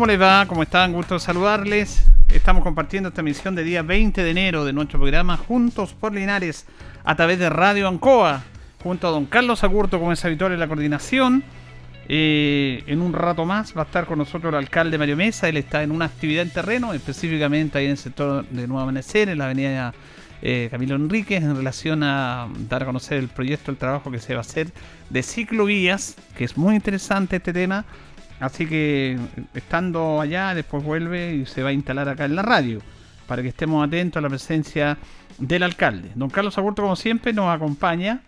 ¿Cómo 0.00 0.06
les 0.06 0.18
va? 0.18 0.46
¿Cómo 0.46 0.62
están? 0.62 0.94
Gusto 0.94 1.18
saludarles. 1.18 2.06
Estamos 2.30 2.62
compartiendo 2.62 3.10
esta 3.10 3.20
emisión 3.20 3.54
de 3.54 3.62
día 3.62 3.82
20 3.82 4.24
de 4.24 4.30
enero 4.30 4.64
de 4.64 4.72
nuestro 4.72 4.98
programa 4.98 5.36
Juntos 5.36 5.92
por 5.92 6.14
Linares 6.14 6.64
a 7.04 7.14
través 7.16 7.38
de 7.38 7.50
Radio 7.50 7.86
Ancoa, 7.86 8.42
junto 8.82 9.08
a 9.08 9.10
don 9.10 9.26
Carlos 9.26 9.62
Agurto, 9.62 9.98
como 9.98 10.10
es 10.10 10.24
habitual 10.24 10.52
en 10.52 10.60
la 10.60 10.68
coordinación. 10.68 11.44
Eh, 12.08 12.82
en 12.86 13.02
un 13.02 13.12
rato 13.12 13.44
más 13.44 13.76
va 13.76 13.82
a 13.82 13.84
estar 13.84 14.06
con 14.06 14.16
nosotros 14.16 14.50
el 14.50 14.56
alcalde 14.56 14.96
Mario 14.96 15.18
Mesa. 15.18 15.50
Él 15.50 15.58
está 15.58 15.82
en 15.82 15.90
una 15.90 16.06
actividad 16.06 16.44
en 16.44 16.50
terreno, 16.50 16.94
específicamente 16.94 17.76
ahí 17.76 17.84
en 17.84 17.90
el 17.90 17.98
sector 17.98 18.48
de 18.48 18.66
Nuevo 18.66 18.80
Amanecer, 18.80 19.28
en 19.28 19.36
la 19.36 19.44
avenida 19.44 19.92
eh, 20.40 20.68
Camilo 20.70 20.94
Enríquez, 20.94 21.42
en 21.42 21.54
relación 21.54 22.02
a 22.04 22.48
dar 22.70 22.84
a 22.84 22.86
conocer 22.86 23.18
el 23.18 23.28
proyecto, 23.28 23.70
el 23.70 23.76
trabajo 23.76 24.10
que 24.10 24.18
se 24.18 24.32
va 24.32 24.38
a 24.38 24.40
hacer 24.40 24.68
de 25.10 25.22
ciclovías, 25.22 26.16
que 26.38 26.44
es 26.44 26.56
muy 26.56 26.74
interesante 26.74 27.36
este 27.36 27.52
tema 27.52 27.84
Así 28.40 28.66
que 28.66 29.18
estando 29.54 30.20
allá, 30.20 30.54
después 30.54 30.82
vuelve 30.82 31.34
y 31.34 31.46
se 31.46 31.62
va 31.62 31.68
a 31.68 31.72
instalar 31.72 32.08
acá 32.08 32.24
en 32.24 32.34
la 32.34 32.42
radio, 32.42 32.80
para 33.26 33.42
que 33.42 33.48
estemos 33.48 33.86
atentos 33.86 34.18
a 34.18 34.22
la 34.22 34.30
presencia 34.30 34.96
del 35.38 35.62
alcalde. 35.62 36.10
Don 36.14 36.30
Carlos 36.30 36.56
Agurto, 36.56 36.82
como 36.82 36.96
siempre, 36.96 37.34
nos 37.34 37.54
acompaña. 37.54 38.22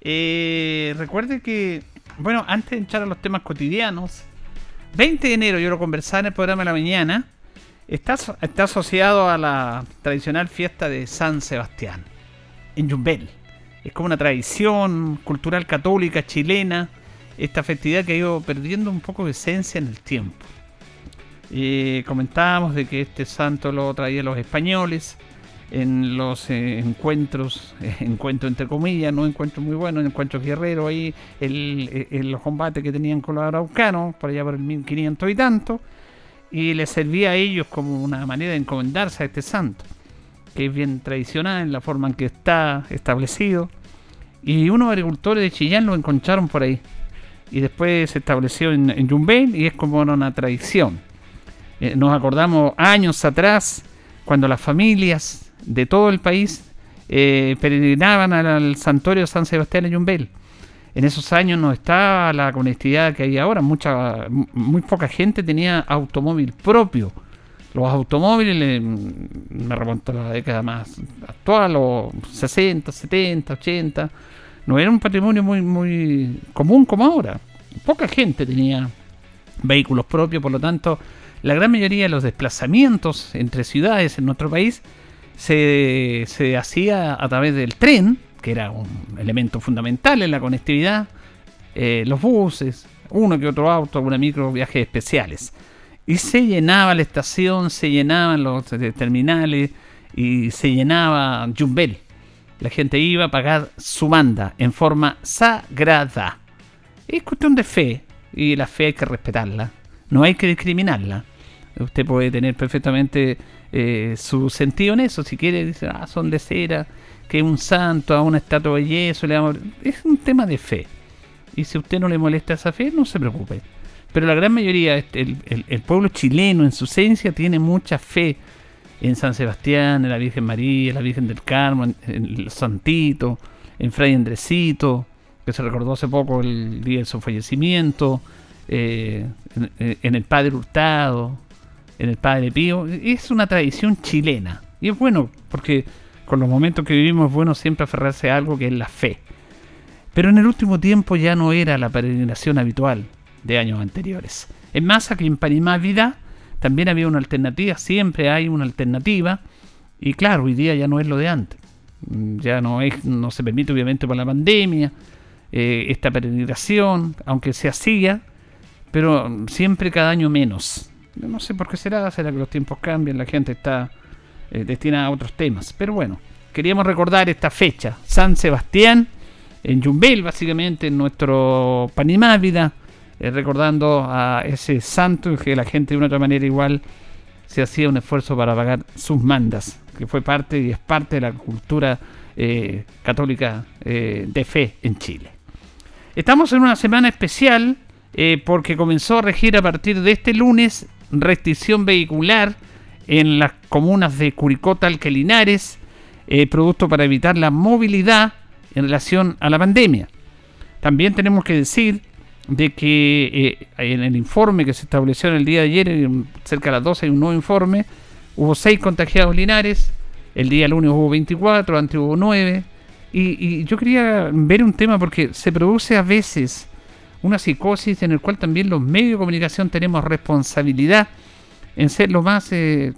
Eh, 0.00 0.94
recuerde 0.96 1.40
que, 1.40 1.82
bueno, 2.18 2.44
antes 2.46 2.70
de 2.70 2.78
echar 2.78 3.02
a 3.02 3.06
los 3.06 3.20
temas 3.20 3.42
cotidianos, 3.42 4.22
20 4.94 5.26
de 5.28 5.34
enero, 5.34 5.58
yo 5.58 5.68
lo 5.68 5.80
conversaba 5.80 6.20
en 6.20 6.26
el 6.26 6.32
programa 6.32 6.62
de 6.62 6.64
la 6.66 6.72
mañana, 6.72 7.24
está, 7.88 8.14
está 8.40 8.64
asociado 8.64 9.28
a 9.28 9.36
la 9.36 9.84
tradicional 10.00 10.46
fiesta 10.46 10.88
de 10.88 11.08
San 11.08 11.40
Sebastián, 11.40 12.04
en 12.76 12.88
Yumbel. 12.88 13.28
Es 13.82 13.92
como 13.92 14.06
una 14.06 14.16
tradición 14.16 15.18
cultural 15.24 15.66
católica 15.66 16.24
chilena 16.24 16.88
esta 17.38 17.62
festividad 17.62 18.04
que 18.04 18.12
ha 18.12 18.16
ido 18.16 18.40
perdiendo 18.40 18.90
un 18.90 19.00
poco 19.00 19.24
de 19.24 19.32
esencia 19.32 19.78
en 19.78 19.88
el 19.88 20.00
tiempo. 20.00 20.44
Eh, 21.50 22.02
comentábamos 22.06 22.74
de 22.74 22.86
que 22.86 23.02
este 23.02 23.24
santo 23.24 23.70
lo 23.70 23.92
traían 23.94 24.24
los 24.24 24.36
españoles 24.36 25.16
en 25.70 26.16
los 26.16 26.50
eh, 26.50 26.78
encuentros, 26.78 27.74
eh, 27.80 27.96
encuentros 28.00 28.50
entre 28.50 28.66
comillas, 28.66 29.12
no 29.12 29.26
encuentros 29.26 29.64
muy 29.64 29.76
buenos, 29.76 30.04
encuentros 30.04 30.42
guerreros 30.42 30.88
ahí, 30.88 31.14
en 31.40 32.30
los 32.30 32.40
combates 32.40 32.82
que 32.82 32.92
tenían 32.92 33.20
con 33.20 33.36
los 33.36 33.44
araucanos, 33.44 34.14
por 34.16 34.30
allá 34.30 34.44
por 34.44 34.54
el 34.54 34.60
1500 34.60 35.30
y 35.30 35.34
tanto, 35.34 35.80
y 36.50 36.74
les 36.74 36.90
servía 36.90 37.30
a 37.30 37.34
ellos 37.34 37.66
como 37.68 38.02
una 38.02 38.24
manera 38.26 38.52
de 38.52 38.58
encomendarse 38.58 39.22
a 39.22 39.26
este 39.26 39.42
santo, 39.42 39.84
que 40.54 40.66
es 40.66 40.74
bien 40.74 41.00
tradicional 41.00 41.62
en 41.62 41.72
la 41.72 41.80
forma 41.80 42.08
en 42.08 42.14
que 42.14 42.26
está 42.26 42.84
establecido. 42.90 43.68
Y 44.42 44.70
unos 44.70 44.88
agricultores 44.90 45.42
de 45.42 45.50
Chillán 45.50 45.86
lo 45.86 45.94
encontraron 45.94 46.46
por 46.46 46.62
ahí 46.62 46.80
y 47.50 47.60
después 47.60 48.10
se 48.10 48.18
estableció 48.18 48.72
en, 48.72 48.90
en 48.90 49.54
y 49.54 49.66
es 49.66 49.72
como 49.74 50.00
una 50.00 50.34
tradición. 50.34 51.00
Eh, 51.80 51.94
nos 51.94 52.16
acordamos 52.16 52.72
años 52.76 53.24
atrás 53.24 53.82
cuando 54.24 54.48
las 54.48 54.60
familias 54.60 55.52
de 55.64 55.86
todo 55.86 56.08
el 56.08 56.20
país 56.20 56.64
eh, 57.08 57.56
peregrinaban 57.60 58.32
al, 58.32 58.76
santuario 58.76 59.26
San 59.26 59.46
Sebastián 59.46 59.86
en 59.86 59.92
Yumbel. 59.92 60.28
En 60.94 61.04
esos 61.04 61.32
años 61.32 61.58
no 61.60 61.72
estaba 61.72 62.32
la 62.32 62.50
conectividad 62.52 63.14
que 63.14 63.24
hay 63.24 63.36
ahora, 63.36 63.60
mucha, 63.60 64.26
muy 64.28 64.80
poca 64.80 65.06
gente 65.06 65.42
tenía 65.42 65.80
automóvil 65.80 66.52
propio. 66.52 67.12
Los 67.74 67.86
automóviles, 67.92 68.80
me 68.80 69.76
remonto 69.76 70.12
a 70.12 70.14
la 70.14 70.30
década 70.30 70.62
más 70.62 70.98
actual, 71.28 71.74
los 71.74 72.06
60, 72.32 72.90
70, 72.90 73.52
80, 73.52 74.10
no 74.66 74.78
era 74.78 74.90
un 74.90 74.98
patrimonio 74.98 75.42
muy, 75.42 75.62
muy 75.62 76.40
común 76.52 76.84
como 76.84 77.04
ahora. 77.04 77.40
Poca 77.84 78.08
gente 78.08 78.44
tenía 78.44 78.90
vehículos 79.62 80.06
propios, 80.06 80.42
por 80.42 80.52
lo 80.52 80.60
tanto, 80.60 80.98
la 81.42 81.54
gran 81.54 81.70
mayoría 81.70 82.04
de 82.04 82.08
los 82.08 82.22
desplazamientos 82.22 83.34
entre 83.34 83.64
ciudades 83.64 84.18
en 84.18 84.26
nuestro 84.26 84.50
país 84.50 84.82
se, 85.36 86.24
se 86.26 86.56
hacía 86.56 87.14
a 87.14 87.28
través 87.28 87.54
del 87.54 87.76
tren, 87.76 88.18
que 88.42 88.50
era 88.50 88.70
un 88.70 88.88
elemento 89.18 89.60
fundamental 89.60 90.22
en 90.22 90.30
la 90.30 90.40
conectividad, 90.40 91.08
eh, 91.74 92.04
los 92.06 92.20
buses, 92.20 92.86
uno 93.10 93.38
que 93.38 93.46
otro 93.46 93.70
auto, 93.70 93.98
alguna 93.98 94.18
micro, 94.18 94.50
viajes 94.50 94.82
especiales. 94.82 95.52
Y 96.06 96.16
se 96.16 96.44
llenaba 96.46 96.94
la 96.94 97.02
estación, 97.02 97.70
se 97.70 97.90
llenaban 97.90 98.42
los 98.42 98.72
eh, 98.72 98.92
terminales 98.92 99.70
y 100.14 100.50
se 100.50 100.72
llenaba 100.72 101.48
Jumbel 101.56 101.98
la 102.60 102.70
gente 102.70 102.98
iba 102.98 103.24
a 103.24 103.30
pagar 103.30 103.70
su 103.76 104.08
banda 104.08 104.54
en 104.58 104.72
forma 104.72 105.18
sagrada. 105.22 106.38
Es 107.06 107.22
cuestión 107.22 107.54
de 107.54 107.64
fe 107.64 108.02
y 108.32 108.56
la 108.56 108.66
fe 108.66 108.86
hay 108.86 108.92
que 108.92 109.04
respetarla. 109.04 109.70
No 110.10 110.22
hay 110.22 110.34
que 110.34 110.46
discriminarla. 110.46 111.24
Usted 111.78 112.06
puede 112.06 112.30
tener 112.30 112.54
perfectamente 112.54 113.36
eh, 113.70 114.14
su 114.16 114.48
sentido 114.48 114.94
en 114.94 115.00
eso. 115.00 115.22
Si 115.22 115.36
quiere, 115.36 115.64
decir, 115.64 115.90
ah, 115.92 116.06
son 116.06 116.30
de 116.30 116.38
cera, 116.38 116.86
que 117.28 117.42
un 117.42 117.58
santo, 117.58 118.14
a 118.14 118.22
una 118.22 118.38
estatua 118.38 118.76
de 118.76 118.86
yeso, 118.86 119.26
le 119.26 119.36
es 119.82 120.04
un 120.04 120.16
tema 120.16 120.46
de 120.46 120.56
fe. 120.56 120.86
Y 121.54 121.64
si 121.64 121.76
a 121.76 121.80
usted 121.80 122.00
no 122.00 122.08
le 122.08 122.18
molesta 122.18 122.54
esa 122.54 122.72
fe, 122.72 122.90
no 122.94 123.04
se 123.04 123.20
preocupe. 123.20 123.60
Pero 124.12 124.26
la 124.26 124.34
gran 124.34 124.52
mayoría, 124.52 124.96
el, 124.96 125.36
el 125.66 125.80
pueblo 125.82 126.08
chileno 126.08 126.64
en 126.64 126.72
su 126.72 126.84
esencia 126.84 127.32
tiene 127.32 127.58
mucha 127.58 127.98
fe 127.98 128.36
en 129.00 129.16
San 129.16 129.34
Sebastián, 129.34 130.04
en 130.04 130.10
la 130.10 130.18
Virgen 130.18 130.44
María, 130.44 130.90
en 130.90 130.94
la 130.94 131.00
Virgen 131.00 131.28
del 131.28 131.42
Carmen, 131.42 131.94
en, 132.06 132.24
el 132.24 132.50
Santito, 132.50 133.38
en 133.78 133.92
Fray 133.92 134.14
Andresito, 134.14 135.06
que 135.44 135.52
se 135.52 135.62
recordó 135.62 135.92
hace 135.92 136.08
poco 136.08 136.40
el 136.40 136.82
día 136.82 137.00
de 137.00 137.04
su 137.04 137.20
fallecimiento, 137.20 138.20
eh, 138.68 139.26
en, 139.78 140.14
el 140.14 140.24
Padre 140.24 140.54
Hurtado, 140.54 141.38
en 141.98 142.08
el 142.08 142.16
Padre 142.16 142.50
Pío. 142.50 142.86
Es 142.86 143.30
una 143.30 143.46
tradición 143.46 144.00
chilena. 144.02 144.62
Y 144.80 144.88
es 144.88 144.98
bueno, 144.98 145.30
porque 145.50 145.84
con 146.24 146.40
los 146.40 146.48
momentos 146.48 146.84
que 146.84 146.94
vivimos 146.94 147.28
es 147.28 147.34
bueno 147.34 147.54
siempre 147.54 147.84
aferrarse 147.84 148.30
a 148.30 148.36
algo 148.36 148.58
que 148.58 148.66
es 148.66 148.72
la 148.72 148.88
fe. 148.88 149.18
Pero 150.14 150.30
en 150.30 150.38
el 150.38 150.46
último 150.46 150.80
tiempo 150.80 151.16
ya 151.16 151.36
no 151.36 151.52
era 151.52 151.78
la 151.78 151.90
peregrinación 151.90 152.58
habitual 152.58 153.04
de 153.44 153.58
años 153.58 153.80
anteriores. 153.80 154.48
Es 154.72 154.82
más, 154.82 155.10
aquí 155.10 155.26
en 155.26 155.36
Panimá 155.36 155.78
Vida 155.78 156.16
también 156.66 156.88
había 156.88 157.06
una 157.06 157.18
alternativa, 157.18 157.78
siempre 157.78 158.28
hay 158.28 158.48
una 158.48 158.64
alternativa, 158.64 159.38
y 160.00 160.14
claro, 160.14 160.42
hoy 160.42 160.54
día 160.54 160.74
ya 160.74 160.88
no 160.88 160.98
es 160.98 161.06
lo 161.06 161.16
de 161.16 161.28
antes. 161.28 161.60
Mm, 162.10 162.40
ya 162.40 162.60
no 162.60 162.82
es, 162.82 163.04
no 163.04 163.30
se 163.30 163.44
permite 163.44 163.72
obviamente 163.72 164.04
por 164.04 164.16
la 164.16 164.26
pandemia, 164.26 164.90
eh, 165.52 165.86
esta 165.90 166.10
peregrinación, 166.10 167.14
aunque 167.24 167.52
se 167.52 167.68
hacía, 167.68 168.20
pero 168.90 169.46
siempre 169.46 169.92
cada 169.92 170.10
año 170.10 170.28
menos. 170.28 170.90
No 171.14 171.38
sé 171.38 171.54
por 171.54 171.68
qué 171.68 171.76
será, 171.76 172.10
será 172.10 172.32
que 172.32 172.38
los 172.38 172.50
tiempos 172.50 172.78
cambian, 172.80 173.16
la 173.16 173.26
gente 173.26 173.52
está 173.52 173.92
eh, 174.50 174.64
destinada 174.64 175.06
a 175.06 175.10
otros 175.10 175.34
temas. 175.34 175.72
Pero 175.72 175.92
bueno, 175.92 176.18
queríamos 176.52 176.84
recordar 176.84 177.28
esta 177.28 177.48
fecha, 177.48 177.96
San 178.04 178.34
Sebastián, 178.34 179.06
en 179.62 179.80
Yumbel, 179.80 180.24
básicamente, 180.24 180.88
en 180.88 180.98
nuestro 180.98 181.92
Panimávida 181.94 182.72
eh, 183.20 183.30
recordando 183.30 184.04
a 184.08 184.42
ese 184.44 184.80
santo 184.80 185.36
que 185.36 185.56
la 185.56 185.64
gente 185.64 185.94
de 185.94 185.98
una 185.98 186.06
otra 186.06 186.18
manera 186.18 186.44
igual 186.44 186.82
se 187.46 187.62
hacía 187.62 187.88
un 187.88 187.96
esfuerzo 187.96 188.36
para 188.36 188.54
pagar 188.54 188.84
sus 188.94 189.22
mandas, 189.22 189.80
que 189.96 190.06
fue 190.06 190.22
parte 190.22 190.58
y 190.58 190.70
es 190.70 190.78
parte 190.78 191.16
de 191.16 191.20
la 191.20 191.32
cultura 191.32 191.98
eh, 192.36 192.84
católica 193.02 193.64
eh, 193.84 194.26
de 194.28 194.44
fe 194.44 194.74
en 194.82 194.98
Chile. 194.98 195.30
Estamos 196.14 196.52
en 196.52 196.62
una 196.62 196.76
semana 196.76 197.08
especial 197.08 197.76
porque 198.46 198.78
comenzó 198.78 199.18
a 199.18 199.22
regir 199.22 199.58
a 199.58 199.60
partir 199.60 200.00
de 200.00 200.12
este 200.12 200.32
lunes 200.32 200.86
restricción 201.10 201.84
vehicular 201.84 202.54
en 203.06 203.38
las 203.38 203.52
comunas 203.68 204.18
de 204.18 204.32
Curicó, 204.32 204.76
Talca 204.76 205.08
eh, 206.28 206.46
producto 206.48 206.88
para 206.88 207.04
evitar 207.04 207.36
la 207.36 207.50
movilidad 207.50 208.32
en 208.74 208.84
relación 208.84 209.36
a 209.40 209.48
la 209.48 209.58
pandemia. 209.58 210.08
También 210.80 211.14
tenemos 211.14 211.44
que 211.44 211.54
decir 211.54 212.02
de 212.48 212.72
que 212.72 213.58
eh, 213.58 213.68
en 213.78 214.02
el 214.02 214.16
informe 214.16 214.64
que 214.64 214.74
se 214.74 214.82
estableció 214.82 215.28
en 215.30 215.36
el 215.36 215.44
día 215.44 215.60
de 215.62 215.66
ayer, 215.66 216.10
cerca 216.44 216.70
de 216.70 216.76
las 216.76 216.84
12 216.84 217.06
hay 217.06 217.10
un 217.10 217.20
nuevo 217.20 217.34
informe, 217.34 217.84
hubo 218.36 218.54
6 218.54 218.78
contagiados 218.78 219.34
linares, 219.34 219.92
el 220.34 220.48
día 220.48 220.68
lunes 220.68 220.90
hubo 220.90 221.08
24, 221.08 221.78
antes 221.78 221.96
hubo 221.96 222.16
9, 222.16 222.62
y, 223.12 223.64
yo 223.64 223.76
quería 223.76 224.30
ver 224.32 224.62
un 224.62 224.74
tema 224.74 224.98
porque 224.98 225.32
se 225.32 225.50
produce 225.50 225.96
a 225.96 226.02
veces 226.02 226.68
una 227.22 227.38
psicosis 227.38 228.02
en 228.02 228.12
el 228.12 228.20
cual 228.20 228.38
también 228.38 228.68
los 228.68 228.80
medios 228.80 229.12
de 229.12 229.18
comunicación 229.18 229.70
tenemos 229.70 230.04
responsabilidad 230.04 231.08
en 231.76 231.88
ser 231.88 232.12
lo 232.12 232.22
más 232.22 232.52
eh, 232.52 232.92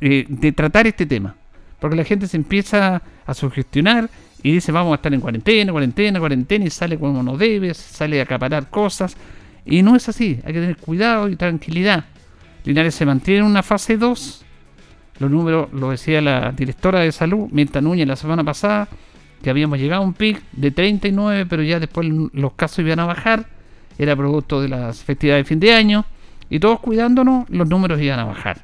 eh, 0.00 0.26
de 0.28 0.52
tratar 0.52 0.86
este 0.86 1.06
tema. 1.06 1.36
Porque 1.78 1.96
la 1.96 2.04
gente 2.04 2.26
se 2.26 2.36
empieza 2.36 3.02
a 3.24 3.34
sugestionar 3.34 4.10
y 4.42 4.52
dice 4.52 4.72
vamos 4.72 4.92
a 4.92 4.94
estar 4.96 5.12
en 5.12 5.20
cuarentena, 5.20 5.72
cuarentena, 5.72 6.18
cuarentena 6.18 6.64
y 6.64 6.70
sale 6.70 6.98
como 6.98 7.22
no 7.22 7.36
debe, 7.36 7.74
sale 7.74 8.20
a 8.20 8.24
acaparar 8.24 8.70
cosas. 8.70 9.16
Y 9.64 9.82
no 9.82 9.96
es 9.96 10.08
así, 10.08 10.40
hay 10.44 10.52
que 10.52 10.60
tener 10.60 10.76
cuidado 10.76 11.28
y 11.28 11.36
tranquilidad. 11.36 12.04
Linares 12.64 12.94
se 12.94 13.06
mantiene 13.06 13.40
en 13.40 13.46
una 13.46 13.62
fase 13.62 13.96
2. 13.96 14.44
Los 15.18 15.30
números, 15.30 15.72
lo 15.72 15.90
decía 15.90 16.20
la 16.20 16.52
directora 16.52 17.00
de 17.00 17.12
salud, 17.12 17.48
Mirta 17.50 17.80
Núñez, 17.80 18.08
la 18.08 18.16
semana 18.16 18.42
pasada, 18.42 18.88
que 19.42 19.50
habíamos 19.50 19.78
llegado 19.78 20.02
a 20.02 20.04
un 20.04 20.14
pic 20.14 20.42
de 20.52 20.70
39, 20.70 21.46
pero 21.46 21.62
ya 21.62 21.78
después 21.78 22.08
los 22.32 22.52
casos 22.52 22.80
iban 22.80 23.00
a 23.00 23.06
bajar. 23.06 23.46
Era 23.98 24.16
producto 24.16 24.62
de 24.62 24.68
las 24.68 25.04
festividades 25.04 25.44
de 25.44 25.48
fin 25.48 25.60
de 25.60 25.74
año. 25.74 26.06
Y 26.48 26.58
todos 26.58 26.80
cuidándonos, 26.80 27.48
los 27.50 27.68
números 27.68 28.00
iban 28.00 28.18
a 28.18 28.24
bajar. 28.24 28.62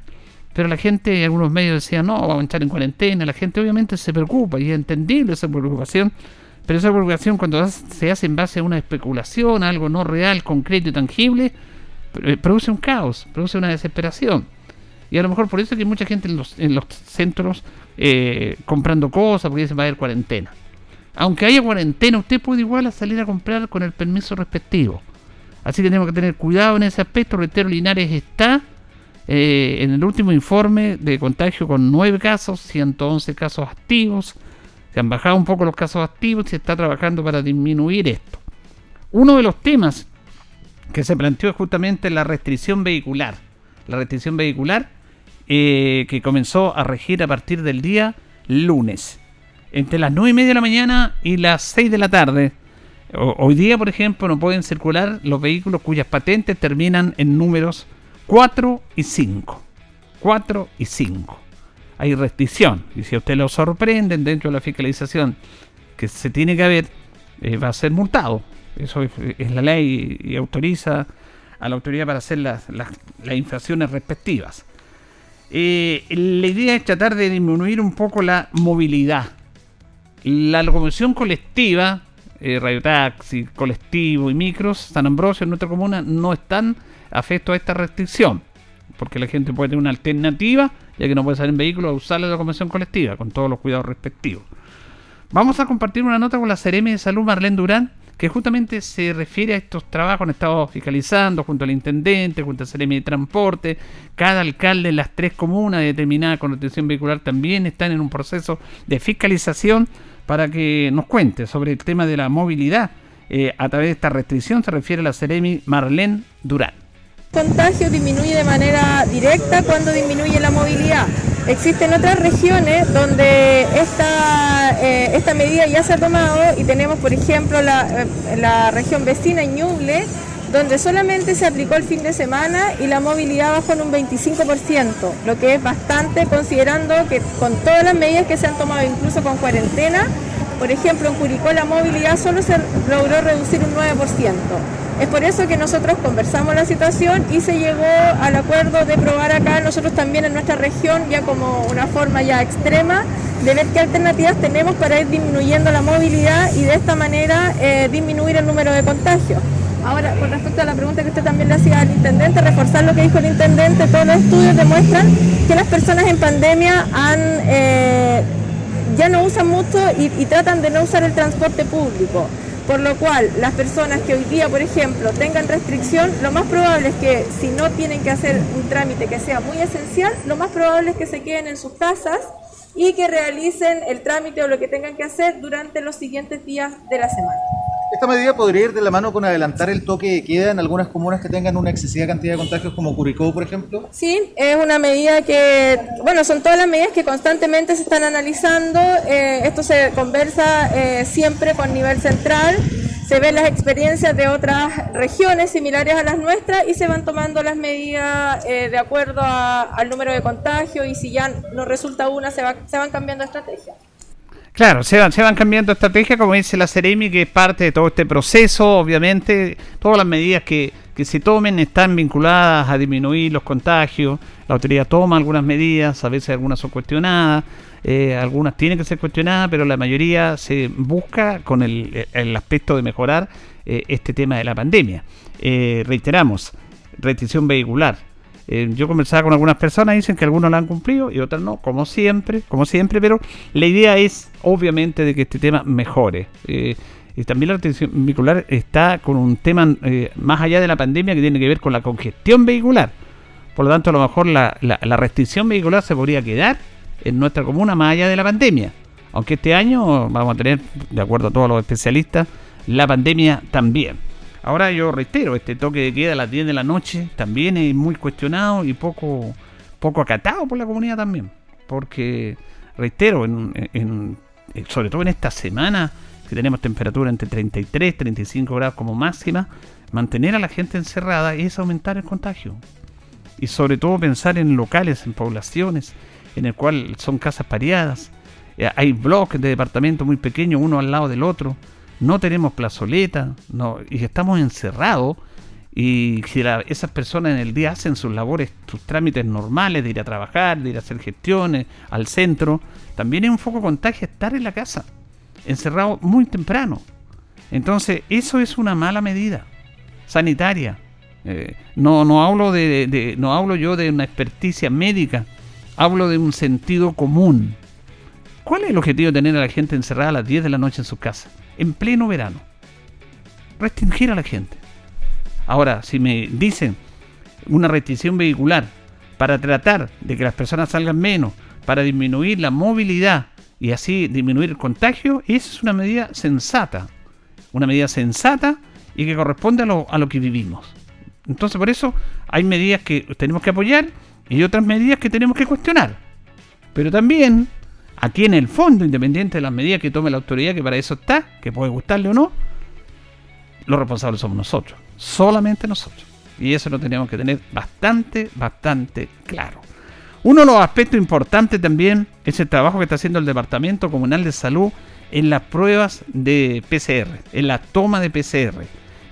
Pero 0.56 0.70
la 0.70 0.78
gente, 0.78 1.22
algunos 1.22 1.52
medios 1.52 1.84
decían, 1.84 2.06
no, 2.06 2.18
vamos 2.18 2.38
a 2.38 2.40
entrar 2.40 2.62
en 2.62 2.70
cuarentena. 2.70 3.26
La 3.26 3.34
gente 3.34 3.60
obviamente 3.60 3.98
se 3.98 4.10
preocupa 4.10 4.58
y 4.58 4.70
es 4.70 4.74
entendible 4.74 5.34
esa 5.34 5.48
preocupación. 5.48 6.10
Pero 6.64 6.78
esa 6.78 6.90
preocupación 6.90 7.36
cuando 7.36 7.68
se 7.68 8.10
hace 8.10 8.24
en 8.24 8.36
base 8.36 8.60
a 8.60 8.62
una 8.62 8.78
especulación, 8.78 9.62
algo 9.62 9.90
no 9.90 10.02
real, 10.02 10.42
concreto 10.42 10.88
y 10.88 10.92
tangible, 10.92 11.52
eh, 12.22 12.38
produce 12.38 12.70
un 12.70 12.78
caos, 12.78 13.26
produce 13.34 13.58
una 13.58 13.68
desesperación. 13.68 14.46
Y 15.10 15.18
a 15.18 15.22
lo 15.22 15.28
mejor 15.28 15.46
por 15.46 15.60
eso 15.60 15.74
es 15.74 15.76
que 15.76 15.82
hay 15.82 15.88
mucha 15.88 16.06
gente 16.06 16.26
en 16.26 16.38
los, 16.38 16.58
en 16.58 16.74
los 16.74 16.86
centros 16.88 17.62
eh, 17.98 18.56
comprando 18.64 19.10
cosas, 19.10 19.50
porque 19.50 19.64
dicen 19.64 19.78
va 19.78 19.82
a 19.82 19.86
haber 19.88 19.98
cuarentena. 19.98 20.52
Aunque 21.16 21.44
haya 21.44 21.60
cuarentena, 21.60 22.16
usted 22.16 22.40
puede 22.40 22.62
igual 22.62 22.86
a 22.86 22.92
salir 22.92 23.20
a 23.20 23.26
comprar 23.26 23.68
con 23.68 23.82
el 23.82 23.92
permiso 23.92 24.34
respectivo. 24.34 25.02
Así 25.64 25.82
que 25.82 25.88
tenemos 25.88 26.08
que 26.08 26.14
tener 26.14 26.34
cuidado 26.36 26.78
en 26.78 26.84
ese 26.84 27.02
aspecto. 27.02 27.36
Retero 27.36 27.68
Linares 27.68 28.10
está 28.10 28.62
eh, 29.28 29.78
en 29.80 29.90
el 29.90 30.04
último 30.04 30.30
informe 30.30 30.96
de 30.98 31.18
contagio 31.18 31.66
con 31.66 31.90
9 31.90 32.18
casos, 32.18 32.60
111 32.60 33.34
casos 33.34 33.68
activos. 33.68 34.34
Se 34.94 35.00
han 35.00 35.08
bajado 35.08 35.36
un 35.36 35.44
poco 35.44 35.64
los 35.64 35.74
casos 35.74 36.08
activos 36.08 36.46
y 36.46 36.50
se 36.50 36.56
está 36.56 36.76
trabajando 36.76 37.24
para 37.24 37.42
disminuir 37.42 38.08
esto. 38.08 38.38
Uno 39.10 39.36
de 39.36 39.42
los 39.42 39.60
temas 39.60 40.06
que 40.92 41.04
se 41.04 41.16
planteó 41.16 41.50
es 41.50 41.56
justamente 41.56 42.08
la 42.10 42.24
restricción 42.24 42.84
vehicular. 42.84 43.34
La 43.88 43.96
restricción 43.96 44.36
vehicular 44.36 44.90
eh, 45.48 46.06
que 46.08 46.22
comenzó 46.22 46.76
a 46.76 46.84
regir 46.84 47.22
a 47.22 47.26
partir 47.26 47.62
del 47.62 47.82
día 47.82 48.14
lunes. 48.46 49.20
Entre 49.72 49.98
las 49.98 50.12
9 50.12 50.30
y 50.30 50.32
media 50.32 50.48
de 50.48 50.54
la 50.54 50.60
mañana 50.60 51.14
y 51.22 51.36
las 51.36 51.62
6 51.62 51.90
de 51.90 51.98
la 51.98 52.08
tarde. 52.08 52.52
hoy 53.12 53.54
día, 53.54 53.76
por 53.76 53.88
ejemplo, 53.88 54.28
no 54.28 54.38
pueden 54.38 54.62
circular 54.62 55.20
los 55.24 55.40
vehículos 55.40 55.82
cuyas 55.82 56.06
patentes 56.06 56.56
terminan 56.56 57.14
en 57.18 57.36
números 57.36 57.86
4 58.26 58.82
y 58.96 59.02
5. 59.02 59.62
4 60.20 60.68
y 60.78 60.84
5. 60.84 61.38
Hay 61.98 62.14
restricción. 62.14 62.84
Y 62.94 63.04
si 63.04 63.14
a 63.14 63.18
usted 63.18 63.36
lo 63.36 63.48
sorprenden 63.48 64.24
dentro 64.24 64.50
de 64.50 64.54
la 64.54 64.60
fiscalización 64.60 65.36
que 65.96 66.08
se 66.08 66.30
tiene 66.30 66.56
que 66.56 66.62
haber, 66.62 66.86
eh, 67.40 67.56
va 67.56 67.68
a 67.68 67.72
ser 67.72 67.90
multado. 67.92 68.42
Eso 68.76 69.02
es, 69.02 69.50
la 69.50 69.62
ley 69.62 70.18
y, 70.22 70.36
autoriza 70.36 71.06
a 71.58 71.68
la 71.68 71.74
autoridad 71.74 72.06
para 72.06 72.18
hacer 72.18 72.38
las, 72.38 72.66
infracciones 73.30 73.90
respectivas. 73.90 74.66
Eh, 75.50 76.04
la 76.10 76.46
idea 76.46 76.74
es 76.74 76.84
tratar 76.84 77.14
de 77.14 77.30
disminuir 77.30 77.80
un 77.80 77.94
poco 77.94 78.20
la 78.20 78.48
movilidad. 78.52 79.30
La 80.24 80.62
locomoción 80.62 81.14
colectiva, 81.14 82.02
eh, 82.40 82.58
radiotaxi, 82.60 83.44
colectivo 83.54 84.30
y 84.30 84.34
micros, 84.34 84.78
San 84.78 85.06
Ambrosio 85.06 85.44
en 85.44 85.50
nuestra 85.50 85.68
comuna 85.68 86.02
no 86.02 86.32
están 86.32 86.76
afecto 87.16 87.52
a 87.52 87.56
esta 87.56 87.74
restricción, 87.74 88.42
porque 88.98 89.18
la 89.18 89.26
gente 89.26 89.52
puede 89.52 89.70
tener 89.70 89.80
una 89.80 89.90
alternativa, 89.90 90.70
ya 90.98 91.08
que 91.08 91.14
no 91.14 91.24
puede 91.24 91.36
salir 91.36 91.50
en 91.50 91.56
vehículo 91.56 91.88
a 91.88 91.92
usar 91.92 92.20
la 92.20 92.28
locomoción 92.28 92.68
colectiva, 92.68 93.16
con 93.16 93.30
todos 93.30 93.48
los 93.48 93.58
cuidados 93.58 93.86
respectivos. 93.86 94.44
Vamos 95.32 95.58
a 95.58 95.66
compartir 95.66 96.02
una 96.02 96.18
nota 96.18 96.38
con 96.38 96.48
la 96.48 96.56
Seremi 96.56 96.92
de 96.92 96.98
Salud 96.98 97.24
Marlene 97.24 97.56
Durán, 97.56 97.92
que 98.16 98.28
justamente 98.28 98.80
se 98.80 99.12
refiere 99.12 99.54
a 99.54 99.56
estos 99.56 99.84
trabajos 99.90 100.22
han 100.22 100.30
estado 100.30 100.66
fiscalizando 100.68 101.42
junto 101.42 101.64
al 101.64 101.70
intendente, 101.70 102.42
junto 102.42 102.62
al 102.62 102.68
Seremi 102.68 102.96
de 102.96 103.00
Transporte, 103.02 103.78
cada 104.14 104.40
alcalde 104.40 104.90
en 104.90 104.96
las 104.96 105.10
tres 105.14 105.32
comunas 105.32 105.82
determinadas 105.82 106.38
con 106.38 106.52
restricción 106.52 106.88
vehicular 106.88 107.20
también 107.20 107.66
están 107.66 107.92
en 107.92 108.00
un 108.00 108.08
proceso 108.08 108.58
de 108.86 109.00
fiscalización 109.00 109.88
para 110.24 110.48
que 110.48 110.90
nos 110.92 111.06
cuente 111.06 111.46
sobre 111.46 111.72
el 111.72 111.78
tema 111.78 112.06
de 112.06 112.16
la 112.16 112.28
movilidad 112.28 112.90
eh, 113.28 113.54
a 113.58 113.68
través 113.68 113.88
de 113.88 113.92
esta 113.92 114.08
restricción, 114.08 114.62
se 114.62 114.70
refiere 114.70 115.00
a 115.00 115.04
la 115.04 115.12
Seremi 115.12 115.60
Marlene 115.66 116.22
Durán 116.42 116.85
contagio 117.36 117.90
disminuye 117.90 118.34
de 118.34 118.44
manera 118.44 119.04
directa 119.10 119.60
cuando 119.60 119.92
disminuye 119.92 120.40
la 120.40 120.50
movilidad. 120.50 121.06
Existen 121.46 121.92
otras 121.92 122.18
regiones 122.18 122.90
donde 122.94 123.66
esta, 123.78 124.70
eh, 124.80 125.22
medida 125.34 125.66
ya 125.66 125.82
se 125.82 125.92
ha 125.92 125.98
tomado 125.98 126.58
y 126.58 126.64
tenemos, 126.64 126.98
por 126.98 127.12
ejemplo, 127.12 127.60
la, 127.60 127.86
eh, 127.90 128.36
la 128.38 128.70
región 128.70 129.04
vecina 129.04 129.44
Ñuble, 129.44 130.06
donde 130.50 130.78
solamente 130.78 131.34
se 131.34 131.44
aplicó 131.44 131.74
el 131.74 131.82
fin 131.82 132.02
de 132.02 132.14
semana 132.14 132.72
y 132.80 132.86
la 132.86 133.00
movilidad 133.00 133.52
bajó 133.52 133.74
en 133.74 133.82
un 133.82 133.92
25%, 133.92 135.12
lo 135.26 135.38
que 135.38 135.56
es 135.56 135.62
bastante 135.62 136.24
considerando 136.24 136.94
que 137.06 137.20
con 137.38 137.54
todas 137.56 137.84
las 137.84 137.94
medidas 137.94 138.26
que 138.26 138.38
se 138.38 138.46
han 138.46 138.56
tomado, 138.56 138.82
incluso 138.82 139.22
con 139.22 139.36
cuarentena, 139.36 140.06
por 140.58 140.70
ejemplo, 140.70 141.08
en 141.08 141.14
Curicó 141.14 141.52
la 141.52 141.64
movilidad 141.64 142.16
solo 142.16 142.42
se 142.42 142.56
logró 142.88 143.20
reducir 143.20 143.60
un 143.60 143.74
9%. 143.74 144.32
Es 145.00 145.08
por 145.08 145.24
eso 145.24 145.46
que 145.46 145.58
nosotros 145.58 145.98
conversamos 146.02 146.54
la 146.54 146.64
situación 146.64 147.24
y 147.30 147.40
se 147.42 147.58
llegó 147.58 147.84
al 148.20 148.34
acuerdo 148.34 148.84
de 148.86 148.96
probar 148.96 149.30
acá 149.30 149.60
nosotros 149.60 149.92
también 149.92 150.24
en 150.24 150.32
nuestra 150.32 150.56
región 150.56 151.02
ya 151.10 151.20
como 151.20 151.66
una 151.70 151.86
forma 151.86 152.22
ya 152.22 152.40
extrema 152.40 153.04
de 153.44 153.54
ver 153.54 153.66
qué 153.66 153.80
alternativas 153.80 154.36
tenemos 154.36 154.74
para 154.76 154.98
ir 155.00 155.08
disminuyendo 155.08 155.70
la 155.70 155.82
movilidad 155.82 156.50
y 156.54 156.62
de 156.62 156.74
esta 156.74 156.96
manera 156.96 157.52
eh, 157.60 157.88
disminuir 157.92 158.36
el 158.36 158.46
número 158.46 158.72
de 158.72 158.82
contagios. 158.82 159.42
Ahora, 159.86 160.16
con 160.16 160.30
respecto 160.30 160.62
a 160.62 160.64
la 160.64 160.74
pregunta 160.74 161.02
que 161.02 161.10
usted 161.10 161.22
también 161.22 161.48
le 161.48 161.54
hacía 161.54 161.80
al 161.80 161.90
intendente, 161.90 162.40
reforzar 162.40 162.82
lo 162.82 162.94
que 162.94 163.02
dijo 163.02 163.18
el 163.18 163.26
intendente, 163.26 163.86
todos 163.86 164.06
los 164.06 164.16
estudios 164.16 164.56
demuestran 164.56 165.06
que 165.46 165.54
las 165.54 165.66
personas 165.66 166.06
en 166.06 166.18
pandemia 166.18 166.86
han, 166.92 167.20
eh, 167.20 168.22
ya 168.96 169.08
no 169.08 169.22
usan 169.22 169.48
mucho 169.48 169.78
y 169.98 170.26
tratan 170.26 170.62
de 170.62 170.70
no 170.70 170.82
usar 170.82 171.02
el 171.02 171.14
transporte 171.14 171.64
público. 171.64 172.28
Por 172.66 172.80
lo 172.80 172.96
cual, 172.96 173.30
las 173.38 173.54
personas 173.54 174.00
que 174.00 174.14
hoy 174.14 174.24
día, 174.24 174.48
por 174.48 174.60
ejemplo, 174.60 175.12
tengan 175.12 175.46
restricción, 175.46 176.10
lo 176.20 176.32
más 176.32 176.46
probable 176.46 176.88
es 176.88 176.94
que 176.96 177.24
si 177.40 177.48
no 177.48 177.70
tienen 177.70 178.02
que 178.02 178.10
hacer 178.10 178.40
un 178.56 178.68
trámite 178.68 179.06
que 179.06 179.20
sea 179.20 179.38
muy 179.38 179.58
esencial, 179.58 180.12
lo 180.26 180.34
más 180.34 180.50
probable 180.50 180.90
es 180.90 180.96
que 180.96 181.06
se 181.06 181.22
queden 181.22 181.46
en 181.46 181.56
sus 181.56 181.74
casas 181.74 182.18
y 182.74 182.94
que 182.94 183.06
realicen 183.06 183.82
el 183.86 184.02
trámite 184.02 184.42
o 184.42 184.48
lo 184.48 184.58
que 184.58 184.66
tengan 184.66 184.96
que 184.96 185.04
hacer 185.04 185.40
durante 185.40 185.80
los 185.80 185.94
siguientes 185.94 186.44
días 186.44 186.72
de 186.90 186.98
la 186.98 187.08
semana. 187.08 187.40
¿Esta 187.96 188.06
medida 188.06 188.36
podría 188.36 188.64
ir 188.64 188.74
de 188.74 188.82
la 188.82 188.90
mano 188.90 189.10
con 189.10 189.24
adelantar 189.24 189.70
el 189.70 189.82
toque 189.82 190.06
de 190.10 190.22
queda 190.22 190.50
en 190.50 190.58
algunas 190.58 190.88
comunas 190.88 191.22
que 191.22 191.30
tengan 191.30 191.56
una 191.56 191.70
excesiva 191.70 192.06
cantidad 192.06 192.34
de 192.34 192.36
contagios 192.36 192.74
como 192.74 192.94
Curicó, 192.94 193.32
por 193.32 193.42
ejemplo? 193.42 193.88
Sí, 193.90 194.34
es 194.36 194.54
una 194.54 194.78
medida 194.78 195.22
que, 195.22 195.80
bueno, 196.02 196.22
son 196.22 196.42
todas 196.42 196.58
las 196.58 196.68
medidas 196.68 196.90
que 196.90 197.04
constantemente 197.04 197.74
se 197.74 197.84
están 197.84 198.04
analizando. 198.04 198.80
Eh, 199.06 199.46
esto 199.46 199.62
se 199.62 199.92
conversa 199.94 200.68
eh, 200.76 201.06
siempre 201.06 201.54
con 201.54 201.72
nivel 201.72 201.98
central, 201.98 202.58
se 203.08 203.18
ven 203.18 203.34
las 203.34 203.48
experiencias 203.48 204.14
de 204.14 204.28
otras 204.28 204.92
regiones 204.92 205.48
similares 205.48 205.94
a 205.94 206.02
las 206.02 206.18
nuestras 206.18 206.68
y 206.68 206.74
se 206.74 206.86
van 206.86 207.06
tomando 207.06 207.42
las 207.42 207.56
medidas 207.56 208.44
eh, 208.44 208.68
de 208.68 208.76
acuerdo 208.76 209.22
al 209.22 209.88
número 209.88 210.12
de 210.12 210.20
contagios 210.20 210.86
y 210.86 210.94
si 210.94 211.12
ya 211.12 211.30
no 211.54 211.64
resulta 211.64 212.10
una, 212.10 212.30
se, 212.30 212.42
va, 212.42 212.56
se 212.66 212.76
van 212.76 212.90
cambiando 212.90 213.24
estrategias. 213.24 213.74
Claro, 214.56 214.82
se 214.82 214.98
van, 214.98 215.34
cambiando 215.34 215.72
estrategias, 215.72 216.18
como 216.18 216.32
dice 216.32 216.56
la 216.56 216.66
Ceremi, 216.66 217.10
que 217.10 217.22
es 217.22 217.28
parte 217.28 217.64
de 217.64 217.72
todo 217.72 217.88
este 217.88 218.06
proceso. 218.06 218.78
Obviamente, 218.78 219.54
todas 219.78 219.98
las 219.98 220.06
medidas 220.06 220.44
que, 220.44 220.72
que 220.94 221.04
se 221.04 221.20
tomen 221.20 221.58
están 221.58 221.94
vinculadas 221.94 222.66
a 222.70 222.78
disminuir 222.78 223.30
los 223.34 223.42
contagios. 223.42 224.18
La 224.48 224.54
autoridad 224.54 224.88
toma 224.88 225.18
algunas 225.18 225.44
medidas, 225.44 226.02
a 226.04 226.08
veces 226.08 226.30
algunas 226.30 226.58
son 226.58 226.70
cuestionadas, 226.70 227.44
eh, 227.84 228.16
algunas 228.16 228.56
tienen 228.56 228.78
que 228.78 228.84
ser 228.84 228.98
cuestionadas, 228.98 229.50
pero 229.50 229.66
la 229.66 229.76
mayoría 229.76 230.38
se 230.38 230.68
busca 230.74 231.40
con 231.40 231.62
el, 231.62 232.06
el 232.14 232.34
aspecto 232.34 232.76
de 232.76 232.82
mejorar 232.82 233.28
eh, 233.66 233.82
este 233.88 234.14
tema 234.14 234.38
de 234.38 234.44
la 234.44 234.54
pandemia. 234.54 235.04
Eh, 235.38 235.84
reiteramos, 235.86 236.52
restricción 236.98 237.46
vehicular 237.46 237.98
Eh, 238.48 238.70
yo 238.74 238.86
conversaba 238.86 239.24
con 239.24 239.32
algunas 239.32 239.56
personas, 239.56 239.96
dicen 239.96 240.16
que 240.16 240.24
algunos 240.24 240.50
la 240.50 240.58
han 240.58 240.66
cumplido 240.66 241.10
y 241.10 241.18
otras 241.18 241.42
no, 241.42 241.56
como 241.56 241.84
siempre, 241.84 242.42
como 242.48 242.64
siempre, 242.64 243.00
pero 243.00 243.18
la 243.52 243.66
idea 243.66 243.96
es 243.96 244.30
obviamente 244.42 245.04
de 245.04 245.14
que 245.14 245.22
este 245.22 245.38
tema 245.38 245.62
mejore. 245.64 246.28
Eh, 246.46 246.76
y 247.16 247.24
también 247.24 247.48
la 247.48 247.54
retención 247.54 247.90
vehicular 247.92 248.44
está 248.48 248.98
con 248.98 249.16
un 249.16 249.36
tema 249.36 249.74
eh, 249.82 250.10
más 250.16 250.40
allá 250.40 250.60
de 250.60 250.68
la 250.68 250.76
pandemia 250.76 251.14
que 251.14 251.20
tiene 251.20 251.38
que 251.38 251.48
ver 251.48 251.60
con 251.60 251.72
la 251.72 251.80
congestión 251.80 252.44
vehicular. 252.44 252.90
Por 253.54 253.64
lo 253.64 253.70
tanto, 253.70 253.88
a 253.90 253.92
lo 253.94 254.00
mejor 254.00 254.26
la, 254.26 254.58
la 254.60 254.96
restricción 254.96 255.48
vehicular 255.48 255.82
se 255.82 255.96
podría 255.96 256.20
quedar 256.20 256.58
en 257.04 257.18
nuestra 257.18 257.42
comuna 257.42 257.74
más 257.74 257.92
allá 257.92 258.08
de 258.08 258.16
la 258.16 258.22
pandemia. 258.22 258.70
Aunque 259.12 259.34
este 259.34 259.54
año 259.54 260.10
vamos 260.10 260.34
a 260.34 260.36
tener, 260.36 260.60
de 260.90 261.00
acuerdo 261.00 261.28
a 261.28 261.30
todos 261.30 261.48
los 261.48 261.60
especialistas, 261.60 262.28
la 262.66 262.86
pandemia 262.86 263.42
también. 263.50 263.96
Ahora 264.46 264.70
yo 264.70 264.92
reitero, 264.92 265.34
este 265.34 265.56
toque 265.56 265.80
de 265.80 265.92
queda 265.92 266.12
a 266.12 266.14
las 266.14 266.30
10 266.30 266.46
de 266.46 266.52
la 266.52 266.62
noche 266.62 267.10
también 267.16 267.56
es 267.56 267.74
muy 267.74 267.96
cuestionado 267.96 268.64
y 268.64 268.74
poco, 268.74 269.34
poco 269.80 270.00
acatado 270.00 270.46
por 270.46 270.56
la 270.56 270.64
comunidad 270.64 270.98
también. 270.98 271.32
Porque, 271.66 272.38
reitero, 272.78 273.24
en, 273.24 274.16
sobre 274.68 274.88
todo 274.88 275.02
en 275.02 275.08
esta 275.08 275.32
semana 275.32 275.90
que 276.28 276.36
tenemos 276.36 276.60
temperatura 276.60 277.10
entre 277.10 277.28
33 277.28 277.96
35 277.96 278.54
grados 278.54 278.76
como 278.76 278.94
máxima, 278.94 279.48
mantener 279.90 280.36
a 280.36 280.38
la 280.38 280.46
gente 280.46 280.78
encerrada 280.78 281.34
es 281.34 281.58
aumentar 281.58 281.96
el 281.96 282.04
contagio. 282.04 282.54
Y 283.40 283.48
sobre 283.48 283.78
todo 283.78 283.98
pensar 283.98 284.38
en 284.38 284.54
locales, 284.54 285.06
en 285.06 285.12
poblaciones, 285.12 285.92
en 286.36 286.46
el 286.46 286.54
cual 286.54 286.94
son 286.98 287.18
casas 287.18 287.48
pareadas, 287.48 288.12
eh, 288.58 288.70
hay 288.76 288.92
bloques 288.92 289.40
de 289.40 289.48
departamentos 289.48 290.06
muy 290.06 290.18
pequeños, 290.18 290.60
uno 290.62 290.78
al 290.78 290.92
lado 290.92 291.08
del 291.08 291.24
otro 291.24 291.56
no 292.00 292.18
tenemos 292.18 292.52
plazoleta, 292.52 293.34
no, 293.52 293.78
y 293.88 294.04
estamos 294.04 294.38
encerrados. 294.40 295.16
Y 295.74 296.22
si 296.32 296.42
esas 296.68 296.90
personas 296.90 297.32
en 297.32 297.38
el 297.38 297.52
día 297.52 297.72
hacen 297.72 297.96
sus 297.96 298.10
labores, 298.12 298.50
sus 298.66 298.80
trámites 298.80 299.24
normales 299.26 299.84
de 299.84 299.90
ir 299.90 300.00
a 300.00 300.04
trabajar, 300.04 300.58
de 300.58 300.70
ir 300.70 300.76
a 300.76 300.78
hacer 300.78 300.98
gestiones 300.98 301.66
al 301.90 302.06
centro, 302.06 302.62
también 302.94 303.24
es 303.24 303.30
un 303.30 303.38
foco 303.38 303.60
contagio 303.60 304.06
estar 304.06 304.34
en 304.34 304.42
la 304.42 304.52
casa, 304.52 304.86
encerrado 305.44 305.98
muy 306.00 306.24
temprano. 306.24 306.80
Entonces, 307.50 308.02
eso 308.08 308.40
es 308.40 308.56
una 308.56 308.74
mala 308.74 309.02
medida 309.02 309.44
sanitaria. 310.06 310.78
Eh, 311.24 311.56
no, 311.74 312.04
no, 312.04 312.24
hablo 312.24 312.52
de, 312.52 313.14
no 313.18 313.34
hablo 313.34 313.56
yo 313.56 313.76
de 313.76 313.90
una 313.90 314.04
experticia 314.04 314.70
médica, 314.70 315.26
hablo 315.76 316.08
de 316.08 316.18
un 316.18 316.32
sentido 316.32 316.92
común. 316.92 317.54
¿Cuál 318.46 318.62
es 318.62 318.70
el 318.70 318.78
objetivo 318.78 319.10
de 319.10 319.18
tener 319.18 319.36
a 319.36 319.40
la 319.40 319.48
gente 319.48 319.74
encerrada 319.74 320.10
a 320.10 320.12
las 320.12 320.24
10 320.24 320.44
de 320.44 320.50
la 320.50 320.58
noche 320.58 320.80
en 320.80 320.84
su 320.84 320.96
casa? 320.96 321.28
en 321.58 321.72
pleno 321.72 322.06
verano. 322.06 322.40
Restringir 323.58 324.10
a 324.12 324.14
la 324.14 324.22
gente. 324.22 324.56
Ahora, 325.48 325.82
si 325.82 325.98
me 325.98 326.28
dicen 326.30 326.76
una 327.46 327.66
restricción 327.68 328.16
vehicular 328.16 328.66
para 329.18 329.38
tratar 329.38 329.90
de 330.00 330.16
que 330.16 330.24
las 330.24 330.34
personas 330.34 330.68
salgan 330.68 330.98
menos, 330.98 331.32
para 331.64 331.82
disminuir 331.82 332.38
la 332.38 332.50
movilidad 332.50 333.26
y 333.58 333.72
así 333.72 334.08
disminuir 334.08 334.50
el 334.50 334.58
contagio, 334.58 335.22
esa 335.26 335.48
es 335.48 335.62
una 335.62 335.72
medida 335.72 336.10
sensata. 336.12 336.86
Una 337.52 337.66
medida 337.66 337.88
sensata 337.88 338.58
y 338.94 339.06
que 339.06 339.16
corresponde 339.16 339.62
a 339.62 339.66
lo, 339.66 339.86
a 339.90 339.98
lo 339.98 340.08
que 340.08 340.20
vivimos. 340.20 340.66
Entonces, 341.26 341.58
por 341.58 341.70
eso 341.70 341.94
hay 342.28 342.44
medidas 342.44 342.82
que 342.82 343.00
tenemos 343.16 343.42
que 343.42 343.50
apoyar 343.50 343.88
y 344.28 344.42
otras 344.42 344.64
medidas 344.64 344.98
que 344.98 345.10
tenemos 345.10 345.36
que 345.36 345.46
cuestionar. 345.46 345.96
Pero 346.72 346.90
también 346.90 347.48
aquí 347.96 348.24
en 348.24 348.34
el 348.34 348.48
fondo, 348.48 348.84
independiente 348.84 349.38
de 349.38 349.42
las 349.42 349.52
medidas 349.52 349.80
que 349.80 349.90
tome 349.90 350.10
la 350.10 350.18
autoridad, 350.18 350.54
que 350.54 350.62
para 350.62 350.76
eso 350.76 350.94
está, 350.94 351.24
que 351.40 351.52
puede 351.52 351.70
gustarle 351.70 352.08
o 352.08 352.14
no, 352.14 352.32
los 353.66 353.78
responsables 353.78 354.20
somos 354.20 354.36
nosotros, 354.36 354.78
solamente 354.96 355.66
nosotros. 355.66 356.04
Y 356.38 356.54
eso 356.54 356.70
lo 356.70 356.78
tenemos 356.78 357.08
que 357.08 357.16
tener 357.16 357.40
bastante, 357.52 358.30
bastante 358.34 359.08
claro. 359.24 359.60
Uno 360.22 360.40
de 360.40 360.46
los 360.46 360.56
aspectos 360.56 360.98
importantes 360.98 361.60
también 361.60 362.06
es 362.24 362.38
el 362.40 362.48
trabajo 362.48 362.78
que 362.78 362.84
está 362.84 362.96
haciendo 362.96 363.18
el 363.18 363.24
Departamento 363.24 363.90
Comunal 363.90 364.24
de 364.24 364.32
Salud 364.32 364.72
en 365.12 365.30
las 365.30 365.42
pruebas 365.42 366.04
de 366.08 366.62
PCR, 366.68 367.20
en 367.32 367.46
la 367.46 367.58
toma 367.58 368.00
de 368.00 368.10
PCR, 368.10 368.64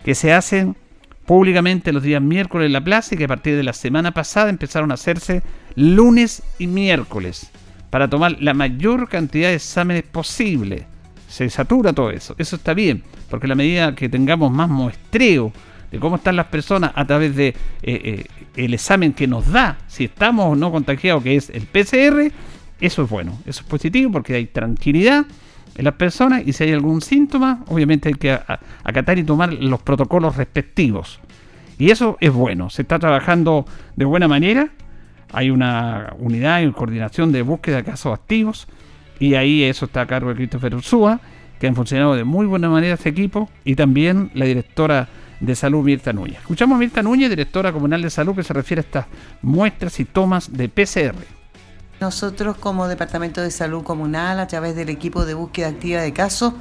que 0.04 0.14
se 0.14 0.32
hacen 0.32 0.76
públicamente 1.24 1.92
los 1.92 2.02
días 2.02 2.20
miércoles 2.20 2.66
en 2.66 2.72
la 2.72 2.84
plaza 2.84 3.14
y 3.14 3.18
que 3.18 3.24
a 3.24 3.28
partir 3.28 3.56
de 3.56 3.62
la 3.62 3.72
semana 3.72 4.12
pasada 4.12 4.50
empezaron 4.50 4.90
a 4.90 4.94
hacerse 4.94 5.42
lunes 5.76 6.42
y 6.58 6.66
miércoles 6.66 7.50
para 7.94 8.10
tomar 8.10 8.38
la 8.40 8.54
mayor 8.54 9.08
cantidad 9.08 9.50
de 9.50 9.54
exámenes 9.54 10.02
posible. 10.02 10.84
Se 11.28 11.48
satura 11.48 11.92
todo 11.92 12.10
eso. 12.10 12.34
Eso 12.38 12.56
está 12.56 12.74
bien, 12.74 13.04
porque 13.30 13.46
la 13.46 13.54
medida 13.54 13.94
que 13.94 14.08
tengamos 14.08 14.50
más 14.50 14.68
muestreo 14.68 15.52
de 15.92 16.00
cómo 16.00 16.16
están 16.16 16.34
las 16.34 16.46
personas 16.46 16.90
a 16.92 17.06
través 17.06 17.36
de 17.36 17.46
eh, 17.46 17.54
eh, 17.84 18.26
el 18.56 18.74
examen 18.74 19.12
que 19.12 19.28
nos 19.28 19.48
da 19.48 19.78
si 19.86 20.06
estamos 20.06 20.46
o 20.46 20.56
no 20.56 20.72
contagiados, 20.72 21.22
que 21.22 21.36
es 21.36 21.50
el 21.50 21.66
PCR, 21.66 22.32
eso 22.80 23.04
es 23.04 23.08
bueno, 23.08 23.38
eso 23.46 23.60
es 23.60 23.68
positivo 23.68 24.10
porque 24.10 24.34
hay 24.34 24.46
tranquilidad 24.46 25.24
en 25.76 25.84
las 25.84 25.94
personas 25.94 26.42
y 26.44 26.52
si 26.52 26.64
hay 26.64 26.72
algún 26.72 27.00
síntoma, 27.00 27.62
obviamente 27.68 28.08
hay 28.08 28.16
que 28.16 28.36
acatar 28.82 29.20
y 29.20 29.22
tomar 29.22 29.52
los 29.52 29.80
protocolos 29.82 30.34
respectivos. 30.34 31.20
Y 31.78 31.92
eso 31.92 32.16
es 32.20 32.32
bueno, 32.32 32.70
se 32.70 32.82
está 32.82 32.98
trabajando 32.98 33.66
de 33.94 34.04
buena 34.04 34.26
manera 34.26 34.72
hay 35.34 35.50
una 35.50 36.14
unidad 36.18 36.60
y 36.62 36.70
coordinación 36.72 37.32
de 37.32 37.42
búsqueda 37.42 37.76
de 37.76 37.84
casos 37.84 38.14
activos 38.14 38.66
y 39.18 39.34
ahí 39.34 39.62
eso 39.62 39.86
está 39.86 40.02
a 40.02 40.06
cargo 40.06 40.30
de 40.30 40.36
Christopher 40.36 40.74
Ursúa, 40.74 41.20
que 41.58 41.66
han 41.66 41.74
funcionado 41.74 42.14
de 42.14 42.24
muy 42.24 42.46
buena 42.46 42.68
manera 42.68 42.94
este 42.94 43.08
equipo, 43.10 43.48
y 43.64 43.76
también 43.76 44.30
la 44.34 44.44
directora 44.44 45.08
de 45.40 45.54
salud 45.54 45.84
Mirta 45.84 46.12
Núñez. 46.12 46.38
Escuchamos 46.38 46.76
a 46.76 46.78
Mirta 46.78 47.02
Núñez, 47.02 47.30
directora 47.30 47.72
comunal 47.72 48.02
de 48.02 48.10
salud, 48.10 48.34
que 48.34 48.42
se 48.42 48.52
refiere 48.52 48.80
a 48.80 48.84
estas 48.84 49.06
muestras 49.42 49.98
y 50.00 50.04
tomas 50.04 50.52
de 50.52 50.68
PCR. 50.68 51.14
Nosotros 52.00 52.56
como 52.56 52.88
Departamento 52.88 53.40
de 53.40 53.50
Salud 53.50 53.84
Comunal, 53.84 54.40
a 54.40 54.46
través 54.46 54.74
del 54.74 54.88
equipo 54.88 55.24
de 55.24 55.34
búsqueda 55.34 55.68
activa 55.68 56.00
de 56.00 56.12
casos, 56.12 56.54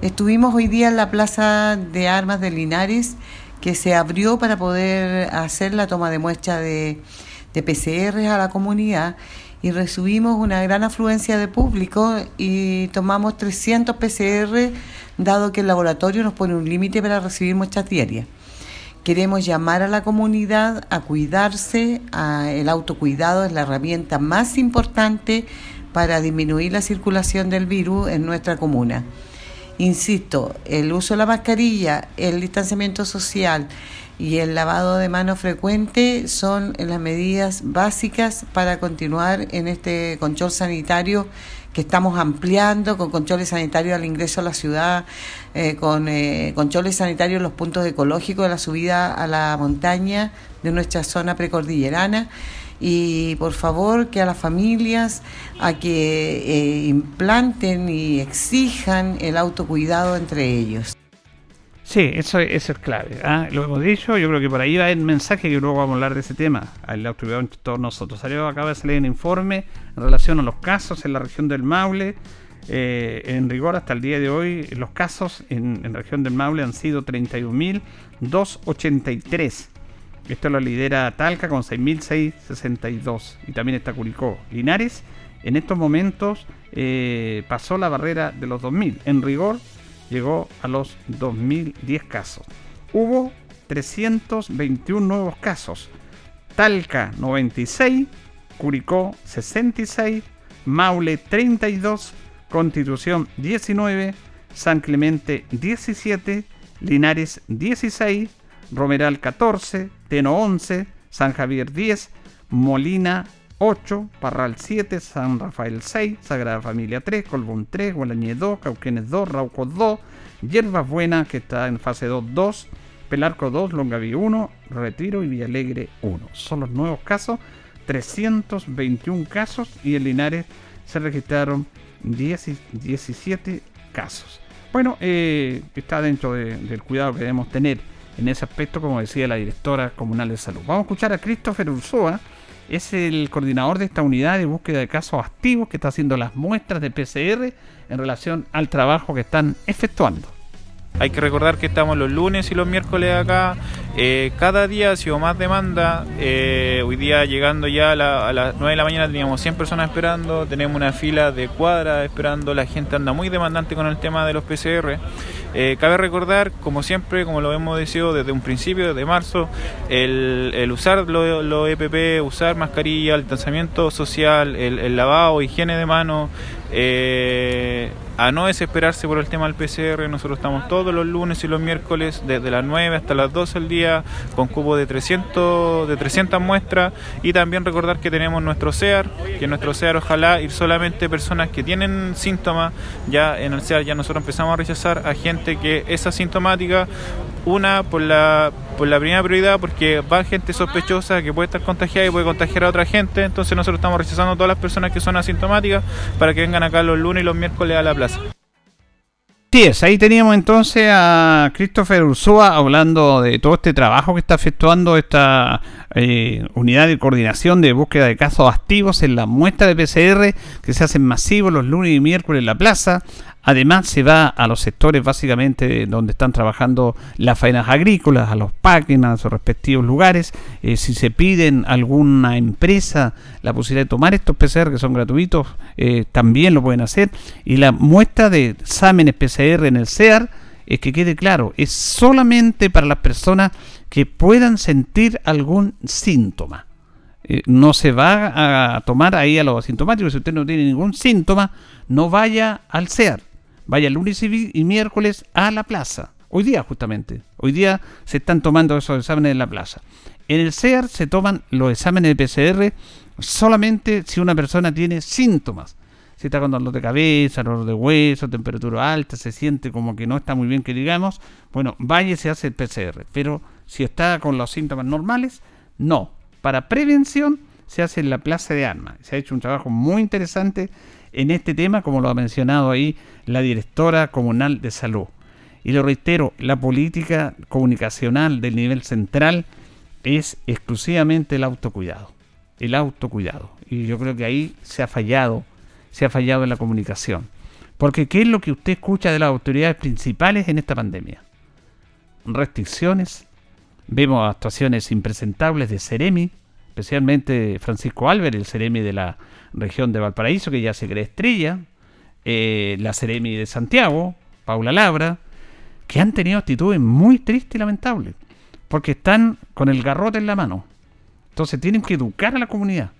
estuvimos 0.00 0.54
hoy 0.54 0.68
día 0.68 0.88
en 0.88 0.96
la 0.96 1.10
Plaza 1.10 1.76
de 1.76 2.08
Armas 2.08 2.40
de 2.40 2.50
Linares, 2.50 3.16
que 3.60 3.74
se 3.74 3.94
abrió 3.94 4.38
para 4.38 4.56
poder 4.56 5.28
hacer 5.34 5.74
la 5.74 5.86
toma 5.86 6.08
de 6.08 6.18
muestra 6.18 6.60
de 6.60 7.00
de 7.56 7.62
PCR 7.62 8.18
a 8.26 8.36
la 8.36 8.50
comunidad 8.50 9.16
y 9.62 9.70
recibimos 9.70 10.36
una 10.36 10.62
gran 10.62 10.84
afluencia 10.84 11.38
de 11.38 11.48
público 11.48 12.14
y 12.36 12.88
tomamos 12.88 13.38
300 13.38 13.96
PCR 13.96 14.72
dado 15.16 15.52
que 15.52 15.62
el 15.62 15.66
laboratorio 15.66 16.22
nos 16.22 16.34
pone 16.34 16.54
un 16.54 16.68
límite 16.68 17.00
para 17.00 17.18
recibir 17.18 17.54
muestras 17.54 17.88
diarias. 17.88 18.26
Queremos 19.04 19.46
llamar 19.46 19.80
a 19.80 19.88
la 19.88 20.04
comunidad 20.04 20.86
a 20.90 21.00
cuidarse, 21.00 22.02
el 22.46 22.68
autocuidado 22.68 23.46
es 23.46 23.52
la 23.52 23.62
herramienta 23.62 24.18
más 24.18 24.58
importante 24.58 25.46
para 25.94 26.20
disminuir 26.20 26.72
la 26.72 26.82
circulación 26.82 27.48
del 27.48 27.64
virus 27.64 28.10
en 28.10 28.26
nuestra 28.26 28.58
comuna. 28.58 29.02
Insisto, 29.78 30.54
el 30.66 30.92
uso 30.92 31.14
de 31.14 31.18
la 31.18 31.26
mascarilla, 31.26 32.08
el 32.18 32.38
distanciamiento 32.40 33.06
social, 33.06 33.68
y 34.18 34.38
el 34.38 34.54
lavado 34.54 34.96
de 34.96 35.08
manos 35.08 35.38
frecuente 35.38 36.28
son 36.28 36.74
las 36.78 37.00
medidas 37.00 37.60
básicas 37.64 38.46
para 38.52 38.80
continuar 38.80 39.48
en 39.50 39.68
este 39.68 40.16
control 40.18 40.50
sanitario 40.50 41.26
que 41.72 41.82
estamos 41.82 42.18
ampliando 42.18 42.96
con 42.96 43.10
controles 43.10 43.50
sanitarios 43.50 43.94
al 43.94 44.06
ingreso 44.06 44.40
a 44.40 44.44
la 44.44 44.54
ciudad, 44.54 45.04
eh, 45.52 45.76
con 45.76 46.08
eh, 46.08 46.52
controles 46.54 46.96
sanitarios 46.96 47.36
en 47.36 47.42
los 47.42 47.52
puntos 47.52 47.84
ecológicos 47.84 48.44
de 48.44 48.48
la 48.48 48.56
subida 48.56 49.12
a 49.12 49.26
la 49.26 49.54
montaña 49.58 50.32
de 50.62 50.72
nuestra 50.72 51.04
zona 51.04 51.36
precordillerana 51.36 52.30
y 52.80 53.36
por 53.36 53.52
favor 53.52 54.08
que 54.08 54.22
a 54.22 54.26
las 54.26 54.38
familias 54.38 55.20
a 55.60 55.74
que 55.74 56.38
eh, 56.46 56.86
implanten 56.86 57.90
y 57.90 58.20
exijan 58.20 59.18
el 59.20 59.36
autocuidado 59.36 60.16
entre 60.16 60.46
ellos. 60.46 60.95
Sí, 61.86 62.10
eso, 62.14 62.40
eso 62.40 62.72
es 62.72 62.78
clave. 62.80 63.20
¿ah? 63.22 63.46
Lo 63.52 63.62
hemos 63.62 63.80
dicho, 63.80 64.18
yo 64.18 64.26
creo 64.28 64.40
que 64.40 64.50
por 64.50 64.60
ahí 64.60 64.76
va 64.76 64.90
el 64.90 64.98
mensaje 64.98 65.48
que 65.48 65.60
luego 65.60 65.76
vamos 65.76 65.92
a 65.92 65.94
hablar 65.94 66.14
de 66.14 66.20
ese 66.20 66.34
tema, 66.34 66.72
el 66.88 67.06
autoridad 67.06 67.38
entre 67.38 67.60
todos 67.62 67.78
nosotros. 67.78 68.18
Salió, 68.18 68.48
acaba 68.48 68.70
de 68.70 68.74
salir 68.74 68.98
un 68.98 69.06
informe 69.06 69.66
en 69.96 70.02
relación 70.02 70.40
a 70.40 70.42
los 70.42 70.56
casos 70.56 71.04
en 71.04 71.12
la 71.12 71.20
región 71.20 71.46
del 71.46 71.62
Maule. 71.62 72.16
Eh, 72.68 73.22
en 73.26 73.48
rigor, 73.48 73.76
hasta 73.76 73.92
el 73.92 74.00
día 74.00 74.18
de 74.18 74.28
hoy, 74.28 74.66
los 74.76 74.90
casos 74.90 75.44
en, 75.48 75.82
en 75.84 75.92
la 75.92 76.00
región 76.00 76.24
del 76.24 76.34
Maule 76.34 76.64
han 76.64 76.72
sido 76.72 77.04
31.283. 77.04 79.68
Esto 80.28 80.50
lo 80.50 80.58
lidera 80.58 81.08
Talca 81.12 81.48
con 81.48 81.62
6.662 81.62 83.36
y 83.46 83.52
también 83.52 83.76
está 83.76 83.92
Curicó. 83.92 84.40
Linares 84.50 85.04
en 85.44 85.54
estos 85.54 85.78
momentos 85.78 86.48
eh, 86.72 87.44
pasó 87.48 87.78
la 87.78 87.88
barrera 87.88 88.32
de 88.32 88.48
los 88.48 88.60
2.000. 88.60 88.96
En 89.04 89.22
rigor, 89.22 89.60
llegó 90.10 90.48
a 90.62 90.68
los 90.68 90.96
2010 91.08 92.04
casos. 92.04 92.44
Hubo 92.92 93.32
321 93.66 95.06
nuevos 95.06 95.36
casos. 95.36 95.88
Talca 96.54 97.12
96, 97.18 98.06
Curicó 98.56 99.14
66, 99.24 100.22
Maule 100.64 101.18
32, 101.18 102.14
Constitución 102.48 103.28
19, 103.36 104.14
San 104.54 104.80
Clemente 104.80 105.44
17, 105.50 106.44
Linares 106.80 107.42
16, 107.48 108.30
Romeral 108.72 109.20
14, 109.20 109.90
Teno 110.08 110.38
11, 110.38 110.86
San 111.10 111.32
Javier 111.32 111.72
10, 111.72 112.10
Molina 112.48 113.26
8, 113.58 114.10
Parral 114.20 114.56
7, 114.58 115.00
San 115.00 115.38
Rafael 115.38 115.80
6, 115.80 116.18
Sagrada 116.20 116.60
Familia 116.60 117.00
3, 117.00 117.24
Colbún 117.24 117.66
3, 117.68 117.94
Gualañé 117.94 118.34
2, 118.34 118.58
Cauquenes 118.58 119.08
2, 119.08 119.28
Raucos 119.28 119.74
2, 119.74 119.98
Hierbas 120.42 120.86
Buenas, 120.88 121.26
que 121.26 121.38
está 121.38 121.66
en 121.66 121.78
fase 121.78 122.06
2, 122.06 122.34
2, 122.34 122.68
Pelarco 123.08 123.50
2, 123.50 123.72
Longaví 123.72 124.14
1, 124.14 124.50
Retiro 124.70 125.22
y 125.22 125.28
Villalegre 125.28 125.88
1. 126.02 126.28
Son 126.32 126.60
los 126.60 126.70
nuevos 126.70 127.00
casos, 127.00 127.38
321 127.86 129.26
casos 129.28 129.70
y 129.82 129.94
en 129.94 130.04
Linares 130.04 130.44
se 130.84 130.98
registraron 130.98 131.66
10, 132.02 132.50
17 132.72 133.62
casos. 133.92 134.40
Bueno, 134.72 134.98
eh, 135.00 135.62
está 135.74 136.02
dentro 136.02 136.34
del 136.34 136.82
cuidado 136.82 137.14
que 137.14 137.20
debemos 137.20 137.48
tener 137.48 137.78
en 138.18 138.28
ese 138.28 138.44
aspecto, 138.44 138.80
como 138.80 139.00
decía 139.00 139.28
la 139.28 139.36
directora 139.36 139.90
comunal 139.90 140.28
de 140.28 140.36
salud. 140.36 140.60
Vamos 140.66 140.80
a 140.80 140.82
escuchar 140.82 141.12
a 141.12 141.18
Christopher 141.18 141.70
Ursoa, 141.70 142.20
es 142.68 142.92
el 142.92 143.30
coordinador 143.30 143.78
de 143.78 143.86
esta 143.86 144.02
unidad 144.02 144.38
de 144.38 144.46
búsqueda 144.46 144.78
de 144.78 144.88
casos 144.88 145.24
activos 145.24 145.68
que 145.68 145.76
está 145.76 145.88
haciendo 145.88 146.16
las 146.16 146.34
muestras 146.34 146.80
de 146.80 146.90
PCR 146.90 147.52
en 147.88 147.98
relación 147.98 148.46
al 148.52 148.68
trabajo 148.68 149.14
que 149.14 149.20
están 149.20 149.56
efectuando. 149.66 150.36
Hay 150.98 151.10
que 151.10 151.20
recordar 151.20 151.58
que 151.58 151.66
estamos 151.66 151.96
los 151.98 152.10
lunes 152.10 152.50
y 152.50 152.54
los 152.54 152.66
miércoles 152.66 153.14
acá. 153.14 153.56
Eh, 153.98 154.32
cada 154.38 154.66
día 154.66 154.92
ha 154.92 154.96
sido 154.96 155.18
más 155.18 155.36
demanda. 155.38 156.06
Eh, 156.18 156.82
hoy 156.86 156.96
día 156.96 157.26
llegando 157.26 157.68
ya 157.68 157.92
a, 157.92 157.96
las 158.32 158.54
9 158.56 158.70
de 158.70 158.76
la 158.76 158.84
mañana 158.84 159.06
teníamos 159.06 159.42
100 159.42 159.56
personas 159.56 159.90
esperando. 159.90 160.46
Tenemos 160.46 160.74
una 160.74 160.92
fila 160.92 161.32
de 161.32 161.48
cuadra 161.48 162.02
esperando. 162.02 162.54
La 162.54 162.64
gente 162.64 162.96
anda 162.96 163.12
muy 163.12 163.28
demandante 163.28 163.74
con 163.74 163.86
el 163.86 163.98
tema 163.98 164.26
de 164.26 164.32
los 164.32 164.44
PCR. 164.44 164.98
Eh, 165.58 165.78
cabe 165.80 165.96
recordar, 165.96 166.52
como 166.52 166.82
siempre, 166.82 167.24
como 167.24 167.40
lo 167.40 167.50
hemos 167.54 167.78
decidido 167.78 168.12
desde 168.12 168.30
un 168.30 168.42
principio, 168.42 168.88
desde 168.88 169.06
marzo, 169.06 169.48
el, 169.88 170.70
usar 170.70 171.08
los 171.08 171.42
lo 171.42 171.66
EPP, 171.66 172.22
usar 172.22 172.56
mascarilla, 172.56 173.14
el 173.14 173.22
distanciamiento 173.22 173.90
social, 173.90 174.54
el, 174.54 174.78
el 174.78 174.96
lavado, 174.96 175.40
higiene 175.40 175.78
de 175.78 175.86
manos, 175.86 176.28
eh, 176.70 177.90
a 178.18 178.32
no 178.32 178.46
desesperarse 178.46 179.06
por 179.06 179.18
el 179.18 179.26
tema 179.26 179.46
del 179.46 179.54
PCR, 179.54 180.08
nosotros 180.08 180.38
estamos 180.38 180.68
todos 180.68 180.94
los 180.94 181.06
lunes 181.06 181.44
y 181.44 181.48
los 181.48 181.60
miércoles 181.60 182.22
desde 182.26 182.50
las 182.50 182.64
9 182.64 182.96
hasta 182.96 183.14
las 183.14 183.32
12 183.32 183.60
del 183.60 183.68
día 183.68 184.04
con 184.34 184.48
cubo 184.48 184.76
de 184.76 184.86
300, 184.86 185.86
de 185.86 185.96
300 185.96 186.40
muestras. 186.40 186.92
Y 187.22 187.32
también 187.32 187.64
recordar 187.64 187.98
que 187.98 188.10
tenemos 188.10 188.42
nuestro 188.42 188.72
CEAR, 188.72 189.06
que 189.38 189.46
nuestro 189.46 189.74
CEAR 189.74 189.96
ojalá 189.96 190.40
ir 190.40 190.50
solamente 190.50 191.08
personas 191.08 191.50
que 191.50 191.62
tienen 191.62 192.14
síntomas, 192.16 192.72
ya 193.08 193.38
en 193.38 193.52
el 193.52 193.60
CEAR 193.60 193.82
ya 193.82 193.94
nosotros 193.94 194.22
empezamos 194.22 194.54
a 194.54 194.56
rechazar 194.56 195.02
a 195.06 195.14
gente 195.14 195.56
que 195.56 195.84
es 195.86 196.06
asintomática, 196.06 196.88
una 197.44 197.82
por 197.82 198.00
la 198.00 198.50
por 198.76 198.88
la 198.88 198.98
primera 198.98 199.22
prioridad 199.22 199.58
porque 199.58 200.00
va 200.00 200.24
gente 200.24 200.52
sospechosa 200.52 201.22
que 201.22 201.32
puede 201.32 201.46
estar 201.46 201.62
contagiada 201.62 202.06
y 202.06 202.10
puede 202.10 202.24
contagiar 202.24 202.64
a 202.64 202.68
otra 202.68 202.84
gente, 202.84 203.24
entonces 203.24 203.56
nosotros 203.56 203.78
estamos 203.78 203.98
rechazando 203.98 204.32
a 204.32 204.34
todas 204.36 204.48
las 204.48 204.58
personas 204.58 204.92
que 204.92 205.00
son 205.00 205.16
asintomáticas 205.16 205.82
para 206.18 206.34
que 206.34 206.42
vengan 206.42 206.62
acá 206.62 206.82
los 206.82 206.98
lunes 206.98 207.22
y 207.22 207.24
los 207.24 207.34
miércoles 207.34 207.76
a 207.76 207.82
la 207.82 207.94
plaza. 207.94 208.20
Sí, 209.56 209.62
es, 209.62 209.82
ahí 209.82 209.96
teníamos 209.96 210.34
entonces 210.34 210.90
a 210.92 211.50
Christopher 211.54 212.02
Ursúa 212.02 212.56
hablando 212.56 213.22
de 213.22 213.38
todo 213.38 213.54
este 213.54 213.72
trabajo 213.72 214.12
que 214.12 214.20
está 214.20 214.34
efectuando 214.34 214.98
esta 214.98 215.62
eh, 215.94 216.46
unidad 216.54 216.88
de 216.88 216.98
coordinación 216.98 217.62
de 217.62 217.72
búsqueda 217.72 218.04
de 218.06 218.16
casos 218.16 218.52
activos 218.52 219.02
en 219.02 219.16
la 219.16 219.24
muestra 219.24 219.72
de 219.72 219.74
PCR 219.74 220.38
que 220.62 220.74
se 220.74 220.84
hacen 220.84 221.06
masivos 221.06 221.54
los 221.54 221.64
lunes 221.64 221.94
y 221.94 222.00
miércoles 222.00 222.40
en 222.40 222.46
la 222.46 222.56
plaza. 222.56 223.02
Además 223.46 223.86
se 223.86 224.02
va 224.02 224.26
a 224.26 224.48
los 224.48 224.58
sectores 224.58 225.04
básicamente 225.04 225.86
donde 225.86 226.10
están 226.10 226.32
trabajando 226.32 226.96
las 227.16 227.38
faenas 227.38 227.68
agrícolas, 227.68 228.28
a 228.28 228.34
los 228.34 228.50
packing, 228.52 229.04
a 229.04 229.16
sus 229.16 229.30
respectivos 229.30 229.84
lugares. 229.84 230.32
Eh, 230.64 230.76
si 230.76 230.94
se 230.94 231.12
piden 231.12 231.64
alguna 231.68 232.38
empresa 232.38 233.14
la 233.42 233.52
posibilidad 233.52 233.84
de 233.84 233.88
tomar 233.88 234.14
estos 234.14 234.34
PCR 234.36 234.72
que 234.72 234.78
son 234.78 234.94
gratuitos, 234.94 235.46
eh, 235.76 236.06
también 236.10 236.54
lo 236.54 236.62
pueden 236.62 236.80
hacer. 236.80 237.10
Y 237.44 237.58
la 237.58 237.70
muestra 237.70 238.30
de 238.30 238.48
exámenes 238.48 239.14
PCR 239.14 239.64
en 239.66 239.76
el 239.76 239.86
CEAR, 239.86 240.28
es 240.66 240.80
que 240.80 240.92
quede 240.92 241.14
claro, 241.14 241.54
es 241.56 241.70
solamente 241.70 242.68
para 242.68 242.88
las 242.88 242.98
personas 242.98 243.52
que 243.88 244.06
puedan 244.06 244.58
sentir 244.58 245.20
algún 245.24 245.74
síntoma. 245.84 246.66
Eh, 247.22 247.42
no 247.46 247.74
se 247.74 247.92
va 247.92 248.74
a 248.74 248.80
tomar 248.80 249.14
ahí 249.14 249.38
a 249.38 249.44
los 249.44 249.64
asintomáticos. 249.64 250.14
Si 250.14 250.18
usted 250.18 250.34
no 250.34 250.44
tiene 250.44 250.64
ningún 250.64 250.94
síntoma, 250.94 251.52
no 251.86 252.10
vaya 252.10 252.62
al 252.68 252.88
CEAR 252.88 253.20
vaya 253.66 253.90
lunes 253.90 254.22
y, 254.22 254.64
miércoles 254.64 255.24
a 255.34 255.50
la 255.50 255.64
plaza. 255.64 256.12
Hoy 256.28 256.44
día, 256.44 256.62
justamente. 256.62 257.22
Hoy 257.36 257.52
día 257.52 257.80
se 258.04 258.18
están 258.18 258.42
tomando 258.42 258.76
esos 258.76 258.98
exámenes 258.98 259.32
en 259.32 259.38
la 259.38 259.46
plaza. 259.46 259.80
En 260.28 260.40
el 260.40 260.52
CEAR 260.52 260.88
se 260.88 261.06
toman 261.06 261.42
los 261.50 261.70
exámenes 261.70 262.16
de 262.16 262.26
PCR 262.26 262.74
solamente 263.18 264.02
si 264.06 264.20
una 264.20 264.34
persona 264.34 264.72
tiene 264.72 265.00
síntomas. 265.00 265.76
Si 266.16 266.28
está 266.28 266.40
con 266.40 266.50
dolor 266.50 266.72
de 266.72 266.80
cabeza, 266.80 267.42
dolor 267.42 267.66
de 267.66 267.74
hueso, 267.74 268.28
temperatura 268.28 268.92
alta, 268.92 269.16
se 269.16 269.32
siente 269.32 269.70
como 269.70 269.94
que 269.94 270.06
no 270.06 270.16
está 270.16 270.34
muy 270.34 270.48
bien 270.48 270.62
que 270.62 270.72
digamos, 270.72 271.20
bueno, 271.52 271.76
vaya 271.78 272.12
y 272.12 272.16
se 272.16 272.30
hace 272.30 272.48
el 272.48 272.54
PCR. 272.54 273.04
Pero 273.12 273.42
si 273.66 273.84
está 273.84 274.18
con 274.18 274.38
los 274.38 274.50
síntomas 274.50 274.86
normales, 274.86 275.42
no. 275.76 276.10
Para 276.40 276.68
prevención 276.68 277.40
se 277.66 277.82
hace 277.82 278.00
en 278.00 278.10
la 278.10 278.18
plaza 278.18 278.54
de 278.54 278.64
armas. 278.64 278.94
Se 279.02 279.16
ha 279.16 279.18
hecho 279.18 279.34
un 279.34 279.40
trabajo 279.40 279.68
muy 279.68 280.00
interesante 280.00 280.70
en 281.16 281.30
este 281.30 281.54
tema, 281.54 281.82
como 281.82 282.00
lo 282.00 282.10
ha 282.10 282.14
mencionado 282.14 282.70
ahí 282.70 282.94
la 283.24 283.40
directora 283.40 284.08
comunal 284.08 284.60
de 284.60 284.70
salud. 284.70 285.06
Y 285.64 285.72
lo 285.72 285.82
reitero, 285.82 286.34
la 286.38 286.56
política 286.56 287.34
comunicacional 287.48 288.40
del 288.40 288.54
nivel 288.54 288.82
central 288.82 289.46
es 290.04 290.36
exclusivamente 290.46 291.36
el 291.36 291.44
autocuidado. 291.44 292.12
El 292.60 292.74
autocuidado. 292.74 293.50
Y 293.68 293.86
yo 293.86 293.98
creo 293.98 294.14
que 294.14 294.24
ahí 294.26 294.54
se 294.62 294.82
ha 294.82 294.86
fallado, 294.86 295.42
se 295.90 296.04
ha 296.04 296.10
fallado 296.10 296.44
en 296.44 296.50
la 296.50 296.56
comunicación. 296.56 297.26
Porque 297.78 298.06
¿qué 298.06 298.22
es 298.22 298.28
lo 298.28 298.40
que 298.40 298.52
usted 298.52 298.74
escucha 298.74 299.10
de 299.10 299.18
las 299.18 299.28
autoridades 299.28 299.76
principales 299.76 300.48
en 300.48 300.58
esta 300.58 300.74
pandemia? 300.74 301.22
Restricciones, 302.26 303.26
vemos 303.88 304.28
actuaciones 304.28 304.92
impresentables 304.92 305.70
de 305.70 305.78
Ceremi, 305.78 306.30
especialmente 306.76 307.56
Francisco 307.58 308.10
Álvarez, 308.10 308.34
el 308.34 308.44
Ceremi 308.44 308.80
de 308.80 308.92
la 308.92 309.16
región 309.54 309.94
de 309.94 309.98
Valparaíso, 309.98 310.50
que 310.50 310.60
ya 310.60 310.74
se 310.74 310.86
cree 310.86 311.04
estrella, 311.04 311.60
eh, 312.26 312.76
la 312.80 312.92
Ceremi 312.92 313.34
de 313.34 313.46
Santiago, 313.46 314.14
Paula 314.44 314.72
Labra, 314.72 315.16
que 315.86 316.00
han 316.00 316.12
tenido 316.12 316.38
actitudes 316.38 316.78
muy 316.78 317.18
tristes 317.18 317.54
y 317.54 317.58
lamentables, 317.58 318.14
porque 318.68 318.90
están 318.90 319.38
con 319.54 319.70
el 319.70 319.82
garrote 319.82 320.18
en 320.18 320.26
la 320.26 320.36
mano. 320.36 320.66
Entonces 321.30 321.58
tienen 321.62 321.80
que 321.80 321.94
educar 321.94 322.36
a 322.36 322.38
la 322.38 322.46
comunidad. 322.46 322.90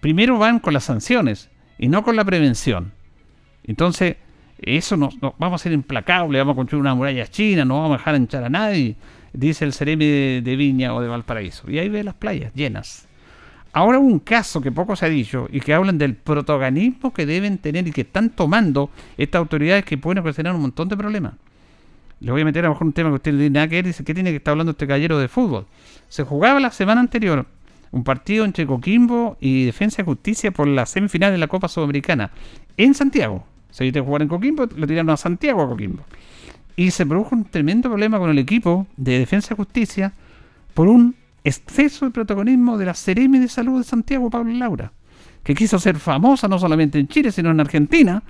Primero 0.00 0.36
van 0.36 0.58
con 0.58 0.74
las 0.74 0.82
sanciones 0.82 1.48
y 1.78 1.86
no 1.86 2.02
con 2.02 2.16
la 2.16 2.24
prevención. 2.24 2.90
Entonces, 3.62 4.16
eso 4.58 4.96
no, 4.96 5.10
vamos 5.38 5.60
a 5.60 5.62
ser 5.62 5.70
implacables, 5.70 6.40
vamos 6.40 6.54
a 6.54 6.56
construir 6.56 6.80
una 6.80 6.96
muralla 6.96 7.28
china, 7.28 7.64
no 7.64 7.76
vamos 7.76 7.94
a 7.94 7.98
dejar 7.98 8.16
hinchar 8.16 8.42
a 8.42 8.50
nadie, 8.50 8.96
dice 9.32 9.64
el 9.64 9.72
Ceremi 9.72 10.06
de, 10.06 10.42
de 10.42 10.56
Viña 10.56 10.92
o 10.92 11.00
de 11.00 11.06
Valparaíso. 11.06 11.70
Y 11.70 11.78
ahí 11.78 11.88
ve 11.88 12.02
las 12.02 12.14
playas 12.14 12.52
llenas. 12.54 13.06
Ahora 13.72 13.98
un 13.98 14.18
caso 14.18 14.60
que 14.60 14.70
poco 14.70 14.96
se 14.96 15.06
ha 15.06 15.08
dicho 15.08 15.48
y 15.50 15.60
que 15.60 15.72
hablan 15.72 15.96
del 15.96 16.14
protagonismo 16.14 17.12
que 17.12 17.24
deben 17.24 17.58
tener 17.58 17.88
y 17.88 17.92
que 17.92 18.02
están 18.02 18.30
tomando 18.30 18.90
estas 19.16 19.38
autoridades 19.38 19.84
que 19.84 19.96
pueden 19.96 20.18
ocasionar 20.18 20.54
un 20.54 20.60
montón 20.60 20.88
de 20.88 20.96
problemas. 20.96 21.34
Le 22.20 22.30
voy 22.30 22.42
a 22.42 22.44
meter 22.44 22.64
a 22.64 22.68
lo 22.68 22.74
mejor 22.74 22.86
un 22.86 22.92
tema 22.92 23.08
que 23.08 23.16
usted 23.16 23.32
no 23.32 23.38
tiene 23.38 23.50
nada 23.50 23.68
que 23.68 23.76
ver. 23.76 23.86
Dice, 23.86 24.04
¿qué 24.04 24.14
tiene 24.14 24.30
que 24.30 24.36
estar 24.36 24.52
hablando 24.52 24.72
este 24.72 24.86
caballero 24.86 25.18
de 25.18 25.28
fútbol? 25.28 25.66
Se 26.08 26.22
jugaba 26.22 26.60
la 26.60 26.70
semana 26.70 27.00
anterior 27.00 27.46
un 27.92 28.04
partido 28.04 28.44
entre 28.44 28.66
Coquimbo 28.66 29.36
y 29.40 29.66
Defensa 29.66 30.02
y 30.02 30.04
Justicia 30.04 30.50
por 30.50 30.66
la 30.66 30.86
semifinal 30.86 31.30
de 31.30 31.38
la 31.38 31.46
Copa 31.46 31.68
Sudamericana 31.68 32.30
en 32.76 32.94
Santiago. 32.94 33.44
Se 33.70 33.86
iba 33.86 34.00
a 34.00 34.04
jugar 34.04 34.22
en 34.22 34.28
Coquimbo, 34.28 34.66
lo 34.76 34.86
tiraron 34.86 35.10
a 35.10 35.16
Santiago 35.16 35.62
a 35.62 35.68
Coquimbo. 35.68 36.02
Y 36.74 36.90
se 36.90 37.06
produjo 37.06 37.34
un 37.34 37.44
tremendo 37.44 37.88
problema 37.88 38.18
con 38.18 38.30
el 38.30 38.38
equipo 38.38 38.86
de 38.96 39.18
Defensa 39.18 39.54
y 39.54 39.56
Justicia 39.56 40.12
por 40.74 40.88
un 40.88 41.14
exceso 41.44 42.04
de 42.04 42.10
protagonismo 42.10 42.78
de 42.78 42.86
la 42.86 42.94
Seremi 42.94 43.38
de 43.38 43.48
Salud 43.48 43.78
de 43.78 43.84
Santiago, 43.84 44.30
Pablo 44.30 44.52
Laura, 44.52 44.92
que 45.42 45.54
quiso 45.54 45.78
ser 45.78 45.96
famosa 45.98 46.48
no 46.48 46.58
solamente 46.58 46.98
en 46.98 47.08
Chile, 47.08 47.32
sino 47.32 47.50
en 47.50 47.60
Argentina, 47.60 48.22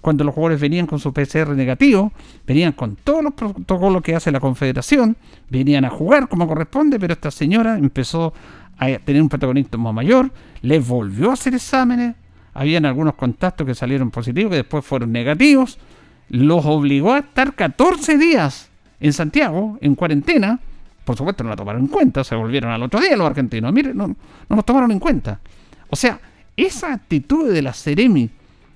cuando 0.00 0.24
los 0.24 0.34
jugadores 0.34 0.60
venían 0.60 0.86
con 0.86 0.98
su 0.98 1.12
PCR 1.12 1.50
negativo, 1.50 2.12
venían 2.46 2.72
con 2.72 2.96
todos 2.96 3.22
los 3.22 3.34
protocolos 3.34 4.02
que 4.02 4.14
hace 4.14 4.30
la 4.30 4.40
Confederación, 4.40 5.16
venían 5.50 5.84
a 5.84 5.90
jugar 5.90 6.28
como 6.28 6.46
corresponde, 6.46 6.98
pero 6.98 7.14
esta 7.14 7.30
señora 7.30 7.76
empezó 7.78 8.32
a 8.78 8.86
tener 8.98 9.20
un 9.20 9.28
protagonismo 9.28 9.92
mayor, 9.92 10.30
les 10.62 10.86
volvió 10.86 11.30
a 11.30 11.34
hacer 11.34 11.54
exámenes, 11.54 12.14
habían 12.54 12.84
algunos 12.84 13.14
contactos 13.14 13.66
que 13.66 13.74
salieron 13.74 14.10
positivos, 14.10 14.50
que 14.50 14.56
después 14.58 14.84
fueron 14.84 15.12
negativos, 15.12 15.78
los 16.28 16.64
obligó 16.64 17.14
a 17.14 17.18
estar 17.18 17.54
14 17.54 18.18
días 18.18 18.70
en 19.00 19.12
Santiago, 19.12 19.78
en 19.80 19.94
cuarentena, 19.94 20.60
por 21.08 21.16
supuesto 21.16 21.42
no 21.42 21.48
la 21.48 21.56
tomaron 21.56 21.80
en 21.80 21.88
cuenta, 21.88 22.22
se 22.22 22.34
volvieron 22.34 22.70
al 22.70 22.82
otro 22.82 23.00
día 23.00 23.16
los 23.16 23.26
argentinos, 23.26 23.72
mire, 23.72 23.94
no, 23.94 24.08
no 24.08 24.56
nos 24.56 24.62
tomaron 24.66 24.90
en 24.90 24.98
cuenta. 24.98 25.40
O 25.88 25.96
sea, 25.96 26.20
esa 26.54 26.92
actitud 26.92 27.50
de 27.50 27.62
la 27.62 27.72
Ceremi 27.72 28.28